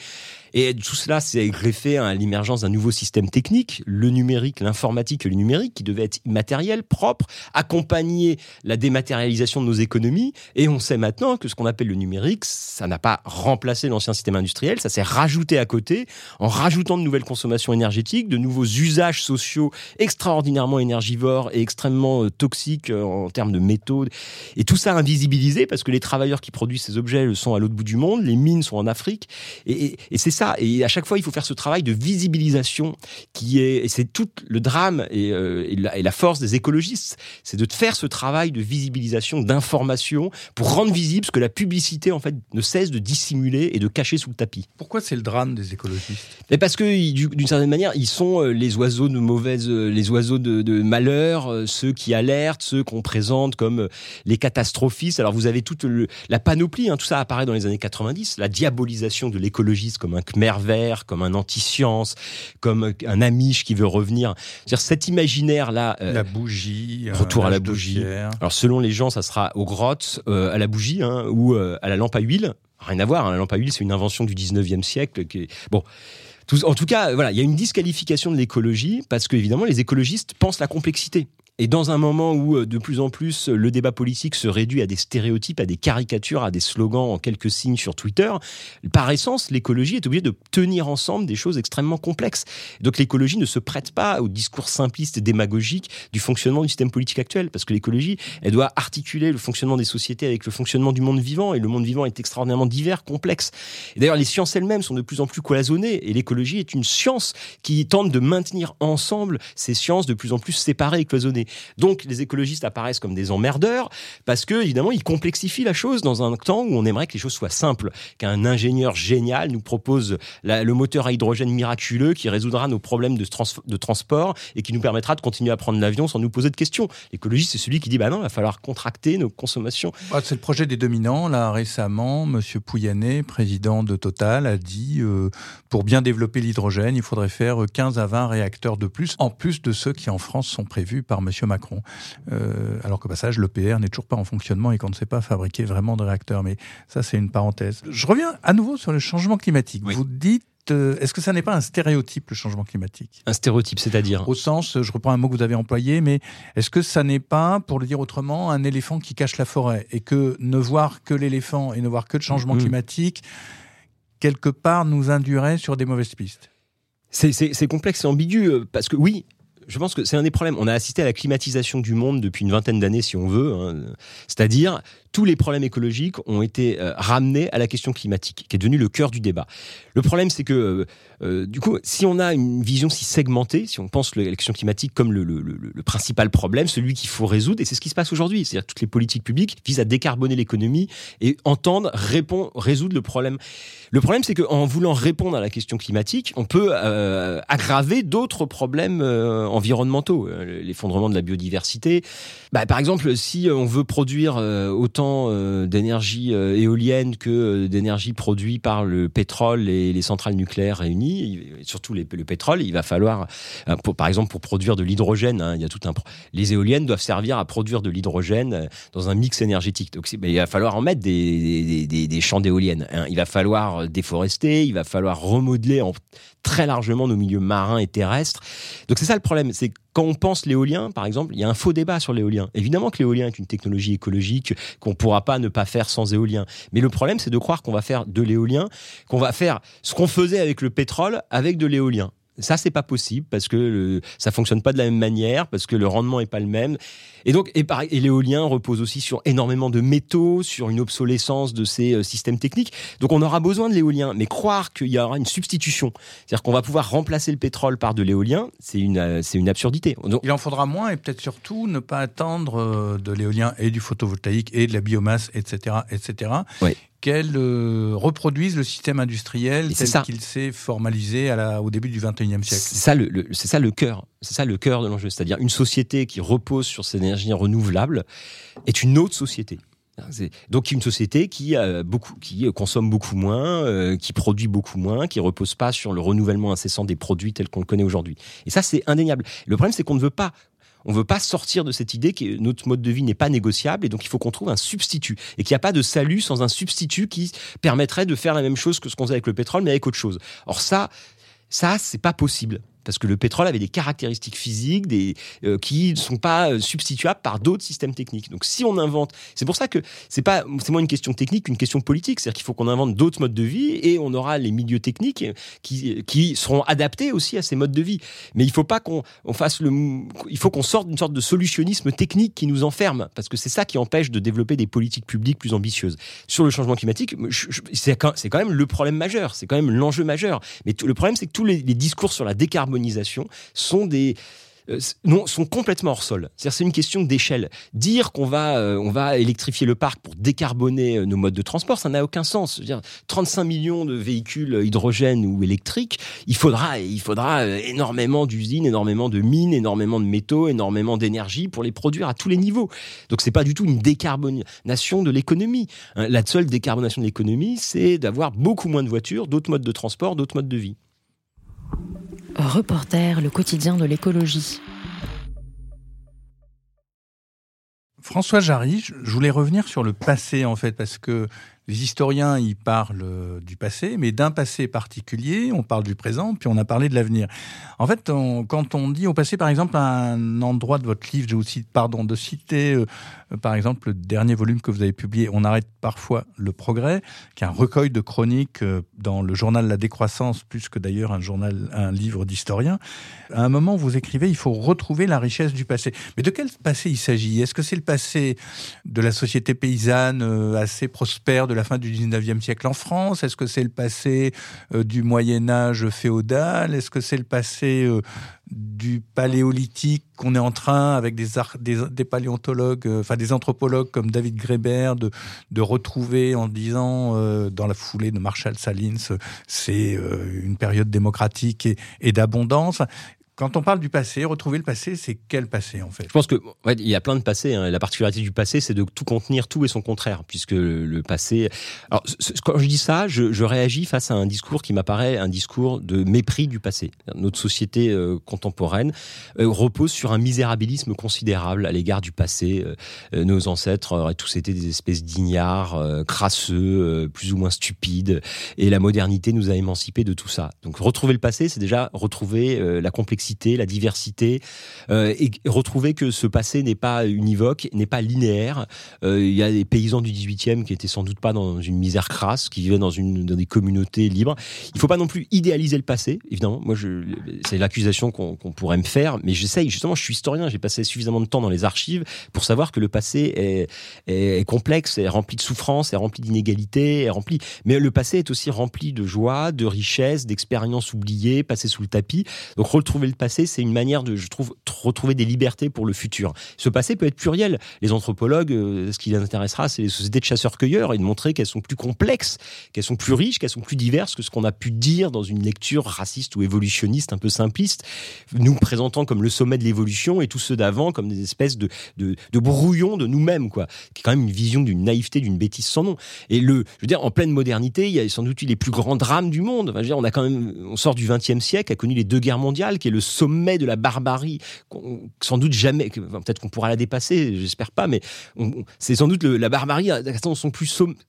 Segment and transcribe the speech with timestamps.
[0.54, 5.28] et tout cela s'est greffé à l'émergence d'un nouveau système technique, le numérique, l'informatique et
[5.28, 10.32] le numérique, qui devait être immatériel, propre, accompagner la dématérialisation de nos économies.
[10.56, 14.14] Et on sait maintenant que ce qu'on appelle le numérique, ça n'a pas remplacé l'ancien
[14.14, 16.06] système industriel, ça s'est rajouté à côté
[16.40, 22.30] en rajoutant de nouvelles consommations énergétiques, de nouveaux usages sociaux extraordinairement énergivores et extrêmement euh,
[22.30, 24.06] toxiques physique, en termes de métaux,
[24.56, 27.58] et tout ça invisibilisé parce que les travailleurs qui produisent ces objets le sont à
[27.58, 29.28] l'autre bout du monde, les mines sont en Afrique,
[29.66, 30.43] et, c'est ça.
[30.58, 32.96] Et à chaque fois, il faut faire ce travail de visibilisation
[33.32, 37.16] qui est, et c'est tout le drame et, et, la, et la force des écologistes,
[37.42, 42.12] c'est de faire ce travail de visibilisation, d'information pour rendre visible ce que la publicité
[42.12, 44.66] en fait ne cesse de dissimuler et de cacher sous le tapis.
[44.76, 46.26] Pourquoi c'est le drame des écologistes?
[46.50, 50.10] Et Parce que d'une certaine manière, ils sont euh, les oiseaux de mauvaise, euh, les
[50.10, 53.88] oiseaux de, malheur, euh, ceux qui alertent, ceux qu'on présente comme
[54.24, 55.20] les catastrophistes.
[55.20, 55.86] Alors vous avez toute
[56.28, 60.14] la panoplie, hein, tout ça apparaît dans les années 90, la diabolisation de l'écologiste comme
[60.14, 62.14] un Khmer vert, comme un anti-science,
[62.60, 64.34] comme un amiche qui veut revenir.
[64.66, 65.96] C'est-à-dire cet imaginaire là.
[66.00, 67.08] la bougie.
[67.12, 68.02] Retour à la bougie.
[68.40, 71.96] Alors selon les gens, ça sera aux grottes, à la bougie hein, ou à la
[71.96, 72.54] lampe à huile.
[72.80, 75.24] Rien à voir, hein, la lampe à huile, c'est une invention du 19e siècle.
[75.26, 75.82] Qui Bon,
[76.64, 79.80] en tout cas, voilà, il y a une disqualification de l'écologie parce que évidemment les
[79.80, 81.28] écologistes pensent la complexité.
[81.60, 84.82] Et dans un moment où euh, de plus en plus le débat politique se réduit
[84.82, 88.32] à des stéréotypes, à des caricatures, à des slogans en quelques signes sur Twitter,
[88.92, 92.44] par essence, l'écologie est obligée de tenir ensemble des choses extrêmement complexes.
[92.80, 96.90] Donc l'écologie ne se prête pas au discours simpliste et démagogique du fonctionnement du système
[96.90, 100.90] politique actuel, parce que l'écologie, elle doit articuler le fonctionnement des sociétés avec le fonctionnement
[100.90, 103.52] du monde vivant, et le monde vivant est extraordinairement divers, complexe.
[103.94, 106.82] Et d'ailleurs, les sciences elles-mêmes sont de plus en plus cloisonnées, et l'écologie est une
[106.82, 107.32] science
[107.62, 111.43] qui tente de maintenir ensemble ces sciences de plus en plus séparées et cloisonnées.
[111.78, 113.88] Donc les écologistes apparaissent comme des emmerdeurs
[114.24, 117.18] parce que évidemment ils complexifient la chose dans un temps où on aimerait que les
[117.18, 122.68] choses soient simples, qu'un ingénieur génial nous propose le moteur à hydrogène miraculeux qui résoudra
[122.68, 123.24] nos problèmes de,
[123.66, 126.56] de, transport et qui nous permettra de continuer à prendre l'avion sans nous poser de
[126.56, 126.88] questions.
[127.12, 129.92] L'écologiste c'est celui qui dit bah non, il va falloir contracter nos consommations.
[130.12, 131.28] Ah, c'est le projet des dominants.
[131.28, 135.30] Là récemment, Monsieur Pouyanné, président de Total, a dit euh,
[135.68, 139.62] pour bien développer l'hydrogène, il faudrait faire 15 à 20 réacteurs de plus, en plus
[139.62, 141.82] de ceux qui en France sont prévus par Monsieur Macron.
[142.30, 145.20] Euh, alors qu'au passage, l'EPR n'est toujours pas en fonctionnement et qu'on ne sait pas
[145.20, 146.44] fabriquer vraiment de réacteurs.
[146.44, 146.56] Mais
[146.86, 147.82] ça, c'est une parenthèse.
[147.90, 149.82] Je reviens à nouveau sur le changement climatique.
[149.84, 153.22] Vous dites euh, est-ce que ça n'est pas un stéréotype, le changement climatique?
[153.26, 154.28] Un stéréotype, c'est-à-dire?
[154.28, 156.20] Au sens, je reprends un mot que vous avez employé, mais
[156.54, 159.86] est-ce que ça n'est pas, pour le dire autrement, un éléphant qui cache la forêt
[159.90, 162.58] Et que ne voir que l'éléphant et ne voir que le changement mmh.
[162.60, 163.22] climatique,
[164.20, 166.50] quelque part, nous induirait sur des mauvaises pistes?
[167.10, 169.26] C'est complexe et ambigu, euh, parce que oui,
[169.68, 170.56] je pense que c'est un des problèmes.
[170.58, 173.52] On a assisté à la climatisation du monde depuis une vingtaine d'années, si on veut.
[173.54, 173.84] Hein.
[174.28, 174.82] C'est-à-dire,
[175.14, 178.76] tous les problèmes écologiques ont été euh, ramenés à la question climatique, qui est devenue
[178.76, 179.46] le cœur du débat.
[179.94, 180.86] Le problème, c'est que, euh,
[181.22, 184.52] euh, du coup, si on a une vision si segmentée, si on pense la question
[184.52, 188.12] climatique comme le, principal problème, celui qu'il faut résoudre, et c'est ce qui se passe
[188.12, 190.88] aujourd'hui, c'est-à-dire toutes les politiques publiques visent à décarboner l'économie
[191.20, 193.38] et entendre, répondre, résoudre le problème.
[193.92, 199.00] Le problème, c'est qu'en voulant répondre à la question climatique, on peut aggraver d'autres problèmes
[199.54, 202.02] environnementaux, l'effondrement de la biodiversité.
[202.52, 208.12] Bah, par exemple, si on veut produire autant euh, d'énergie euh, éolienne que euh, d'énergie
[208.12, 212.82] produite par le pétrole et les centrales nucléaires réunies, et surtout le pétrole, il va
[212.82, 213.26] falloir,
[213.96, 215.92] par exemple, pour produire de l'hydrogène, hein, il y a tout un.
[216.32, 219.92] Les éoliennes doivent servir à produire de l'hydrogène dans un mix énergétique.
[219.92, 222.86] Donc, ben, il va falloir en mettre des, champs d'éoliennes.
[222.92, 223.06] Hein.
[223.08, 225.92] Il va falloir déforester, il va falloir remodeler en
[226.44, 228.40] très largement nos milieux marins et terrestres.
[228.86, 231.48] Donc c'est ça le problème, c'est quand on pense l'éolien, par exemple, il y a
[231.48, 232.48] un faux débat sur l'éolien.
[232.54, 236.12] Évidemment que l'éolien est une technologie écologique qu'on ne pourra pas ne pas faire sans
[236.12, 236.46] éolien.
[236.72, 238.68] Mais le problème, c'est de croire qu'on va faire de l'éolien,
[239.08, 242.10] qu'on va faire ce qu'on faisait avec le pétrole avec de l'éolien.
[242.38, 245.66] Ça, c'est pas possible parce que le, ça fonctionne pas de la même manière, parce
[245.66, 246.76] que le rendement est pas le même.
[247.24, 251.64] Et donc, et, et l'éolien repose aussi sur énormément de métaux, sur une obsolescence de
[251.64, 252.72] ces euh, systèmes techniques.
[253.00, 254.14] Donc, on aura besoin de l'éolien.
[254.14, 255.92] Mais croire qu'il y aura une substitution,
[256.26, 259.48] c'est-à-dire qu'on va pouvoir remplacer le pétrole par de l'éolien, c'est une, euh, c'est une
[259.48, 259.96] absurdité.
[260.22, 263.80] Il en faudra moins et peut-être surtout ne pas attendre euh, de l'éolien et du
[263.80, 266.30] photovoltaïque et de la biomasse, etc., etc.
[266.62, 272.00] Oui qu'elle reproduise le système industriel tel qu'il s'est formalisé à la, au début du
[272.00, 272.44] XXIe siècle.
[272.46, 275.50] C'est ça le, c'est ça le cœur, c'est ça le cœur de l'enjeu, c'est-à-dire une
[275.50, 278.04] société qui repose sur ces énergies renouvelables
[278.66, 279.58] est une autre société.
[280.48, 285.20] Donc une société qui beaucoup, qui consomme beaucoup moins, euh, qui produit beaucoup moins, qui
[285.20, 288.16] repose pas sur le renouvellement incessant des produits tels qu'on le connaît aujourd'hui.
[288.46, 289.24] Et ça, c'est indéniable.
[289.46, 290.32] Le problème, c'est qu'on ne veut pas
[290.84, 293.86] on veut pas sortir de cette idée que notre mode de vie n'est pas négociable
[293.86, 296.20] et donc il faut qu'on trouve un substitut et qu'il n'y a pas de salut
[296.20, 299.26] sans un substitut qui permettrait de faire la même chose que ce qu'on faisait avec
[299.26, 300.18] le pétrole mais avec autre chose.
[300.46, 300.90] Or ça,
[301.48, 304.86] ça c'est pas possible parce que le pétrole avait des caractéristiques physiques
[305.44, 308.30] euh, qui ne sont pas euh, substituables par d'autres systèmes techniques.
[308.30, 311.46] Donc si on invente, c'est pour ça que c'est pas c'est moins une question technique
[311.46, 314.38] qu'une question politique, c'est-à-dire qu'il faut qu'on invente d'autres modes de vie et on aura
[314.38, 315.24] les milieux techniques
[315.62, 317.98] qui, qui seront adaptés aussi à ces modes de vie.
[318.34, 319.70] Mais il faut pas qu'on on fasse le,
[320.28, 323.48] il faut qu'on sorte d'une sorte de solutionnisme technique qui nous enferme, parce que c'est
[323.48, 325.96] ça qui empêche de développer des politiques publiques plus ambitieuses.
[326.28, 327.16] Sur le changement climatique,
[327.72, 330.40] c'est quand, même le problème majeur, c'est quand même l'enjeu majeur.
[330.66, 332.34] Mais le problème, c'est que tous les, les discours sur la
[333.54, 334.16] sont des
[334.70, 336.30] euh, non, sont complètement hors sol.
[336.36, 337.50] C'est-à-dire c'est une question d'échelle.
[337.74, 341.42] Dire qu'on va, euh, on va électrifier le parc pour décarboner euh, nos modes de
[341.42, 342.60] transport, ça n'a aucun sens.
[342.60, 349.10] dire 35 millions de véhicules hydrogène ou électriques, il faudra, il faudra énormément d'usines, énormément
[349.10, 352.70] de mines, énormément de métaux, énormément d'énergie pour les produire à tous les niveaux.
[353.10, 355.66] Donc c'est pas du tout une décarbonation de l'économie.
[355.96, 359.72] Hein, la seule décarbonation de l'économie, c'est d'avoir beaucoup moins de voitures, d'autres modes de
[359.72, 360.76] transport, d'autres modes de vie.
[362.36, 364.60] Reporter, le quotidien de l'écologie.
[368.00, 371.26] François Jarry, je voulais revenir sur le passé en fait, parce que
[371.66, 376.34] les historiens, ils parlent euh, du passé, mais d'un passé particulier, on parle du présent,
[376.34, 377.26] puis on a parlé de l'avenir.
[377.78, 378.10] En fait,
[378.48, 382.04] quand on dit au passé, par exemple, un endroit de votre livre, j'ai aussi, pardon,
[382.04, 382.86] de citer, euh,
[383.40, 387.02] par exemple, le dernier volume que vous avez publié, On arrête parfois le progrès,
[387.34, 391.12] qui est un recueil de chroniques euh, dans le journal La Décroissance, plus que d'ailleurs
[391.12, 392.78] un journal, un livre d'historien.
[393.32, 395.92] À un moment, vous écrivez, il faut retrouver la richesse du passé.
[396.16, 397.40] Mais de quel passé il s'agit?
[397.40, 398.36] Est-ce que c'est le passé
[398.84, 400.22] de la société paysanne
[400.56, 403.22] assez prospère la fin du 19e siècle en France?
[403.24, 404.32] Est-ce que c'est le passé
[404.74, 406.74] euh, du Moyen Âge féodal?
[406.74, 408.02] Est-ce que c'est le passé euh,
[408.50, 411.26] du paléolithique qu'on est en train, avec des,
[411.60, 417.14] des, paléontologues, euh, enfin des anthropologues comme David Greber, de, retrouver en disant,
[417.50, 419.98] dans la foulée de Marshall Salins, c'est
[420.42, 421.68] une période démocratique
[422.00, 422.82] et d'abondance?
[423.36, 426.04] Quand on parle du passé, retrouver le passé, c'est quel passé en fait?
[426.04, 426.40] Je pense que
[426.78, 427.54] il y a plein de passés.
[427.54, 427.68] Hein.
[427.68, 431.48] La particularité du passé, c'est de tout contenir, tout et son contraire, puisque le, passé.
[431.90, 432.04] Alors
[432.44, 436.04] quand je dis ça, je, réagis face à un discours qui m'apparaît un discours de
[436.04, 436.92] mépris du passé.
[437.16, 438.92] Notre société euh, contemporaine
[439.40, 442.64] euh, repose sur un misérabilisme considérable à l'égard du passé.
[443.12, 448.22] Euh, nos ancêtres auraient tous été des espèces d'ignards, crasseux, plus ou moins stupides,
[448.58, 450.50] et la modernité nous a émancipés de tout ça.
[450.62, 453.23] Donc retrouver le passé, c'est déjà retrouver la complexité
[453.56, 454.40] la diversité,
[454.90, 458.66] euh, et retrouver que ce passé n'est pas univoque, n'est pas linéaire.
[459.02, 461.78] Euh, il y a des paysans du 18e qui étaient sans doute pas dans une
[461.78, 464.36] misère crasse, qui vivaient dans, une, dans des communautés libres.
[464.74, 466.60] Il faut pas non plus idéaliser le passé, évidemment.
[466.64, 466.76] Moi,
[467.48, 469.70] c'est l'accusation qu'on pourrait me faire, mais j'essaye.
[469.70, 472.80] Justement, je suis historien, j'ai passé suffisamment de temps dans les archives pour savoir que
[472.80, 473.70] le passé est,
[474.06, 477.38] est complexe, est rempli de souffrances, est rempli d'inégalités, est rempli.
[477.64, 481.88] Mais le passé est aussi rempli de joie, de richesse, d'expériences oubliées, passées sous le
[481.88, 482.24] tapis.
[482.56, 485.92] Donc retrouver le passé, c'est une manière de, je trouve, retrouver des libertés pour le
[485.92, 486.32] futur.
[486.56, 487.58] Ce passé peut être pluriel.
[487.82, 491.34] Les anthropologues, euh, ce qui les intéressera, c'est les sociétés de chasseurs-cueilleurs et de montrer
[491.34, 492.38] qu'elles sont plus complexes,
[492.72, 495.22] qu'elles sont plus riches, qu'elles sont plus diverses que ce qu'on a pu dire dans
[495.22, 497.84] une lecture raciste ou évolutionniste un peu simpliste,
[498.32, 501.68] nous présentant comme le sommet de l'évolution et tous ceux d'avant comme des espèces de,
[501.96, 503.66] de, brouillons de nous-mêmes, quoi.
[503.94, 505.96] Qui est quand même une vision d'une naïveté, d'une bêtise sans nom.
[506.28, 508.70] Et le, je veux dire, en pleine modernité, il y a sans doute les plus
[508.70, 509.70] grands drames du monde.
[509.70, 511.94] Enfin, je veux dire, on a quand même, on sort du XXe siècle, a connu
[511.94, 514.38] les deux guerres mondiales, qui est le sommet de la barbarie,
[515.20, 518.00] sans doute jamais, peut-être qu'on pourra la dépasser, j'espère pas, mais
[518.78, 520.52] c'est sans doute la barbarie atteint, son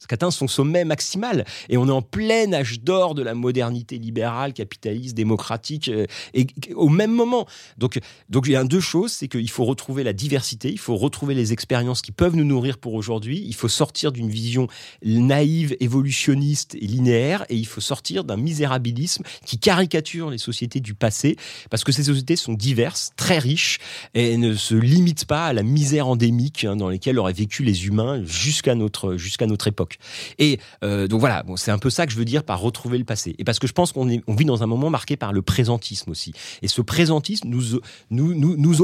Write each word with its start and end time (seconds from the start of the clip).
atteint 0.09 0.31
son 0.31 0.47
sommet 0.47 0.85
maximal. 0.85 1.45
Et 1.69 1.77
on 1.77 1.87
est 1.87 1.91
en 1.91 2.01
plein 2.01 2.51
âge 2.53 2.81
d'or 2.81 3.15
de 3.15 3.21
la 3.21 3.33
modernité 3.33 3.97
libérale, 3.97 4.53
capitaliste, 4.53 5.15
démocratique, 5.15 5.89
euh, 5.89 6.05
et, 6.33 6.47
au 6.75 6.89
même 6.89 7.11
moment. 7.11 7.45
Donc, 7.77 7.99
donc 8.29 8.47
il 8.47 8.53
y 8.53 8.55
a 8.55 8.63
deux 8.63 8.79
choses, 8.79 9.11
c'est 9.11 9.27
qu'il 9.27 9.49
faut 9.49 9.65
retrouver 9.65 10.03
la 10.03 10.13
diversité, 10.13 10.71
il 10.71 10.79
faut 10.79 10.95
retrouver 10.95 11.35
les 11.35 11.53
expériences 11.53 12.01
qui 12.01 12.11
peuvent 12.11 12.35
nous 12.35 12.43
nourrir 12.43 12.77
pour 12.77 12.93
aujourd'hui, 12.93 13.43
il 13.45 13.55
faut 13.55 13.67
sortir 13.67 14.11
d'une 14.11 14.29
vision 14.29 14.67
naïve, 15.03 15.75
évolutionniste 15.79 16.75
et 16.75 16.87
linéaire, 16.87 17.45
et 17.49 17.55
il 17.55 17.65
faut 17.65 17.81
sortir 17.81 18.23
d'un 18.23 18.37
misérabilisme 18.37 19.23
qui 19.45 19.59
caricature 19.59 20.29
les 20.29 20.37
sociétés 20.37 20.79
du 20.79 20.93
passé, 20.93 21.35
parce 21.69 21.83
que 21.85 21.93
ces 21.93 22.03
sociétés 22.03 22.35
sont 22.35 22.53
diverses, 22.53 23.11
très 23.15 23.39
riches, 23.39 23.79
et 24.13 24.37
ne 24.37 24.55
se 24.55 24.75
limitent 24.75 25.25
pas 25.25 25.45
à 25.45 25.53
la 25.53 25.63
misère 25.63 26.07
endémique 26.07 26.65
hein, 26.65 26.75
dans 26.75 26.89
laquelle 26.89 27.17
auraient 27.19 27.33
vécu 27.33 27.63
les 27.63 27.85
humains 27.85 28.21
jusqu'à 28.25 28.75
notre, 28.75 29.15
jusqu'à 29.15 29.45
notre 29.45 29.67
époque. 29.67 29.97
Et 30.39 30.59
euh, 30.83 31.07
donc 31.07 31.21
voilà, 31.21 31.43
c'est 31.55 31.71
un 31.71 31.77
peu 31.77 31.89
ça 31.89 32.05
que 32.05 32.11
je 32.11 32.17
veux 32.17 32.25
dire 32.25 32.43
par 32.43 32.59
retrouver 32.59 32.97
le 32.97 33.05
passé. 33.05 33.35
Et 33.37 33.43
parce 33.43 33.59
que 33.59 33.67
je 33.67 33.73
pense 33.73 33.93
qu'on 33.93 34.09
on 34.27 34.35
vit 34.35 34.45
dans 34.45 34.63
un 34.63 34.67
moment 34.67 34.89
marqué 34.89 35.15
par 35.15 35.31
le 35.31 35.41
présentisme 35.41 36.11
aussi. 36.11 36.33
Et 36.61 36.67
ce 36.67 36.81
présentisme 36.81 37.47
nous, 37.47 37.79
nous, 38.09 38.33
nous, 38.33 38.57
nous, 38.57 38.75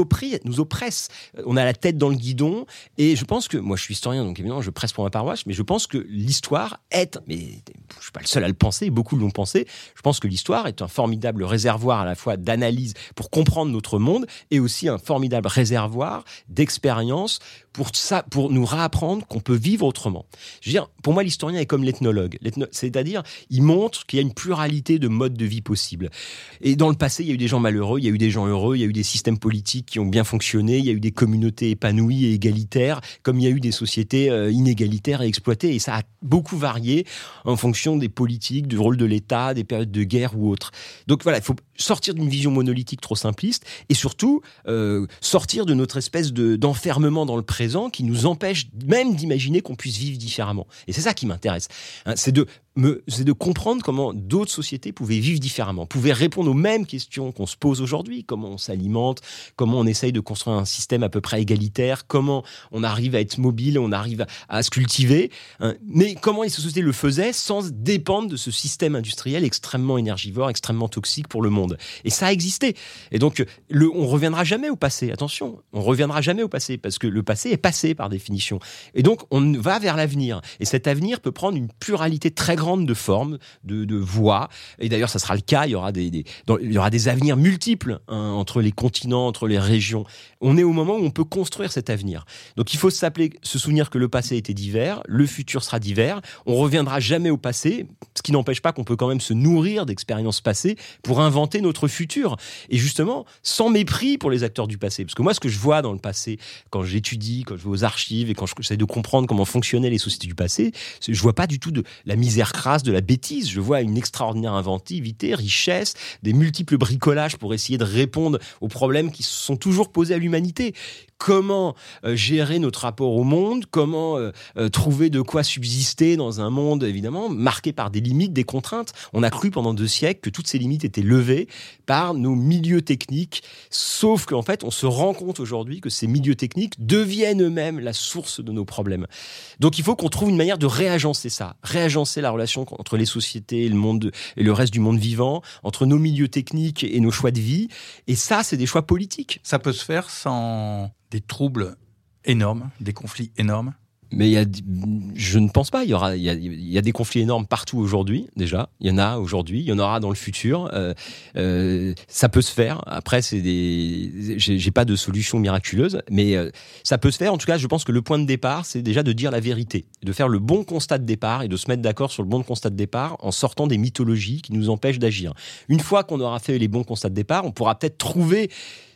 nous 0.44 0.60
oppresse. 0.60 1.08
On 1.44 1.56
a 1.56 1.64
la 1.64 1.74
tête 1.74 1.98
dans 1.98 2.08
le 2.08 2.16
guidon, 2.16 2.66
et 2.98 3.16
je 3.16 3.24
pense 3.24 3.48
que, 3.48 3.58
moi 3.58 3.76
je 3.76 3.82
suis 3.82 3.94
historien, 3.94 4.24
donc 4.24 4.38
évidemment 4.38 4.62
je 4.62 4.70
presse 4.70 4.92
pour 4.92 5.04
ma 5.04 5.10
paroisse, 5.10 5.46
mais 5.46 5.52
je 5.52 5.62
pense 5.62 5.86
que 5.86 5.98
l'histoire 6.08 6.80
est, 6.90 7.18
mais 7.26 7.62
je 7.98 8.02
suis 8.02 8.12
pas 8.12 8.20
le 8.20 8.26
seul 8.26 8.44
à 8.44 8.48
le 8.48 8.54
penser, 8.54 8.90
beaucoup 8.90 9.16
l'ont 9.16 9.30
pensé, 9.30 9.66
je 9.94 10.02
pense 10.02 10.20
que 10.20 10.28
l'histoire 10.28 10.66
est 10.66 10.82
un 10.82 10.88
formidable 10.88 11.44
réservoir 11.44 12.00
à 12.00 12.04
la 12.04 12.14
fois 12.14 12.36
d'analyse 12.36 12.91
pour 13.14 13.30
comprendre 13.30 13.70
notre 13.72 13.98
monde 13.98 14.26
et 14.50 14.60
aussi 14.60 14.88
un 14.88 14.98
formidable 14.98 15.48
réservoir 15.48 16.24
d'expérience 16.48 17.40
pour 17.72 17.90
ça, 17.94 18.22
pour 18.22 18.50
nous 18.50 18.64
réapprendre 18.64 19.26
qu'on 19.26 19.40
peut 19.40 19.54
vivre 19.54 19.86
autrement. 19.86 20.26
Je 20.60 20.68
veux 20.68 20.72
dire, 20.72 20.88
pour 21.02 21.12
moi, 21.12 21.22
l'historien 21.22 21.60
est 21.60 21.66
comme 21.66 21.84
l'ethnologue. 21.84 22.38
C'est-à-dire, 22.70 23.22
il 23.50 23.62
montre 23.62 24.06
qu'il 24.06 24.18
y 24.18 24.20
a 24.20 24.22
une 24.22 24.34
pluralité 24.34 24.98
de 24.98 25.08
modes 25.08 25.34
de 25.34 25.44
vie 25.44 25.62
possibles. 25.62 26.10
Et 26.60 26.76
dans 26.76 26.90
le 26.90 26.94
passé, 26.96 27.22
il 27.22 27.28
y 27.28 27.30
a 27.30 27.34
eu 27.34 27.38
des 27.38 27.48
gens 27.48 27.60
malheureux, 27.60 27.98
il 27.98 28.04
y 28.04 28.08
a 28.08 28.10
eu 28.10 28.18
des 28.18 28.30
gens 28.30 28.46
heureux, 28.46 28.76
il 28.76 28.80
y 28.80 28.84
a 28.84 28.86
eu 28.86 28.92
des 28.92 29.02
systèmes 29.02 29.38
politiques 29.38 29.86
qui 29.86 29.98
ont 29.98 30.06
bien 30.06 30.24
fonctionné, 30.24 30.78
il 30.78 30.84
y 30.84 30.90
a 30.90 30.92
eu 30.92 31.00
des 31.00 31.12
communautés 31.12 31.70
épanouies 31.70 32.26
et 32.26 32.32
égalitaires, 32.34 33.00
comme 33.22 33.38
il 33.38 33.44
y 33.44 33.46
a 33.46 33.50
eu 33.50 33.60
des 33.60 33.72
sociétés 33.72 34.30
euh, 34.30 34.50
inégalitaires 34.50 35.22
et 35.22 35.26
exploitées. 35.26 35.74
Et 35.74 35.78
ça 35.78 35.96
a 35.96 36.02
beaucoup 36.20 36.56
varié 36.56 37.06
en 37.44 37.56
fonction 37.56 37.96
des 37.96 38.08
politiques, 38.08 38.66
du 38.66 38.78
rôle 38.78 38.96
de 38.96 39.04
l'État, 39.04 39.54
des 39.54 39.64
périodes 39.64 39.90
de 39.90 40.02
guerre 40.04 40.36
ou 40.36 40.50
autres. 40.50 40.72
Donc 41.06 41.22
voilà, 41.22 41.38
il 41.38 41.44
faut 41.44 41.56
sortir 41.76 42.14
d'une 42.14 42.28
vision 42.28 42.50
monolithique 42.50 43.00
trop 43.00 43.16
simpliste 43.16 43.64
et 43.88 43.94
surtout 43.94 44.42
euh, 44.68 45.06
sortir 45.20 45.66
de 45.66 45.74
notre 45.74 45.96
espèce 45.96 46.32
de 46.32 46.56
d'enfermement 46.56 47.26
dans 47.26 47.36
le 47.36 47.42
présent 47.42 47.61
qui 47.90 48.04
nous 48.04 48.26
empêche 48.26 48.66
même 48.86 49.14
d'imaginer 49.14 49.60
qu'on 49.60 49.74
puisse 49.74 49.96
vivre 49.96 50.18
différemment. 50.18 50.66
Et 50.86 50.92
c'est 50.92 51.00
ça 51.00 51.14
qui 51.14 51.26
m'intéresse. 51.26 51.68
Hein, 52.06 52.14
c'est 52.16 52.32
de 52.32 52.46
c'est 53.06 53.24
de 53.24 53.32
comprendre 53.32 53.82
comment 53.82 54.14
d'autres 54.14 54.50
sociétés 54.50 54.92
pouvaient 54.92 55.18
vivre 55.18 55.40
différemment, 55.40 55.84
pouvaient 55.84 56.12
répondre 56.12 56.50
aux 56.50 56.54
mêmes 56.54 56.86
questions 56.86 57.30
qu'on 57.30 57.46
se 57.46 57.56
pose 57.56 57.82
aujourd'hui, 57.82 58.24
comment 58.24 58.48
on 58.48 58.58
s'alimente, 58.58 59.20
comment 59.56 59.78
on 59.78 59.86
essaye 59.86 60.12
de 60.12 60.20
construire 60.20 60.56
un 60.56 60.64
système 60.64 61.02
à 61.02 61.08
peu 61.08 61.20
près 61.20 61.42
égalitaire, 61.42 62.06
comment 62.06 62.44
on 62.70 62.82
arrive 62.82 63.14
à 63.14 63.20
être 63.20 63.38
mobile, 63.38 63.78
on 63.78 63.92
arrive 63.92 64.26
à, 64.48 64.62
se 64.62 64.70
cultiver, 64.70 65.30
hein. 65.60 65.74
mais 65.86 66.14
comment 66.14 66.44
les 66.44 66.48
sociétés 66.48 66.80
le 66.80 66.92
faisaient 66.92 67.32
sans 67.32 67.70
dépendre 67.70 68.28
de 68.28 68.36
ce 68.36 68.50
système 68.50 68.94
industriel 68.94 69.44
extrêmement 69.44 69.98
énergivore, 69.98 70.48
extrêmement 70.48 70.88
toxique 70.88 71.28
pour 71.28 71.42
le 71.42 71.50
monde. 71.50 71.76
Et 72.04 72.10
ça 72.10 72.28
a 72.28 72.32
existé. 72.32 72.74
Et 73.10 73.18
donc, 73.18 73.44
le, 73.68 73.90
on 73.94 74.06
reviendra 74.06 74.44
jamais 74.44 74.70
au 74.70 74.76
passé. 74.76 75.10
Attention, 75.10 75.60
on 75.72 75.82
reviendra 75.82 76.22
jamais 76.22 76.42
au 76.42 76.48
passé 76.48 76.78
parce 76.78 76.98
que 76.98 77.06
le 77.06 77.22
passé 77.22 77.50
est 77.50 77.56
passé 77.56 77.94
par 77.94 78.08
définition. 78.08 78.60
Et 78.94 79.02
donc, 79.02 79.22
on 79.30 79.52
va 79.52 79.78
vers 79.78 79.96
l'avenir. 79.96 80.40
Et 80.60 80.64
cet 80.64 80.86
avenir 80.86 81.20
peut 81.20 81.32
prendre 81.32 81.56
une 81.56 81.68
pluralité 81.68 82.30
très 82.30 82.56
grande 82.56 82.61
de 82.62 82.94
formes, 82.94 83.38
de, 83.64 83.84
de 83.84 83.96
voies. 83.96 84.48
Et 84.78 84.88
d'ailleurs, 84.88 85.10
ça 85.10 85.18
sera 85.18 85.34
le 85.34 85.40
cas. 85.40 85.66
Il 85.66 85.70
y 85.70 85.74
aura 85.74 85.92
des, 85.92 86.24
il 86.60 86.72
y 86.72 86.78
aura 86.78 86.90
des 86.90 87.08
avenirs 87.08 87.36
multiples 87.36 88.00
hein, 88.08 88.30
entre 88.30 88.60
les 88.60 88.72
continents, 88.72 89.26
entre 89.26 89.46
les 89.46 89.58
régions. 89.58 90.04
On 90.40 90.56
est 90.56 90.62
au 90.62 90.72
moment 90.72 90.94
où 90.94 91.04
on 91.04 91.10
peut 91.10 91.24
construire 91.24 91.72
cet 91.72 91.90
avenir. 91.90 92.24
Donc, 92.56 92.74
il 92.74 92.78
faut 92.78 92.90
s'appeler, 92.90 93.32
se 93.42 93.58
souvenir 93.58 93.90
que 93.90 93.98
le 93.98 94.08
passé 94.08 94.36
était 94.36 94.54
divers, 94.54 95.02
le 95.06 95.26
futur 95.26 95.62
sera 95.62 95.78
divers. 95.78 96.20
On 96.46 96.56
reviendra 96.56 97.00
jamais 97.00 97.30
au 97.30 97.36
passé, 97.36 97.86
ce 98.14 98.22
qui 98.22 98.32
n'empêche 98.32 98.60
pas 98.60 98.72
qu'on 98.72 98.84
peut 98.84 98.96
quand 98.96 99.08
même 99.08 99.20
se 99.20 99.34
nourrir 99.34 99.86
d'expériences 99.86 100.40
passées 100.40 100.76
pour 101.02 101.20
inventer 101.20 101.60
notre 101.60 101.88
futur. 101.88 102.36
Et 102.70 102.78
justement, 102.78 103.26
sans 103.42 103.70
mépris 103.70 104.18
pour 104.18 104.30
les 104.30 104.44
acteurs 104.44 104.68
du 104.68 104.78
passé. 104.78 105.04
Parce 105.04 105.14
que 105.14 105.22
moi, 105.22 105.34
ce 105.34 105.40
que 105.40 105.48
je 105.48 105.58
vois 105.58 105.82
dans 105.82 105.92
le 105.92 105.98
passé, 105.98 106.38
quand 106.70 106.82
j'étudie, 106.82 107.44
quand 107.44 107.56
je 107.56 107.64
vais 107.64 107.70
aux 107.70 107.84
archives 107.84 108.30
et 108.30 108.34
quand 108.34 108.46
j'essaie 108.58 108.76
de 108.76 108.84
comprendre 108.84 109.26
comment 109.26 109.44
fonctionnaient 109.44 109.90
les 109.90 109.98
sociétés 109.98 110.26
du 110.26 110.34
passé, 110.34 110.72
je 111.06 111.20
vois 111.20 111.34
pas 111.34 111.46
du 111.46 111.58
tout 111.58 111.70
de 111.70 111.84
la 112.04 112.16
misère 112.16 112.51
crasse 112.52 112.82
de 112.82 112.92
la 112.92 113.00
bêtise. 113.00 113.50
Je 113.50 113.60
vois 113.60 113.80
une 113.80 113.96
extraordinaire 113.96 114.54
inventivité, 114.54 115.34
richesse, 115.34 115.94
des 116.22 116.32
multiples 116.32 116.76
bricolages 116.76 117.36
pour 117.36 117.54
essayer 117.54 117.78
de 117.78 117.84
répondre 117.84 118.38
aux 118.60 118.68
problèmes 118.68 119.10
qui 119.10 119.22
se 119.22 119.34
sont 119.34 119.56
toujours 119.56 119.90
posés 119.90 120.14
à 120.14 120.18
l'humanité 120.18 120.74
comment 121.22 121.76
euh, 122.04 122.16
gérer 122.16 122.58
notre 122.58 122.80
rapport 122.80 123.14
au 123.14 123.22
monde, 123.22 123.66
comment 123.70 124.18
euh, 124.18 124.32
euh, 124.56 124.68
trouver 124.68 125.08
de 125.08 125.20
quoi 125.20 125.44
subsister 125.44 126.16
dans 126.16 126.40
un 126.40 126.50
monde 126.50 126.82
évidemment 126.82 127.28
marqué 127.28 127.72
par 127.72 127.92
des 127.92 128.00
limites, 128.00 128.32
des 128.32 128.42
contraintes. 128.42 128.92
On 129.12 129.22
a 129.22 129.30
cru 129.30 129.52
pendant 129.52 129.72
deux 129.72 129.86
siècles 129.86 130.20
que 130.20 130.30
toutes 130.30 130.48
ces 130.48 130.58
limites 130.58 130.84
étaient 130.84 131.00
levées 131.00 131.46
par 131.86 132.14
nos 132.14 132.34
milieux 132.34 132.82
techniques, 132.82 133.44
sauf 133.70 134.26
qu'en 134.26 134.42
fait 134.42 134.64
on 134.64 134.72
se 134.72 134.84
rend 134.84 135.14
compte 135.14 135.38
aujourd'hui 135.38 135.80
que 135.80 135.90
ces 135.90 136.08
milieux 136.08 136.34
techniques 136.34 136.84
deviennent 136.84 137.42
eux-mêmes 137.42 137.78
la 137.78 137.92
source 137.92 138.42
de 138.42 138.50
nos 138.50 138.64
problèmes. 138.64 139.06
Donc 139.60 139.78
il 139.78 139.84
faut 139.84 139.94
qu'on 139.94 140.08
trouve 140.08 140.30
une 140.30 140.36
manière 140.36 140.58
de 140.58 140.66
réagencer 140.66 141.28
ça, 141.28 141.54
réagencer 141.62 142.20
la 142.20 142.32
relation 142.32 142.66
entre 142.80 142.96
les 142.96 143.06
sociétés 143.06 143.68
le 143.68 143.76
monde 143.76 144.10
et 144.36 144.42
le 144.42 144.52
reste 144.52 144.72
du 144.72 144.80
monde 144.80 144.98
vivant, 144.98 145.40
entre 145.62 145.86
nos 145.86 145.98
milieux 145.98 146.28
techniques 146.28 146.82
et 146.82 146.98
nos 146.98 147.12
choix 147.12 147.30
de 147.30 147.40
vie. 147.40 147.68
Et 148.08 148.16
ça, 148.16 148.42
c'est 148.42 148.56
des 148.56 148.66
choix 148.66 148.82
politiques. 148.82 149.40
Ça 149.44 149.60
peut 149.60 149.72
se 149.72 149.84
faire 149.84 150.10
sans 150.10 150.90
des 151.12 151.20
troubles 151.20 151.76
énormes, 152.24 152.70
des 152.80 152.92
conflits 152.92 153.30
énormes 153.36 153.74
mais 154.12 154.30
y 154.30 154.36
a, 154.36 154.44
je 155.14 155.38
ne 155.38 155.48
pense 155.48 155.70
pas. 155.70 155.84
Il 155.84 155.90
y 155.90 155.94
aura, 155.94 156.16
il 156.16 156.22
y 156.22 156.78
a, 156.78 156.82
des 156.82 156.92
conflits 156.92 157.20
énormes 157.20 157.46
partout 157.46 157.78
aujourd'hui 157.78 158.26
déjà. 158.36 158.68
Il 158.80 158.88
y 158.88 158.90
en 158.90 158.98
a 158.98 159.16
aujourd'hui, 159.16 159.60
il 159.60 159.66
y 159.66 159.72
en 159.72 159.78
aura 159.78 160.00
dans 160.00 160.10
le 160.10 160.14
futur. 160.14 160.70
Euh, 160.72 160.92
euh, 161.36 161.94
ça 162.08 162.28
peut 162.28 162.42
se 162.42 162.52
faire. 162.52 162.82
Après, 162.86 163.22
c'est 163.22 163.40
des, 163.40 164.34
j'ai 164.36 164.70
pas 164.70 164.84
de 164.84 164.96
solution 164.96 165.38
miraculeuse, 165.38 166.02
mais 166.10 166.36
euh, 166.36 166.50
ça 166.84 166.98
peut 166.98 167.10
se 167.10 167.16
faire. 167.16 167.32
En 167.32 167.38
tout 167.38 167.46
cas, 167.46 167.56
je 167.56 167.66
pense 167.66 167.84
que 167.84 167.92
le 167.92 168.02
point 168.02 168.18
de 168.18 168.26
départ, 168.26 168.66
c'est 168.66 168.82
déjà 168.82 169.02
de 169.02 169.12
dire 169.12 169.30
la 169.30 169.40
vérité, 169.40 169.86
de 170.02 170.12
faire 170.12 170.28
le 170.28 170.38
bon 170.38 170.64
constat 170.64 170.98
de 170.98 171.04
départ 171.04 171.42
et 171.42 171.48
de 171.48 171.56
se 171.56 171.68
mettre 171.68 171.82
d'accord 171.82 172.12
sur 172.12 172.22
le 172.22 172.28
bon 172.28 172.42
constat 172.42 172.70
de 172.70 172.76
départ 172.76 173.16
en 173.20 173.32
sortant 173.32 173.66
des 173.66 173.78
mythologies 173.78 174.42
qui 174.42 174.52
nous 174.52 174.68
empêchent 174.68 174.98
d'agir. 174.98 175.32
Une 175.68 175.80
fois 175.80 176.04
qu'on 176.04 176.20
aura 176.20 176.38
fait 176.38 176.58
les 176.58 176.68
bons 176.68 176.84
constats 176.84 177.08
de 177.08 177.14
départ, 177.14 177.44
on 177.44 177.52
pourra 177.52 177.78
peut-être 177.78 177.98
trouver 177.98 178.50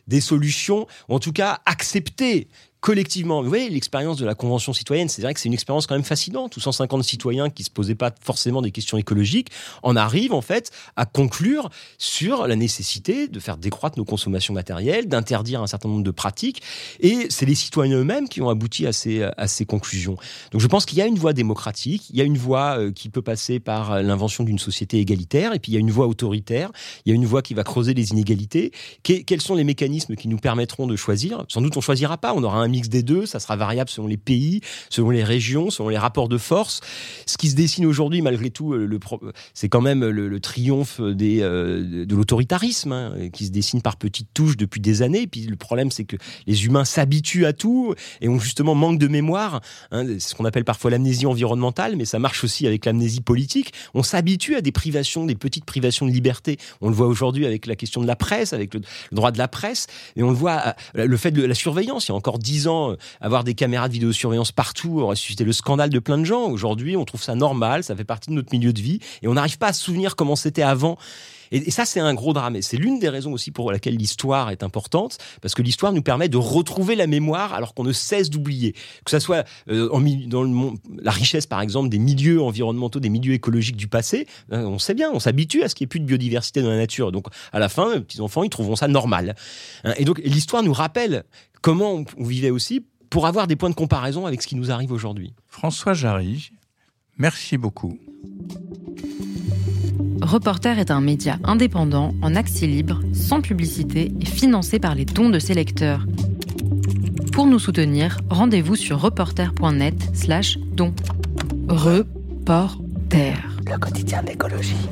des 0.07 0.21
solutions, 0.21 0.87
en 1.09 1.19
tout 1.19 1.33
cas 1.33 1.61
accepter 1.65 2.47
collectivement. 2.81 3.41
Vous 3.41 3.49
voyez, 3.49 3.69
l'expérience 3.69 4.17
de 4.17 4.25
la 4.25 4.35
Convention 4.35 4.73
citoyenne, 4.73 5.09
c'est 5.09 5.21
vrai 5.21 5.33
que 5.33 5.39
c'est 5.39 5.47
une 5.47 5.53
expérience 5.53 5.87
quand 5.87 5.95
même 5.95 6.03
fascinante. 6.03 6.51
Tous 6.51 6.59
150 6.59 7.03
citoyens 7.03 7.49
qui 7.49 7.63
se 7.63 7.69
posaient 7.69 7.95
pas 7.95 8.13
forcément 8.21 8.61
des 8.61 8.71
questions 8.71 8.97
écologiques 8.97 9.49
en 9.83 9.95
arrivent 9.95 10.33
en 10.33 10.41
fait 10.41 10.71
à 10.95 11.05
conclure 11.05 11.69
sur 11.97 12.47
la 12.47 12.55
nécessité 12.55 13.27
de 13.27 13.39
faire 13.39 13.57
décroître 13.57 13.97
nos 13.97 14.05
consommations 14.05 14.53
matérielles, 14.53 15.07
d'interdire 15.07 15.61
un 15.61 15.67
certain 15.67 15.89
nombre 15.89 16.03
de 16.03 16.11
pratiques. 16.11 16.61
Et 16.99 17.27
c'est 17.29 17.45
les 17.45 17.55
citoyens 17.55 17.97
eux-mêmes 17.97 18.29
qui 18.29 18.41
ont 18.41 18.49
abouti 18.49 18.85
à 18.85 18.93
ces, 18.93 19.23
à 19.23 19.47
ces 19.47 19.65
conclusions. 19.65 20.17
Donc 20.51 20.61
je 20.61 20.67
pense 20.67 20.85
qu'il 20.85 20.97
y 20.97 21.01
a 21.01 21.07
une 21.07 21.17
voie 21.17 21.33
démocratique, 21.33 22.09
il 22.09 22.17
y 22.17 22.21
a 22.21 22.23
une 22.23 22.37
voie 22.37 22.77
euh, 22.79 22.91
qui 22.91 23.09
peut 23.09 23.21
passer 23.21 23.59
par 23.59 24.01
l'invention 24.01 24.43
d'une 24.43 24.59
société 24.59 24.99
égalitaire, 24.99 25.53
et 25.53 25.59
puis 25.59 25.71
il 25.71 25.75
y 25.75 25.77
a 25.77 25.81
une 25.81 25.91
voie 25.91 26.07
autoritaire, 26.07 26.71
il 27.05 27.09
y 27.09 27.11
a 27.11 27.15
une 27.15 27.25
voie 27.25 27.41
qui 27.41 27.53
va 27.53 27.63
creuser 27.63 27.93
les 27.93 28.11
inégalités. 28.11 28.71
quels 29.03 29.41
sont 29.41 29.55
les 29.55 29.63
mécanismes 29.63 30.15
qui 30.15 30.27
nous 30.27 30.37
permettront 30.37 30.87
de 30.87 30.95
choisir? 30.95 31.45
Sans 31.47 31.61
doute 31.61 31.75
on 31.77 31.81
choisira 31.81 32.17
pas, 32.17 32.33
on 32.33 32.43
aura 32.43 32.59
un 32.59 32.66
un 32.67 32.69
mix 32.69 32.89
des 32.89 33.03
deux, 33.03 33.25
ça 33.25 33.39
sera 33.39 33.55
variable 33.55 33.89
selon 33.89 34.07
les 34.07 34.17
pays, 34.17 34.61
selon 34.89 35.09
les 35.09 35.23
régions, 35.23 35.69
selon 35.69 35.89
les 35.89 35.97
rapports 35.97 36.27
de 36.27 36.37
force. 36.37 36.81
Ce 37.25 37.37
qui 37.37 37.49
se 37.49 37.55
dessine 37.55 37.85
aujourd'hui, 37.85 38.21
malgré 38.21 38.49
tout, 38.49 38.73
le, 38.73 38.99
c'est 39.53 39.69
quand 39.69 39.81
même 39.81 40.05
le, 40.05 40.39
triomphe 40.39 40.99
euh, 40.99 41.13
de 41.13 42.15
l'autoritarisme 42.15 42.91
hein, 42.91 43.13
qui 43.33 43.45
se 43.45 43.51
dessine 43.51 43.81
par 43.81 43.97
petites 43.97 44.29
touches 44.33 44.57
depuis 44.57 44.81
des 44.81 45.01
années. 45.01 45.27
Puis 45.27 45.41
le 45.41 45.55
problème, 45.55 45.91
c'est 45.91 46.03
que 46.03 46.17
les 46.45 46.65
humains 46.65 46.85
s'habituent 46.85 47.45
à 47.45 47.53
tout 47.53 47.95
et 48.21 48.29
ont 48.29 48.39
justement 48.39 48.75
manque 48.75 48.99
de 48.99 49.07
mémoire. 49.07 49.61
Hein, 49.91 50.19
ce 50.19 50.35
qu'on 50.35 50.45
appelle 50.45 50.65
parfois 50.65 50.91
l'amnésie 50.91 51.25
environnementale, 51.25 51.95
mais 51.95 52.05
ça 52.05 52.19
marche 52.19 52.43
aussi 52.43 52.67
avec 52.67 52.85
l'amnésie 52.85 53.21
politique. 53.21 53.73
On 53.93 54.03
s'habitue 54.03 54.55
à 54.55 54.61
des 54.61 54.71
privations, 54.71 55.25
des 55.25 55.35
petites 55.35 55.65
privations 55.65 56.05
de 56.05 56.11
liberté. 56.11 56.57
On 56.81 56.89
le 56.89 56.95
voit 56.95 57.07
aujourd'hui 57.07 57.45
avec 57.45 57.65
la 57.65 57.75
question 57.75 58.01
de 58.01 58.07
la 58.07 58.15
presse, 58.15 58.53
avec 58.53 58.73
le, 58.73 58.81
droit 59.11 59.31
de 59.31 59.37
la 59.37 59.47
presse, 59.47 59.87
et 60.15 60.23
on 60.23 60.29
le 60.29 60.35
voit 60.35 60.75
euh, 60.97 61.05
le 61.05 61.17
fait 61.17 61.31
de 61.31 61.43
la 61.43 61.55
surveillance. 61.55 62.07
Il 62.07 62.11
y 62.11 62.13
a 62.13 62.15
encore 62.15 62.39
dix 62.39 62.56
ans, 62.65 62.91
euh, 62.91 62.95
avoir 63.21 63.43
des 63.43 63.53
caméras 63.53 63.87
de 63.87 63.93
vidéosurveillance 63.93 64.51
partout 64.51 64.99
aurait 65.01 65.15
suscité 65.15 65.43
le 65.43 65.53
scandale 65.53 65.89
de 65.89 65.99
plein 65.99 66.17
de 66.17 66.23
gens. 66.23 66.49
Aujourd'hui, 66.49 66.97
on 66.97 67.05
trouve 67.05 67.21
ça 67.21 67.35
normal, 67.35 67.83
ça 67.83 67.95
fait 67.95 68.03
partie 68.03 68.29
de 68.31 68.35
notre 68.35 68.51
milieu 68.51 68.73
de 68.73 68.81
vie, 68.81 68.99
et 69.21 69.27
on 69.27 69.35
n'arrive 69.35 69.57
pas 69.59 69.67
à 69.67 69.73
se 69.73 69.83
souvenir 69.83 70.15
comment 70.15 70.35
c'était 70.35 70.63
avant. 70.63 70.97
Et, 71.51 71.71
ça, 71.71 71.85
c'est 71.85 71.99
un 71.99 72.13
gros 72.13 72.33
drame. 72.33 72.55
Et 72.55 72.61
c'est 72.61 72.77
l'une 72.77 72.99
des 72.99 73.09
raisons 73.09 73.33
aussi 73.33 73.51
pour 73.51 73.71
laquelle 73.71 73.95
l'histoire 73.95 74.49
est 74.49 74.63
importante, 74.63 75.17
parce 75.41 75.55
que 75.55 75.61
l'histoire 75.61 75.93
nous 75.93 76.01
permet 76.01 76.29
de 76.29 76.37
retrouver 76.37 76.95
la 76.95 77.07
mémoire 77.07 77.53
alors 77.53 77.73
qu'on 77.73 77.83
ne 77.83 77.93
cesse 77.93 78.29
d'oublier. 78.29 78.73
Que 79.05 79.11
ça 79.11 79.19
soit 79.19 79.45
euh, 79.69 79.89
dans 80.27 80.73
la 81.01 81.11
richesse, 81.11 81.45
par 81.45 81.61
exemple, 81.61 81.89
des 81.89 81.99
milieux 81.99 82.41
environnementaux, 82.41 82.99
des 82.99 83.09
milieux 83.09 83.33
écologiques 83.33 83.77
du 83.77 83.87
passé, 83.87 84.27
hein, 84.51 84.65
on 84.65 84.79
sait 84.79 84.93
bien, 84.93 85.09
on 85.13 85.19
s'habitue 85.19 85.63
à 85.63 85.69
ce 85.69 85.75
qu'il 85.75 85.85
n'y 85.85 85.87
ait 85.87 85.89
plus 85.89 85.99
de 85.99 86.05
biodiversité 86.05 86.61
dans 86.61 86.69
la 86.69 86.77
nature. 86.77 87.11
Donc, 87.11 87.27
à 87.51 87.59
la 87.59 87.69
fin, 87.69 87.95
les 87.95 88.01
petits-enfants, 88.01 88.43
ils 88.43 88.49
trouveront 88.49 88.75
ça 88.75 88.87
normal. 88.87 89.35
Hein, 89.83 89.93
et 89.97 90.05
donc, 90.05 90.19
l'histoire 90.23 90.63
nous 90.63 90.73
rappelle 90.73 91.23
comment 91.61 92.03
on 92.17 92.23
vivait 92.23 92.49
aussi 92.49 92.85
pour 93.09 93.27
avoir 93.27 93.47
des 93.47 93.55
points 93.55 93.69
de 93.69 93.75
comparaison 93.75 94.25
avec 94.25 94.41
ce 94.41 94.47
qui 94.47 94.55
nous 94.55 94.71
arrive 94.71 94.91
aujourd'hui. 94.91 95.33
François 95.47 95.93
Jarry, 95.93 96.51
merci 97.17 97.57
beaucoup. 97.57 97.97
Reporter 100.21 100.77
est 100.79 100.91
un 100.91 100.99
média 100.99 101.39
indépendant, 101.43 102.13
en 102.21 102.35
accès 102.35 102.67
libre, 102.67 102.99
sans 103.13 103.41
publicité 103.41 104.11
et 104.19 104.25
financé 104.25 104.79
par 104.79 104.95
les 104.95 105.05
dons 105.05 105.29
de 105.29 105.39
ses 105.39 105.53
lecteurs. 105.53 106.05
Pour 107.31 107.45
nous 107.45 107.59
soutenir, 107.59 108.17
rendez-vous 108.29 108.75
sur 108.75 108.99
reporter.net 108.99 110.09
slash 110.13 110.57
dons. 110.57 110.93
Reporter. 111.69 113.37
Le 113.65 113.77
quotidien 113.77 114.23
d'écologie. 114.23 114.89